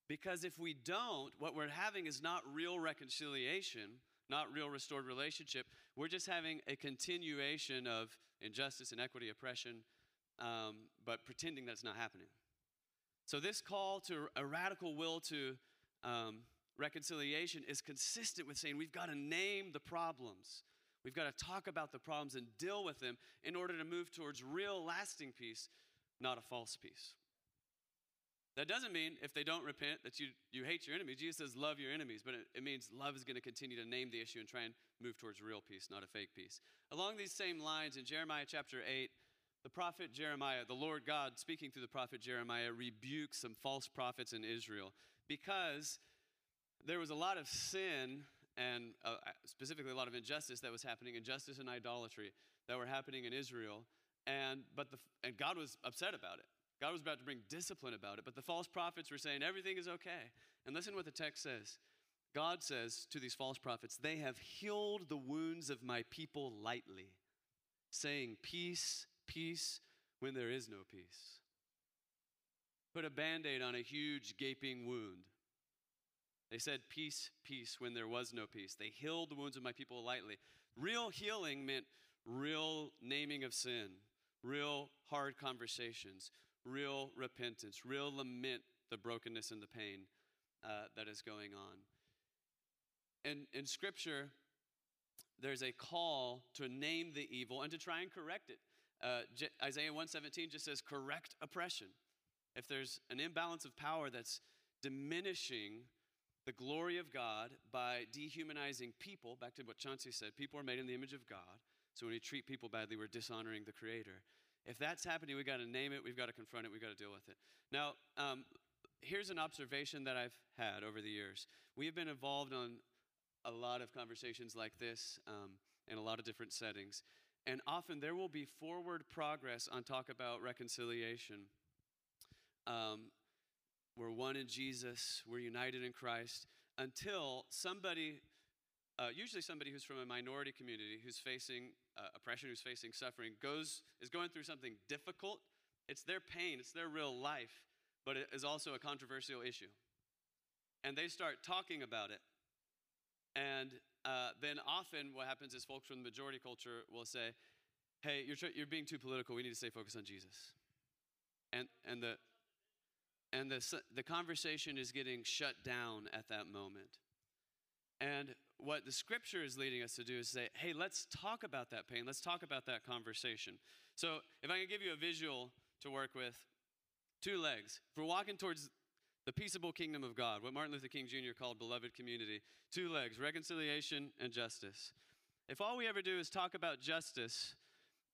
Because 0.08 0.44
if 0.44 0.58
we 0.58 0.74
don't, 0.74 1.32
what 1.38 1.56
we're 1.56 1.70
having 1.70 2.08
is 2.08 2.20
not 2.20 2.42
real 2.52 2.80
reconciliation, 2.80 4.00
not 4.28 4.52
real 4.52 4.68
restored 4.68 5.06
relationship. 5.06 5.68
We're 5.96 6.08
just 6.08 6.26
having 6.26 6.60
a 6.68 6.76
continuation 6.76 7.86
of 7.86 8.18
injustice, 8.42 8.92
inequity, 8.92 9.30
oppression, 9.30 9.84
um, 10.40 10.88
but 11.06 11.24
pretending 11.26 11.68
that's 11.68 11.84
not 11.84 11.96
happening. 11.96 12.26
So, 13.28 13.40
this 13.40 13.62
call 13.62 14.00
to 14.08 14.30
a 14.36 14.44
radical 14.44 14.96
will 14.96 15.20
to 15.20 15.56
um, 16.04 16.40
reconciliation 16.80 17.62
is 17.68 17.80
consistent 17.80 18.48
with 18.48 18.58
saying 18.58 18.78
we've 18.78 18.92
got 18.92 19.10
to 19.10 19.16
name 19.16 19.74
the 19.74 19.80
problems. 19.80 20.64
We've 21.06 21.14
got 21.14 21.26
to 21.26 21.46
talk 21.46 21.68
about 21.68 21.92
the 21.92 22.00
problems 22.00 22.34
and 22.34 22.48
deal 22.58 22.84
with 22.84 23.00
them 23.00 23.18
in 23.44 23.56
order 23.56 23.78
to 23.78 23.84
move 23.84 24.12
towards 24.12 24.44
real, 24.44 24.84
lasting 24.84 25.34
peace, 25.38 25.70
not 26.20 26.40
a 26.40 26.42
false 26.42 26.76
peace. 26.82 27.14
That 28.58 28.68
doesn't 28.68 28.92
mean 28.92 29.14
if 29.22 29.34
they 29.34 29.44
don't 29.44 29.64
repent 29.64 30.04
that 30.04 30.20
you, 30.20 30.28
you 30.52 30.64
hate 30.64 30.88
your 30.88 30.96
enemies. 30.96 31.18
Jesus 31.20 31.38
says, 31.38 31.56
love 31.56 31.80
your 31.80 31.94
enemies, 31.94 32.22
but 32.26 32.34
it, 32.34 32.42
it 32.56 32.64
means 32.64 32.90
love 32.92 33.16
is 33.16 33.24
going 33.24 33.36
to 33.36 33.42
continue 33.42 33.78
to 33.82 33.88
name 33.88 34.10
the 34.12 34.22
issue 34.22 34.40
and 34.40 34.48
try 34.48 34.64
and 34.64 34.74
move 35.02 35.18
towards 35.18 35.42
real 35.42 35.62
peace, 35.68 35.88
not 35.90 36.04
a 36.04 36.08
fake 36.08 36.30
peace. 36.36 36.60
Along 36.92 37.16
these 37.16 37.32
same 37.32 37.60
lines, 37.60 37.96
in 37.96 38.06
Jeremiah 38.06 38.46
chapter 38.48 38.78
8, 38.84 39.10
the 39.64 39.70
prophet 39.70 40.14
Jeremiah, 40.14 40.64
the 40.68 40.74
Lord 40.74 41.04
God, 41.06 41.38
speaking 41.38 41.70
through 41.72 41.84
the 41.84 41.88
prophet 41.88 42.22
Jeremiah, 42.22 42.72
rebukes 42.72 43.40
some 43.40 43.56
false 43.62 43.88
prophets 43.88 44.34
in 44.34 44.44
Israel 44.44 44.94
because 45.28 46.00
there 46.86 47.00
was 47.00 47.10
a 47.10 47.16
lot 47.16 47.38
of 47.38 47.48
sin 47.48 48.24
and 48.58 48.92
uh, 49.06 49.16
specifically 49.46 49.92
a 49.92 49.96
lot 49.96 50.08
of 50.08 50.16
injustice 50.16 50.60
that 50.62 50.72
was 50.72 50.84
happening, 50.84 51.16
injustice 51.16 51.60
and 51.60 51.70
idolatry 51.70 52.32
that 52.68 52.78
were 52.78 52.86
happening 52.86 53.26
in 53.26 53.34
Israel. 53.34 53.84
And, 54.28 54.62
but 54.76 54.92
the, 54.92 54.98
and 55.24 55.38
God 55.38 55.58
was 55.58 55.78
upset 55.84 56.14
about 56.14 56.40
it. 56.40 56.46
God 56.82 56.94
was 56.94 57.02
about 57.02 57.20
to 57.20 57.26
bring 57.26 57.40
discipline 57.50 57.94
about 57.94 58.18
it. 58.20 58.26
But 58.26 58.36
the 58.36 58.42
false 58.42 58.68
prophets 58.68 59.12
were 59.12 59.18
saying 59.18 59.44
everything 59.44 59.78
is 59.78 59.88
okay. 59.88 60.32
And 60.66 60.76
listen 60.76 60.96
what 60.96 61.06
the 61.06 61.12
text 61.12 61.44
says. 61.44 61.78
God 62.34 62.64
says 62.64 63.08
to 63.12 63.20
these 63.20 63.34
false 63.34 63.58
prophets, 63.58 63.98
They 63.98 64.18
have 64.18 64.38
healed 64.38 65.10
the 65.10 65.18
wounds 65.18 65.70
of 65.70 65.84
my 65.84 66.04
people 66.10 66.54
lightly, 66.64 67.14
saying, 67.90 68.38
Peace, 68.42 69.08
peace, 69.28 69.82
when 70.20 70.36
there 70.36 70.52
is 70.52 70.70
no 70.70 70.78
peace. 70.92 71.40
Put 72.94 73.06
a 73.06 73.10
band 73.10 73.46
aid 73.46 73.62
on 73.62 73.76
a 73.76 73.82
huge 73.82 74.36
gaping 74.38 74.88
wound. 74.88 75.24
They 76.52 76.60
said, 76.60 76.82
Peace, 76.90 77.32
peace, 77.44 77.78
when 77.80 77.94
there 77.94 78.08
was 78.08 78.34
no 78.34 78.46
peace. 78.52 78.76
They 78.80 78.92
healed 78.94 79.30
the 79.30 79.36
wounds 79.36 79.58
of 79.58 79.64
my 79.64 79.72
people 79.72 80.04
lightly. 80.04 80.38
Real 80.78 81.10
healing 81.10 81.66
meant 81.66 81.86
real 82.26 82.92
naming 83.02 83.44
of 83.44 83.54
sin, 83.54 83.88
real 84.44 84.90
hard 85.10 85.38
conversations, 85.38 86.32
real 86.66 87.12
repentance, 87.16 87.82
real 87.86 88.16
lament 88.16 88.62
the 88.90 88.98
brokenness 88.98 89.52
and 89.52 89.62
the 89.62 89.68
pain 89.68 90.08
uh, 90.64 90.88
that 90.96 91.08
is 91.08 91.22
going 91.22 91.52
on. 91.54 91.78
And 93.24 93.48
in 93.54 93.66
Scripture, 93.66 94.32
there's 95.42 95.64
a 95.64 95.72
call 95.72 96.44
to 96.56 96.68
name 96.68 97.12
the 97.14 97.28
evil 97.32 97.62
and 97.62 97.72
to 97.72 97.78
try 97.78 98.02
and 98.02 98.12
correct 98.12 98.50
it. 98.50 98.60
Uh, 99.02 99.22
Isaiah 99.64 99.94
117 99.94 100.50
just 100.50 100.66
says, 100.66 100.82
correct 100.82 101.36
oppression. 101.42 101.88
If 102.56 102.68
there's 102.68 103.00
an 103.10 103.20
imbalance 103.20 103.64
of 103.64 103.76
power 103.76 104.10
that's 104.10 104.42
diminishing 104.82 105.84
the 106.46 106.52
glory 106.52 106.98
of 106.98 107.14
God 107.14 107.52
by 107.72 108.06
dehumanizing 108.12 108.94
people, 109.00 109.38
back 109.40 109.56
to 109.56 109.64
what 109.64 109.78
Chauncey 109.78 110.12
said, 110.12 110.36
people 110.38 110.60
are 110.60 110.64
made 110.64 110.80
in 110.80 110.88
the 110.88 110.96
image 110.96 111.14
of 111.14 111.28
God. 111.28 111.62
So 111.94 112.06
when 112.06 112.14
we 112.14 112.20
treat 112.20 112.46
people 112.46 112.70
badly, 112.70 112.98
we're 112.98 113.08
dishonoring 113.08 113.64
the 113.66 113.72
Creator. 113.72 114.24
If 114.70 114.78
that's 114.78 115.04
happening, 115.04 115.36
we've 115.36 115.48
got 115.48 115.58
to 115.58 115.66
name 115.66 115.94
it, 115.94 116.04
we've 116.04 116.16
got 116.16 116.28
to 116.28 116.34
confront 116.34 116.68
it, 116.68 116.72
we've 116.72 116.80
got 116.80 116.96
to 116.96 116.96
deal 116.96 117.12
with 117.12 117.28
it. 117.28 117.36
Now, 117.72 117.94
um, 118.18 118.46
here's 119.02 119.32
an 119.32 119.40
observation 119.40 120.04
that 120.04 120.16
I've 120.16 120.38
had 120.60 120.84
over 120.88 121.02
the 121.02 121.10
years. 121.10 121.48
We 121.76 121.88
have 121.88 121.96
been 121.96 122.08
involved 122.08 122.54
on 122.54 122.74
a 123.46 123.50
lot 123.50 123.82
of 123.82 123.92
conversations 123.92 124.56
like 124.56 124.74
this 124.80 125.18
um, 125.28 125.54
in 125.88 125.98
a 125.98 126.02
lot 126.02 126.20
of 126.20 126.26
different 126.26 126.54
settings. 126.54 127.02
And 127.48 127.62
often 127.66 128.00
there 128.00 128.14
will 128.14 128.30
be 128.30 128.46
forward 128.60 129.06
progress 129.10 129.68
on 129.72 129.82
talk 129.82 130.08
about 130.08 130.44
reconciliation. 130.44 131.48
Um, 132.68 133.10
we're 133.98 134.12
one 134.12 134.36
in 134.36 134.46
Jesus, 134.48 135.24
we're 135.28 135.40
united 135.40 135.84
in 135.84 135.94
Christ, 135.94 136.46
until 136.78 137.46
somebody, 137.50 138.22
uh, 139.00 139.08
usually 139.16 139.42
somebody 139.42 139.72
who's 139.72 139.84
from 139.84 139.98
a 139.98 140.06
minority 140.06 140.52
community 140.52 141.00
who's 141.04 141.18
facing 141.18 141.72
uh, 141.98 142.02
oppression, 142.16 142.50
who's 142.50 142.62
facing 142.62 142.92
suffering, 142.92 143.32
goes, 143.42 143.82
is 144.02 144.10
going 144.10 144.28
through 144.28 144.44
something 144.44 144.74
difficult. 144.90 145.40
It's 145.88 146.04
their 146.04 146.20
pain, 146.20 146.58
it's 146.60 146.74
their 146.74 146.90
real 146.90 147.18
life, 147.18 147.64
but 148.06 148.18
it 148.18 148.28
is 148.34 148.44
also 148.44 148.74
a 148.74 148.80
controversial 148.80 149.42
issue. 149.42 149.72
And 150.84 150.98
they 150.98 151.08
start 151.08 151.36
talking 151.46 151.82
about 151.82 152.12
it. 152.12 152.20
And 153.36 153.72
uh, 154.04 154.32
then 154.42 154.58
often 154.68 155.12
what 155.14 155.28
happens 155.28 155.54
is 155.54 155.64
folks 155.64 155.88
from 155.88 155.98
the 155.98 156.04
majority 156.04 156.40
culture 156.42 156.84
will 156.94 157.06
say, 157.06 157.32
hey, 158.02 158.24
you're, 158.28 158.36
tr- 158.36 158.54
you're 158.54 158.68
being 158.68 158.86
too 158.86 159.00
political. 159.00 159.34
We 159.34 159.44
need 159.44 159.50
to 159.50 159.56
stay 159.56 159.70
focused 159.70 159.96
on 159.96 160.04
Jesus. 160.04 160.54
And, 161.54 161.68
and, 161.90 162.04
the, 162.04 162.16
and 163.32 163.50
the, 163.50 163.64
the 163.96 164.04
conversation 164.04 164.78
is 164.78 164.92
getting 164.92 165.22
shut 165.24 165.56
down 165.64 166.08
at 166.14 166.28
that 166.30 166.48
moment. 166.52 167.00
And 168.02 168.36
what 168.58 168.86
the 168.86 168.92
scripture 168.92 169.44
is 169.44 169.58
leading 169.58 169.84
us 169.84 169.96
to 169.96 170.04
do 170.04 170.20
is 170.20 170.30
say, 170.30 170.50
hey, 170.54 170.74
let's 170.74 171.06
talk 171.06 171.44
about 171.44 171.70
that 171.72 171.88
pain. 171.88 172.04
Let's 172.06 172.22
talk 172.22 172.44
about 172.44 172.66
that 172.66 172.86
conversation. 172.86 173.56
So, 173.96 174.20
if 174.42 174.50
I 174.50 174.58
can 174.60 174.68
give 174.70 174.82
you 174.82 174.94
a 174.94 174.98
visual 174.98 175.52
to 175.82 175.92
work 175.92 176.12
with, 176.16 176.38
two 177.22 177.38
legs. 177.38 177.80
If 177.92 177.98
we're 177.98 178.08
walking 178.08 178.38
towards 178.38 178.70
the 179.26 179.34
peaceable 179.34 179.72
kingdom 179.72 180.04
of 180.04 180.16
God, 180.16 180.42
what 180.44 180.54
Martin 180.54 180.72
Luther 180.72 180.88
King 180.88 181.08
Jr. 181.08 181.38
called 181.38 181.60
beloved 181.60 181.96
community, 181.96 182.42
two 182.72 182.90
legs 182.90 183.20
reconciliation 183.20 184.12
and 184.20 184.32
justice. 184.32 184.94
If 185.48 185.62
all 185.62 185.78
we 185.78 185.88
ever 185.88 186.02
do 186.02 186.20
is 186.20 186.30
talk 186.30 186.54
about 186.54 186.80
justice 186.80 187.56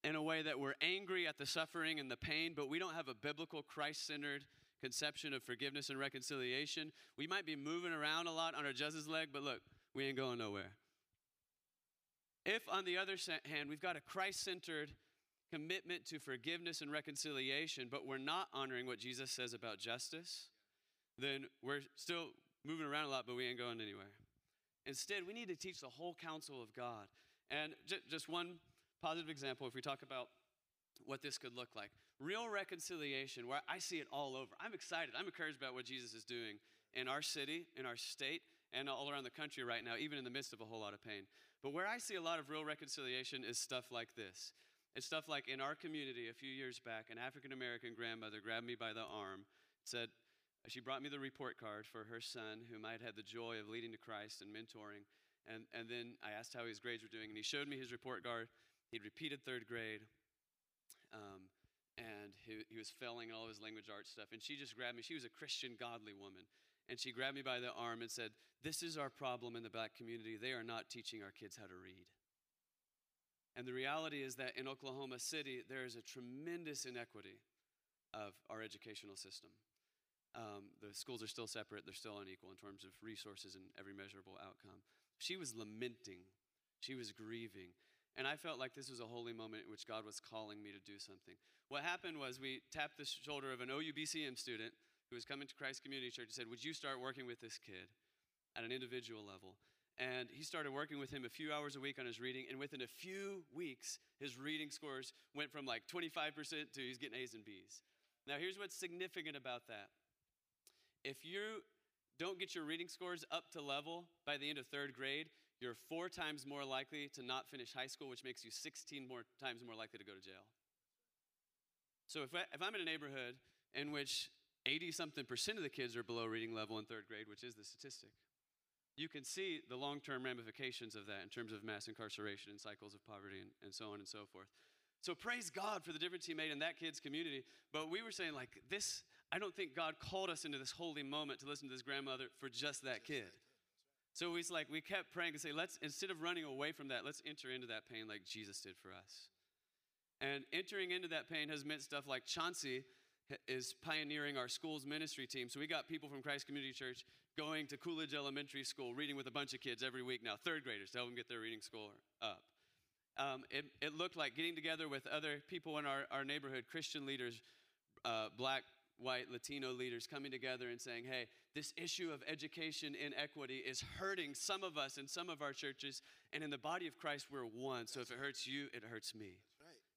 in 0.03 0.15
a 0.15 0.21
way 0.21 0.41
that 0.41 0.59
we're 0.59 0.75
angry 0.81 1.27
at 1.27 1.37
the 1.37 1.45
suffering 1.45 1.99
and 1.99 2.09
the 2.09 2.17
pain, 2.17 2.53
but 2.55 2.69
we 2.69 2.79
don't 2.79 2.93
have 2.93 3.07
a 3.07 3.13
biblical, 3.13 3.63
Christ 3.63 4.07
centered 4.07 4.45
conception 4.81 5.33
of 5.33 5.43
forgiveness 5.43 5.89
and 5.89 5.99
reconciliation, 5.99 6.91
we 7.17 7.27
might 7.27 7.45
be 7.45 7.55
moving 7.55 7.91
around 7.91 8.27
a 8.27 8.31
lot 8.31 8.53
on 8.55 8.65
our 8.65 8.73
justice 8.73 9.07
leg, 9.07 9.29
but 9.33 9.41
look, 9.41 9.61
we 9.95 10.05
ain't 10.05 10.17
going 10.17 10.37
nowhere. 10.37 10.73
If, 12.45 12.61
on 12.71 12.85
the 12.85 12.97
other 12.97 13.15
hand, 13.45 13.69
we've 13.69 13.81
got 13.81 13.95
a 13.95 14.01
Christ 14.01 14.43
centered 14.43 14.91
commitment 15.51 16.05
to 16.07 16.19
forgiveness 16.19 16.81
and 16.81 16.91
reconciliation, 16.91 17.87
but 17.89 18.05
we're 18.05 18.17
not 18.17 18.47
honoring 18.53 18.85
what 18.85 18.99
Jesus 18.99 19.31
says 19.31 19.53
about 19.53 19.79
justice, 19.79 20.49
then 21.17 21.45
we're 21.63 21.81
still 21.95 22.27
moving 22.65 22.85
around 22.85 23.05
a 23.05 23.09
lot, 23.09 23.23
but 23.25 23.35
we 23.35 23.47
ain't 23.47 23.57
going 23.57 23.79
anywhere. 23.81 24.11
Instead, 24.85 25.25
we 25.25 25.33
need 25.33 25.47
to 25.47 25.55
teach 25.55 25.81
the 25.81 25.87
whole 25.87 26.15
counsel 26.21 26.61
of 26.61 26.75
God. 26.75 27.07
And 27.49 27.73
just 28.09 28.27
one 28.27 28.55
positive 29.01 29.29
example, 29.29 29.65
if 29.65 29.73
we 29.73 29.81
talk 29.81 30.01
about 30.03 30.27
what 31.05 31.21
this 31.21 31.37
could 31.37 31.55
look 31.55 31.69
like 31.75 31.91
real 32.19 32.47
reconciliation, 32.47 33.47
where 33.47 33.59
I 33.67 33.79
see 33.79 33.97
it 33.97 34.07
all 34.11 34.37
over. 34.37 34.51
I'm 34.63 34.73
excited. 34.73 35.13
I'm 35.19 35.25
encouraged 35.25 35.57
about 35.57 35.73
what 35.73 35.83
Jesus 35.83 36.13
is 36.13 36.23
doing 36.23 36.57
in 36.93 37.09
our 37.09 37.21
city, 37.21 37.67
in 37.75 37.85
our 37.85 37.97
state, 37.97 38.41
and 38.77 38.89
all 38.89 39.09
around 39.09 39.23
the 39.23 39.31
country 39.31 39.63
right 39.63 39.83
now, 39.83 39.95
even 39.97 40.19
in 40.19 40.23
the 40.27 40.29
midst 40.29 40.51
of 40.51 40.59
a 40.59 40.65
whole 40.65 40.81
lot 40.81 40.93
of 40.93 41.01
pain. 41.01 41.23
But 41.63 41.73
where 41.73 41.87
I 41.87 41.97
see 41.97 42.15
a 42.15 42.21
lot 42.21 42.37
of 42.37 42.49
real 42.49 42.65
reconciliation 42.65 43.43
is 43.47 43.57
stuff 43.57 43.85
like 43.89 44.09
this. 44.15 44.51
It's 44.95 45.07
stuff 45.07 45.27
like 45.27 45.47
in 45.47 45.61
our 45.61 45.75
community 45.75 46.29
a 46.29 46.33
few 46.33 46.51
years 46.51 46.79
back, 46.83 47.07
an 47.09 47.17
African 47.17 47.51
American 47.51 47.95
grandmother 47.95 48.37
grabbed 48.43 48.67
me 48.67 48.75
by 48.75 48.93
the 48.93 49.07
arm, 49.07 49.47
said, 49.83 50.09
she 50.67 50.79
brought 50.79 51.01
me 51.01 51.09
the 51.09 51.19
report 51.21 51.61
card 51.61 51.85
for 51.85 52.09
her 52.09 52.19
son, 52.19 52.65
whom 52.71 52.85
I 52.85 52.97
had 52.97 53.01
had 53.01 53.15
the 53.15 53.25
joy 53.25 53.61
of 53.61 53.69
leading 53.69 53.93
to 53.93 54.01
Christ 54.01 54.41
and 54.41 54.49
mentoring. 54.49 55.05
And, 55.45 55.69
and 55.77 55.85
then 55.85 56.17
I 56.25 56.33
asked 56.33 56.57
how 56.57 56.65
his 56.65 56.81
grades 56.81 57.05
were 57.05 57.13
doing, 57.13 57.29
and 57.29 57.37
he 57.37 57.45
showed 57.45 57.69
me 57.69 57.77
his 57.77 57.93
report 57.93 58.25
card. 58.25 58.49
He'd 58.89 59.05
repeated 59.05 59.45
third 59.45 59.69
grade, 59.69 60.01
um, 61.13 61.53
and 62.01 62.33
he, 62.49 62.65
he 62.65 62.77
was 62.81 62.89
failing 62.89 63.29
all 63.29 63.45
of 63.45 63.53
his 63.53 63.61
language 63.61 63.93
arts 63.93 64.09
stuff. 64.09 64.33
And 64.33 64.41
she 64.41 64.57
just 64.57 64.73
grabbed 64.73 64.97
me. 64.97 65.05
She 65.05 65.13
was 65.13 65.25
a 65.25 65.29
Christian, 65.29 65.77
godly 65.77 66.17
woman. 66.17 66.49
And 66.89 66.99
she 66.99 67.11
grabbed 67.11 67.35
me 67.35 67.41
by 67.41 67.59
the 67.59 67.73
arm 67.73 68.01
and 68.01 68.11
said, 68.11 68.31
This 68.63 68.83
is 68.83 68.97
our 68.97 69.09
problem 69.09 69.55
in 69.55 69.63
the 69.63 69.69
black 69.69 69.95
community. 69.95 70.37
They 70.37 70.51
are 70.51 70.63
not 70.63 70.89
teaching 70.89 71.21
our 71.23 71.31
kids 71.31 71.57
how 71.59 71.65
to 71.65 71.75
read. 71.81 72.05
And 73.55 73.65
the 73.65 73.73
reality 73.73 74.21
is 74.21 74.35
that 74.35 74.57
in 74.57 74.67
Oklahoma 74.67 75.19
City, 75.19 75.63
there 75.67 75.85
is 75.85 75.95
a 75.95 76.01
tremendous 76.01 76.85
inequity 76.85 77.39
of 78.13 78.33
our 78.49 78.61
educational 78.61 79.15
system. 79.15 79.49
Um, 80.35 80.75
the 80.83 80.93
schools 80.93 81.23
are 81.23 81.31
still 81.31 81.47
separate, 81.47 81.85
they're 81.85 81.95
still 81.95 82.19
unequal 82.19 82.51
in 82.51 82.59
terms 82.59 82.83
of 82.83 82.91
resources 83.01 83.55
and 83.55 83.63
every 83.79 83.93
measurable 83.93 84.35
outcome. 84.43 84.83
She 85.17 85.37
was 85.37 85.55
lamenting, 85.55 86.27
she 86.81 86.95
was 86.95 87.11
grieving. 87.11 87.71
And 88.17 88.27
I 88.27 88.35
felt 88.35 88.59
like 88.59 88.75
this 88.75 88.89
was 88.89 88.99
a 88.99 89.07
holy 89.07 89.33
moment 89.33 89.63
in 89.65 89.71
which 89.71 89.87
God 89.87 90.05
was 90.05 90.19
calling 90.19 90.61
me 90.61 90.71
to 90.71 90.79
do 90.79 90.99
something. 90.99 91.35
What 91.67 91.83
happened 91.83 92.19
was 92.19 92.39
we 92.39 92.61
tapped 92.71 92.97
the 92.97 93.05
shoulder 93.07 93.51
of 93.51 93.59
an 93.59 93.69
OUBCM 93.69 94.37
student 94.37 94.73
who 95.09 95.15
was 95.15 95.25
coming 95.25 95.47
to 95.47 95.55
Christ 95.55 95.83
Community 95.83 96.09
Church 96.09 96.27
and 96.27 96.35
said, 96.35 96.49
Would 96.49 96.63
you 96.63 96.73
start 96.73 97.01
working 97.01 97.27
with 97.27 97.41
this 97.41 97.57
kid 97.57 97.89
at 98.57 98.63
an 98.63 98.71
individual 98.71 99.23
level? 99.25 99.55
And 99.97 100.27
he 100.29 100.43
started 100.43 100.71
working 100.71 100.99
with 100.99 101.11
him 101.11 101.23
a 101.23 101.29
few 101.29 101.53
hours 101.53 101.75
a 101.75 101.79
week 101.79 101.99
on 101.99 102.05
his 102.05 102.19
reading. 102.19 102.45
And 102.49 102.59
within 102.59 102.81
a 102.81 102.87
few 102.87 103.45
weeks, 103.55 103.99
his 104.19 104.37
reading 104.37 104.69
scores 104.69 105.13
went 105.33 105.51
from 105.51 105.65
like 105.65 105.83
25% 105.87 106.11
to 106.73 106.81
he's 106.81 106.97
getting 106.97 107.17
A's 107.17 107.33
and 107.33 107.45
B's. 107.45 107.81
Now, 108.27 108.35
here's 108.37 108.57
what's 108.57 108.75
significant 108.75 109.37
about 109.37 109.67
that. 109.67 109.87
If 111.05 111.23
you 111.23 111.63
don't 112.19 112.39
get 112.39 112.55
your 112.55 112.65
reading 112.65 112.87
scores 112.87 113.23
up 113.31 113.45
to 113.53 113.61
level 113.61 114.05
by 114.25 114.37
the 114.37 114.49
end 114.49 114.57
of 114.57 114.67
third 114.67 114.93
grade, 114.93 115.27
you're 115.61 115.75
four 115.87 116.09
times 116.09 116.45
more 116.45 116.65
likely 116.65 117.09
to 117.15 117.23
not 117.23 117.47
finish 117.47 117.73
high 117.73 117.87
school, 117.87 118.09
which 118.09 118.23
makes 118.23 118.43
you 118.43 118.51
16 118.51 119.07
more 119.07 119.23
times 119.39 119.61
more 119.65 119.75
likely 119.75 119.99
to 119.99 120.05
go 120.05 120.13
to 120.13 120.21
jail. 120.21 120.43
So 122.07 122.23
if, 122.23 122.35
I, 122.35 122.43
if 122.53 122.61
I'm 122.61 122.75
in 122.75 122.81
a 122.81 122.85
neighborhood 122.85 123.35
in 123.73 123.91
which 123.91 124.29
80 124.65 124.91
something 124.91 125.25
percent 125.25 125.57
of 125.57 125.63
the 125.63 125.69
kids 125.69 125.95
are 125.95 126.03
below 126.03 126.25
reading 126.25 126.53
level 126.53 126.79
in 126.79 126.85
third 126.85 127.05
grade, 127.07 127.27
which 127.27 127.43
is 127.43 127.55
the 127.55 127.63
statistic, 127.63 128.09
you 128.95 129.09
can 129.09 129.23
see 129.23 129.59
the 129.69 129.75
long 129.75 129.99
term 129.99 130.23
ramifications 130.23 130.95
of 130.95 131.05
that 131.07 131.21
in 131.23 131.29
terms 131.29 131.51
of 131.51 131.63
mass 131.63 131.87
incarceration 131.87 132.51
and 132.51 132.59
cycles 132.59 132.93
of 132.93 133.05
poverty 133.05 133.41
and, 133.41 133.51
and 133.63 133.73
so 133.73 133.91
on 133.91 133.99
and 133.99 134.07
so 134.07 134.19
forth. 134.31 134.47
So 135.01 135.13
praise 135.13 135.49
God 135.49 135.83
for 135.83 135.91
the 135.91 135.99
difference 135.99 136.25
He 136.25 136.33
made 136.33 136.51
in 136.51 136.59
that 136.59 136.79
kid's 136.79 136.99
community. 136.99 137.43
But 137.71 137.91
we 137.91 138.01
were 138.01 138.11
saying, 138.11 138.33
like, 138.33 138.49
this, 138.69 139.03
I 139.31 139.37
don't 139.37 139.55
think 139.55 139.75
God 139.75 139.95
called 139.99 140.29
us 140.29 140.45
into 140.45 140.57
this 140.57 140.71
holy 140.71 141.03
moment 141.03 141.41
to 141.41 141.45
listen 141.45 141.67
to 141.67 141.73
this 141.73 141.83
grandmother 141.83 142.25
for 142.39 142.49
just 142.49 142.83
that 142.85 143.03
kid. 143.03 143.35
So 144.13 144.33
he's 144.35 144.49
like, 144.49 144.67
we 144.71 144.79
kept 144.79 145.11
praying 145.11 145.33
and 145.33 145.41
say, 145.41 145.51
let's, 145.51 145.77
instead 145.81 146.09
of 146.09 146.21
running 146.21 146.45
away 146.45 146.71
from 146.71 146.87
that, 146.87 147.03
let's 147.03 147.21
enter 147.27 147.51
into 147.51 147.67
that 147.67 147.81
pain 147.91 148.07
like 148.07 148.23
Jesus 148.25 148.61
did 148.61 148.75
for 148.81 148.87
us. 148.87 149.27
And 150.21 150.45
entering 150.53 150.91
into 150.91 151.09
that 151.09 151.29
pain 151.29 151.49
has 151.49 151.65
meant 151.65 151.81
stuff 151.81 152.07
like 152.07 152.25
Chauncey 152.25 152.85
is 153.47 153.75
pioneering 153.83 154.37
our 154.37 154.47
school's 154.47 154.85
ministry 154.85 155.27
team. 155.27 155.49
So 155.49 155.59
we 155.59 155.67
got 155.67 155.87
people 155.87 156.09
from 156.09 156.21
Christ 156.21 156.47
Community 156.47 156.73
Church 156.73 157.05
going 157.37 157.67
to 157.67 157.77
Coolidge 157.77 158.13
Elementary 158.13 158.63
School, 158.63 158.93
reading 158.93 159.15
with 159.15 159.27
a 159.27 159.31
bunch 159.31 159.53
of 159.53 159.59
kids 159.59 159.83
every 159.83 160.03
week 160.03 160.21
now, 160.23 160.35
third 160.43 160.63
graders, 160.63 160.91
to 160.91 160.99
help 160.99 161.09
them 161.09 161.15
get 161.15 161.27
their 161.27 161.39
reading 161.39 161.59
score 161.61 161.89
up. 162.21 162.41
Um, 163.17 163.43
it, 163.49 163.65
it, 163.81 163.93
looked 163.93 164.17
like 164.17 164.35
getting 164.35 164.55
together 164.55 164.89
with 164.89 165.07
other 165.07 165.41
people 165.47 165.77
in 165.77 165.85
our, 165.85 166.03
our 166.11 166.25
neighborhood, 166.25 166.65
Christian 166.69 167.05
leaders, 167.05 167.41
uh, 168.03 168.27
black, 168.37 168.63
white, 168.97 169.31
Latino 169.31 169.71
leaders 169.71 170.05
coming 170.05 170.31
together 170.31 170.69
and 170.69 170.79
saying, 170.79 171.05
hey, 171.09 171.27
this 171.53 171.73
issue 171.77 172.11
of 172.13 172.21
education 172.27 172.93
inequity 172.93 173.63
is 173.65 173.83
hurting 173.99 174.33
some 174.33 174.63
of 174.63 174.77
us 174.77 174.97
in 174.97 175.07
some 175.07 175.29
of 175.29 175.41
our 175.41 175.53
churches, 175.53 176.01
and 176.33 176.43
in 176.43 176.49
the 176.49 176.57
body 176.57 176.87
of 176.87 176.97
Christ, 176.97 177.27
we're 177.31 177.43
one. 177.43 177.87
So 177.87 178.01
if 178.01 178.11
it 178.11 178.17
hurts 178.19 178.45
you, 178.45 178.65
it 178.73 178.83
hurts 178.89 179.15
me. 179.15 179.37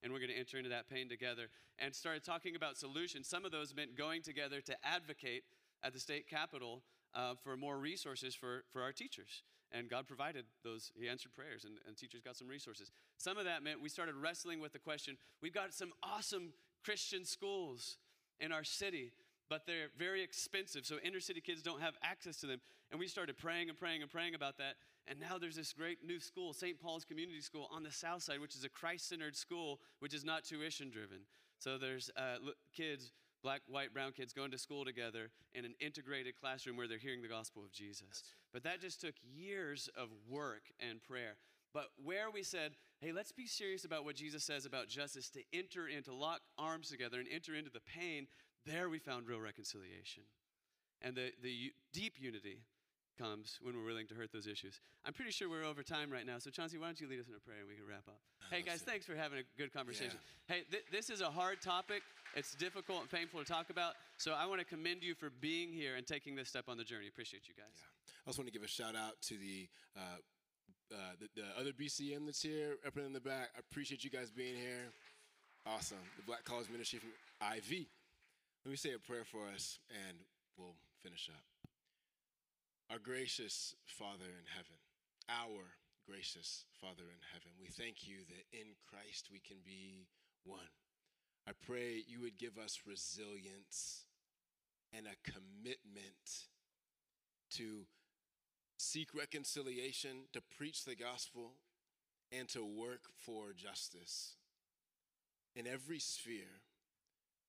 And 0.02 0.12
we're 0.12 0.20
going 0.20 0.30
to 0.30 0.38
enter 0.38 0.58
into 0.58 0.70
that 0.70 0.88
pain 0.88 1.08
together 1.08 1.48
and 1.78 1.94
started 1.94 2.24
talking 2.24 2.54
about 2.54 2.76
solutions. 2.76 3.28
Some 3.28 3.44
of 3.44 3.52
those 3.52 3.74
meant 3.74 3.96
going 3.96 4.22
together 4.22 4.60
to 4.60 4.76
advocate 4.84 5.42
at 5.82 5.92
the 5.92 6.00
state 6.00 6.28
capitol 6.28 6.82
uh, 7.14 7.34
for 7.42 7.56
more 7.56 7.78
resources 7.78 8.34
for, 8.34 8.64
for 8.72 8.82
our 8.82 8.92
teachers. 8.92 9.42
And 9.72 9.88
God 9.90 10.06
provided 10.06 10.46
those, 10.64 10.92
He 10.98 11.08
answered 11.08 11.34
prayers, 11.34 11.64
and, 11.64 11.74
and 11.86 11.96
teachers 11.96 12.22
got 12.22 12.36
some 12.36 12.48
resources. 12.48 12.90
Some 13.18 13.36
of 13.36 13.44
that 13.44 13.62
meant 13.62 13.82
we 13.82 13.88
started 13.88 14.14
wrestling 14.14 14.60
with 14.60 14.72
the 14.72 14.78
question 14.78 15.16
we've 15.42 15.54
got 15.54 15.74
some 15.74 15.92
awesome 16.02 16.52
Christian 16.84 17.24
schools 17.24 17.98
in 18.40 18.52
our 18.52 18.64
city, 18.64 19.12
but 19.48 19.66
they're 19.66 19.88
very 19.98 20.22
expensive, 20.22 20.84
so 20.84 20.96
inner 21.02 21.20
city 21.20 21.40
kids 21.40 21.62
don't 21.62 21.80
have 21.80 21.94
access 22.02 22.36
to 22.40 22.46
them. 22.46 22.60
And 22.90 22.98
we 22.98 23.06
started 23.06 23.36
praying 23.38 23.68
and 23.68 23.78
praying 23.78 24.02
and 24.02 24.10
praying 24.10 24.34
about 24.34 24.58
that. 24.58 24.74
And 25.06 25.18
now 25.20 25.38
there's 25.38 25.56
this 25.56 25.72
great 25.72 25.98
new 26.04 26.20
school, 26.20 26.52
St. 26.52 26.80
Paul's 26.80 27.04
Community 27.04 27.40
School 27.40 27.68
on 27.72 27.82
the 27.82 27.90
south 27.90 28.22
side, 28.22 28.40
which 28.40 28.54
is 28.54 28.64
a 28.64 28.68
Christ 28.68 29.08
centered 29.08 29.36
school, 29.36 29.80
which 30.00 30.12
is 30.12 30.24
not 30.24 30.44
tuition 30.44 30.90
driven. 30.90 31.20
So 31.58 31.78
there's 31.78 32.10
uh, 32.16 32.36
kids, 32.76 33.12
black, 33.42 33.62
white, 33.68 33.92
brown 33.92 34.12
kids 34.12 34.32
going 34.32 34.50
to 34.50 34.58
school 34.58 34.84
together 34.84 35.30
in 35.54 35.64
an 35.64 35.74
integrated 35.80 36.34
classroom 36.38 36.76
where 36.76 36.86
they're 36.86 36.98
hearing 36.98 37.22
the 37.22 37.28
gospel 37.28 37.64
of 37.64 37.72
Jesus. 37.72 38.22
But 38.52 38.64
that 38.64 38.80
just 38.80 39.00
took 39.00 39.14
years 39.22 39.88
of 39.96 40.08
work 40.28 40.62
and 40.78 41.02
prayer. 41.02 41.36
But 41.74 41.88
where 42.02 42.30
we 42.30 42.42
said, 42.42 42.72
hey, 43.00 43.12
let's 43.12 43.32
be 43.32 43.46
serious 43.46 43.84
about 43.84 44.04
what 44.04 44.16
Jesus 44.16 44.44
says 44.44 44.66
about 44.66 44.88
justice, 44.88 45.30
to 45.30 45.40
enter 45.52 45.86
into, 45.86 46.14
lock 46.14 46.40
arms 46.58 46.88
together 46.90 47.18
and 47.18 47.28
enter 47.32 47.54
into 47.54 47.70
the 47.70 47.80
pain, 47.80 48.26
there 48.66 48.88
we 48.88 48.98
found 48.98 49.26
real 49.26 49.40
reconciliation. 49.40 50.22
And 51.02 51.14
the, 51.14 51.30
the 51.42 51.72
deep 51.92 52.14
unity 52.18 52.58
comes 53.18 53.58
when 53.62 53.76
we're 53.76 53.84
willing 53.84 54.06
to 54.06 54.14
hurt 54.14 54.32
those 54.32 54.46
issues. 54.46 54.80
I'm 55.04 55.12
pretty 55.12 55.32
sure 55.32 55.48
we're 55.48 55.64
over 55.64 55.82
time 55.82 56.10
right 56.10 56.24
now, 56.24 56.38
so 56.38 56.50
Chauncey, 56.50 56.78
why 56.78 56.86
don't 56.86 57.00
you 57.00 57.08
lead 57.08 57.18
us 57.18 57.28
in 57.28 57.34
a 57.34 57.40
prayer 57.40 57.58
and 57.60 57.68
we 57.68 57.74
can 57.74 57.84
wrap 57.86 58.06
up? 58.06 58.20
Hey 58.50 58.62
guys, 58.62 58.80
thanks 58.80 59.04
for 59.04 59.14
having 59.14 59.40
a 59.40 59.42
good 59.58 59.72
conversation. 59.72 60.18
Yeah. 60.48 60.56
Hey, 60.56 60.62
th- 60.70 60.84
this 60.90 61.10
is 61.10 61.20
a 61.20 61.30
hard 61.30 61.60
topic. 61.60 62.02
It's 62.34 62.54
difficult 62.54 63.00
and 63.00 63.10
painful 63.10 63.40
to 63.40 63.46
talk 63.46 63.70
about, 63.70 63.94
so 64.16 64.32
I 64.32 64.46
want 64.46 64.60
to 64.60 64.64
commend 64.64 65.02
you 65.02 65.14
for 65.14 65.30
being 65.40 65.72
here 65.72 65.96
and 65.96 66.06
taking 66.06 66.36
this 66.36 66.48
step 66.48 66.64
on 66.68 66.76
the 66.76 66.84
journey. 66.84 67.08
Appreciate 67.08 67.48
you 67.48 67.54
guys. 67.54 67.74
Yeah. 67.74 68.12
I 68.24 68.30
also 68.30 68.42
want 68.42 68.52
to 68.52 68.52
give 68.52 68.64
a 68.64 68.70
shout 68.70 68.94
out 68.94 69.20
to 69.22 69.34
the 69.34 69.68
uh, 69.96 70.00
uh, 70.92 70.96
the, 71.20 71.28
the, 71.42 71.60
other 71.60 71.72
BCM 71.72 72.24
that's 72.24 72.40
here, 72.40 72.76
up 72.86 72.96
in 72.96 73.12
the 73.12 73.20
back. 73.20 73.50
I 73.54 73.60
appreciate 73.60 74.04
you 74.04 74.10
guys 74.10 74.30
being 74.30 74.56
here. 74.56 74.92
Awesome. 75.66 75.98
The 76.16 76.22
Black 76.22 76.44
College 76.44 76.68
Ministry 76.70 76.98
from 76.98 77.10
IV. 77.56 77.86
Let 78.68 78.72
me 78.72 78.76
say 78.76 78.92
a 78.92 78.98
prayer 78.98 79.24
for 79.24 79.48
us 79.48 79.78
and 79.88 80.18
we'll 80.58 80.76
finish 81.02 81.30
up. 81.32 81.40
Our 82.90 82.98
gracious 82.98 83.74
Father 83.86 84.26
in 84.28 84.44
heaven, 84.54 84.76
our 85.30 85.64
gracious 86.06 86.66
Father 86.78 87.04
in 87.04 87.22
heaven, 87.32 87.52
we 87.58 87.68
thank 87.68 88.06
you 88.06 88.18
that 88.28 88.44
in 88.52 88.76
Christ 88.86 89.30
we 89.32 89.38
can 89.40 89.56
be 89.64 90.04
one. 90.44 90.68
I 91.48 91.52
pray 91.66 92.04
you 92.06 92.20
would 92.20 92.36
give 92.36 92.58
us 92.58 92.80
resilience 92.86 94.04
and 94.92 95.06
a 95.06 95.30
commitment 95.30 96.44
to 97.52 97.86
seek 98.76 99.14
reconciliation, 99.14 100.28
to 100.34 100.42
preach 100.58 100.84
the 100.84 100.94
gospel, 100.94 101.52
and 102.30 102.46
to 102.50 102.66
work 102.66 103.04
for 103.16 103.54
justice 103.54 104.34
in 105.56 105.66
every 105.66 106.00
sphere. 106.00 106.60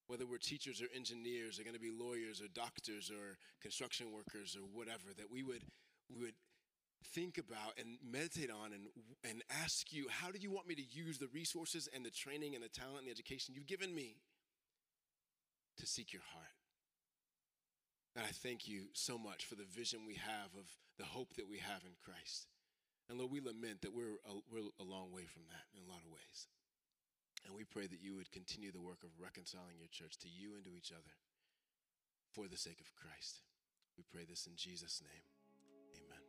Whether 0.10 0.26
we're 0.26 0.41
teachers 0.41 0.82
or 0.82 0.89
engineers, 0.89 1.60
or 1.60 1.64
going 1.64 1.78
to 1.78 1.80
be 1.80 1.93
lawyers 1.93 2.41
or 2.41 2.49
doctors 2.49 3.12
or 3.14 3.38
construction 3.62 4.07
workers 4.12 4.57
or 4.57 4.66
whatever, 4.66 5.14
that 5.16 5.30
we 5.30 5.43
would, 5.43 5.62
we 6.10 6.26
would 6.26 6.34
think 7.14 7.38
about 7.38 7.78
and 7.78 8.01
meditate 8.01 8.49
on 8.49 8.74
and, 8.74 8.89
and 9.24 9.43
ask 9.62 9.93
you, 9.93 10.07
how 10.10 10.32
do 10.32 10.39
you 10.39 10.49
want 10.49 10.68
me 10.68 10.74
to 10.74 10.82
use 10.89 11.20
the 11.20 11.30
resources 11.32 11.88
and 11.93 12.03
the 12.03 12.10
training 12.10 12.55
and 12.55 12.64
the 12.64 12.74
talent 12.74 13.05
and 13.05 13.07
the 13.07 13.12
education 13.12 13.53
you've 13.53 13.68
given 13.68 13.93
me 13.93 14.18
to 15.78 15.86
seek 15.86 16.12
your 16.12 16.26
heart? 16.34 16.57
And 18.16 18.26
I 18.26 18.32
thank 18.32 18.68
you 18.68 18.89
so 18.93 19.16
much 19.16 19.45
for 19.45 19.53
the 19.53 19.70
vision 19.70 20.07
we 20.07 20.16
have 20.16 20.49
of 20.57 20.66
the 20.97 21.05
hope 21.05 21.36
that 21.38 21.47
we 21.47 21.60
have 21.60 21.84
in 21.86 21.93
Christ. 22.03 22.47
And 23.07 23.20
Lord, 23.20 23.32
we 23.32 23.41
lament 23.41 23.82
that 23.82 23.93
we're 23.93 24.18
a, 24.26 24.34
we're 24.51 24.74
a 24.80 24.84
long 24.84 25.14
way 25.14 25.24
from 25.30 25.43
that 25.49 25.70
in 25.78 25.86
a 25.86 25.89
lot 25.89 26.01
of 26.03 26.12
ways. 26.12 26.47
And 27.45 27.55
we 27.55 27.63
pray 27.63 27.87
that 27.87 28.03
you 28.03 28.15
would 28.15 28.31
continue 28.31 28.71
the 28.71 28.81
work 28.81 29.03
of 29.03 29.19
reconciling 29.19 29.79
your 29.79 29.89
church 29.91 30.17
to 30.19 30.27
you 30.27 30.55
and 30.55 30.65
to 30.65 30.75
each 30.75 30.91
other 30.91 31.15
for 32.31 32.47
the 32.47 32.57
sake 32.57 32.81
of 32.81 32.95
Christ. 32.95 33.41
We 33.97 34.03
pray 34.11 34.25
this 34.27 34.45
in 34.45 34.53
Jesus' 34.55 35.01
name. 35.01 35.25
Amen. 35.97 36.28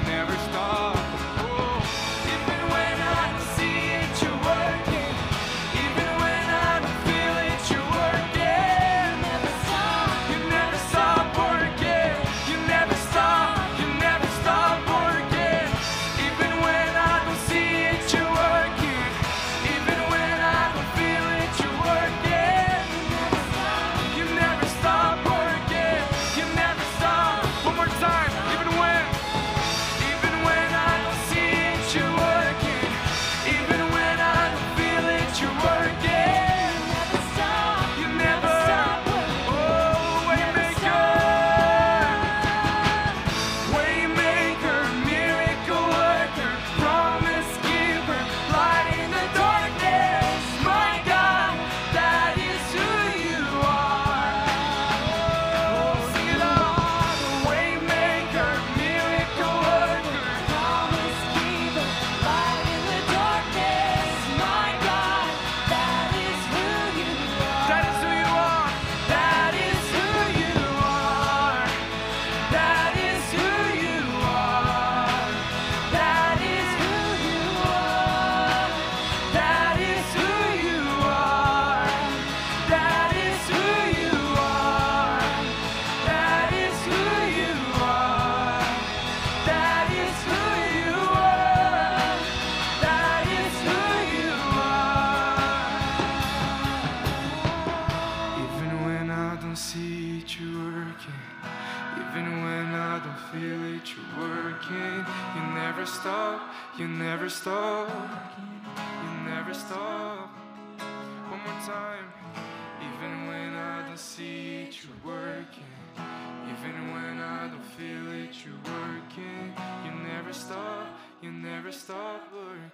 never 0.21 0.37
stop. 0.51 1.30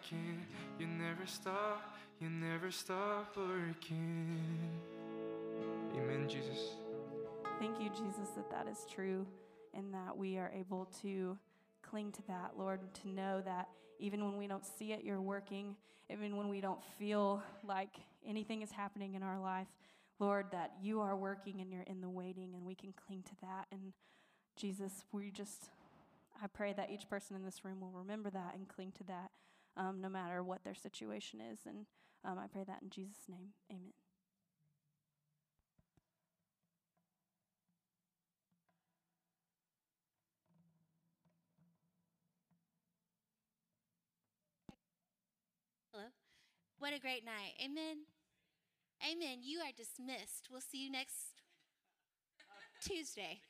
Working. 0.08 0.46
You 0.80 0.88
never 0.88 1.26
stop, 1.26 1.98
you 2.20 2.30
never 2.30 2.72
stop 2.72 3.36
working. 3.36 4.40
Amen, 5.96 6.30
Jesus. 6.30 6.76
Thank 7.60 7.82
you, 7.82 7.90
Jesus, 7.90 8.30
that 8.36 8.50
that 8.52 8.68
is 8.68 8.86
true 8.94 9.26
and 9.74 9.94
that 9.94 10.16
we 10.16 10.38
are 10.38 10.52
able 10.56 10.88
to 11.02 11.38
cling 11.82 12.12
to 12.14 12.22
that, 12.28 12.52
Lord, 12.58 12.80
to 13.02 13.10
know 13.10 13.42
that 13.42 13.70
even 14.00 14.24
when 14.24 14.38
we 14.38 14.48
don't 14.48 14.66
see 14.66 14.94
it, 14.94 15.04
you're 15.04 15.22
working, 15.22 15.76
even 16.10 16.38
when 16.38 16.50
we 16.50 16.62
don't 16.62 16.84
feel 17.00 17.42
like 17.68 17.96
anything 18.26 18.62
is 18.62 18.72
happening 18.72 19.16
in 19.16 19.24
our 19.24 19.40
life, 19.40 19.68
Lord, 20.20 20.48
that 20.52 20.74
you 20.82 21.02
are 21.02 21.16
working 21.16 21.60
and 21.62 21.72
you're 21.72 21.84
in 21.84 22.02
the 22.02 22.10
waiting 22.10 22.54
and 22.54 22.66
we 22.66 22.76
can 22.76 22.94
cling 23.06 23.24
to 23.24 23.36
that. 23.42 23.66
And 23.72 23.94
Jesus, 24.56 25.06
we 25.12 25.32
just, 25.32 25.70
I 26.42 26.48
pray 26.48 26.74
that 26.74 26.90
each 26.92 27.10
person 27.10 27.36
in 27.36 27.44
this 27.44 27.66
room 27.66 27.82
will 27.82 27.92
remember 27.92 28.30
that 28.30 28.54
and 28.56 28.68
cling 28.68 28.94
to 29.00 29.04
that 29.06 29.32
um, 29.78 30.02
no 30.02 30.10
matter 30.10 30.44
what 30.44 30.64
their 30.64 30.76
situation 30.76 31.40
is. 31.40 31.60
And 31.66 31.86
um, 32.26 32.40
I 32.40 32.48
pray 32.48 32.64
that 32.66 32.82
in 32.82 32.90
Jesus' 32.90 33.30
name. 33.30 33.50
Amen. 33.72 33.94
Hello. 45.94 46.06
What 46.80 46.94
a 46.94 47.00
great 47.00 47.24
night. 47.24 47.54
Amen. 47.64 48.06
Amen. 49.04 49.40
You 49.42 49.60
are 49.60 49.72
dismissed. 49.76 50.48
We'll 50.52 50.62
see 50.62 50.84
you 50.84 50.92
next 50.92 51.42
Tuesday. 52.82 53.42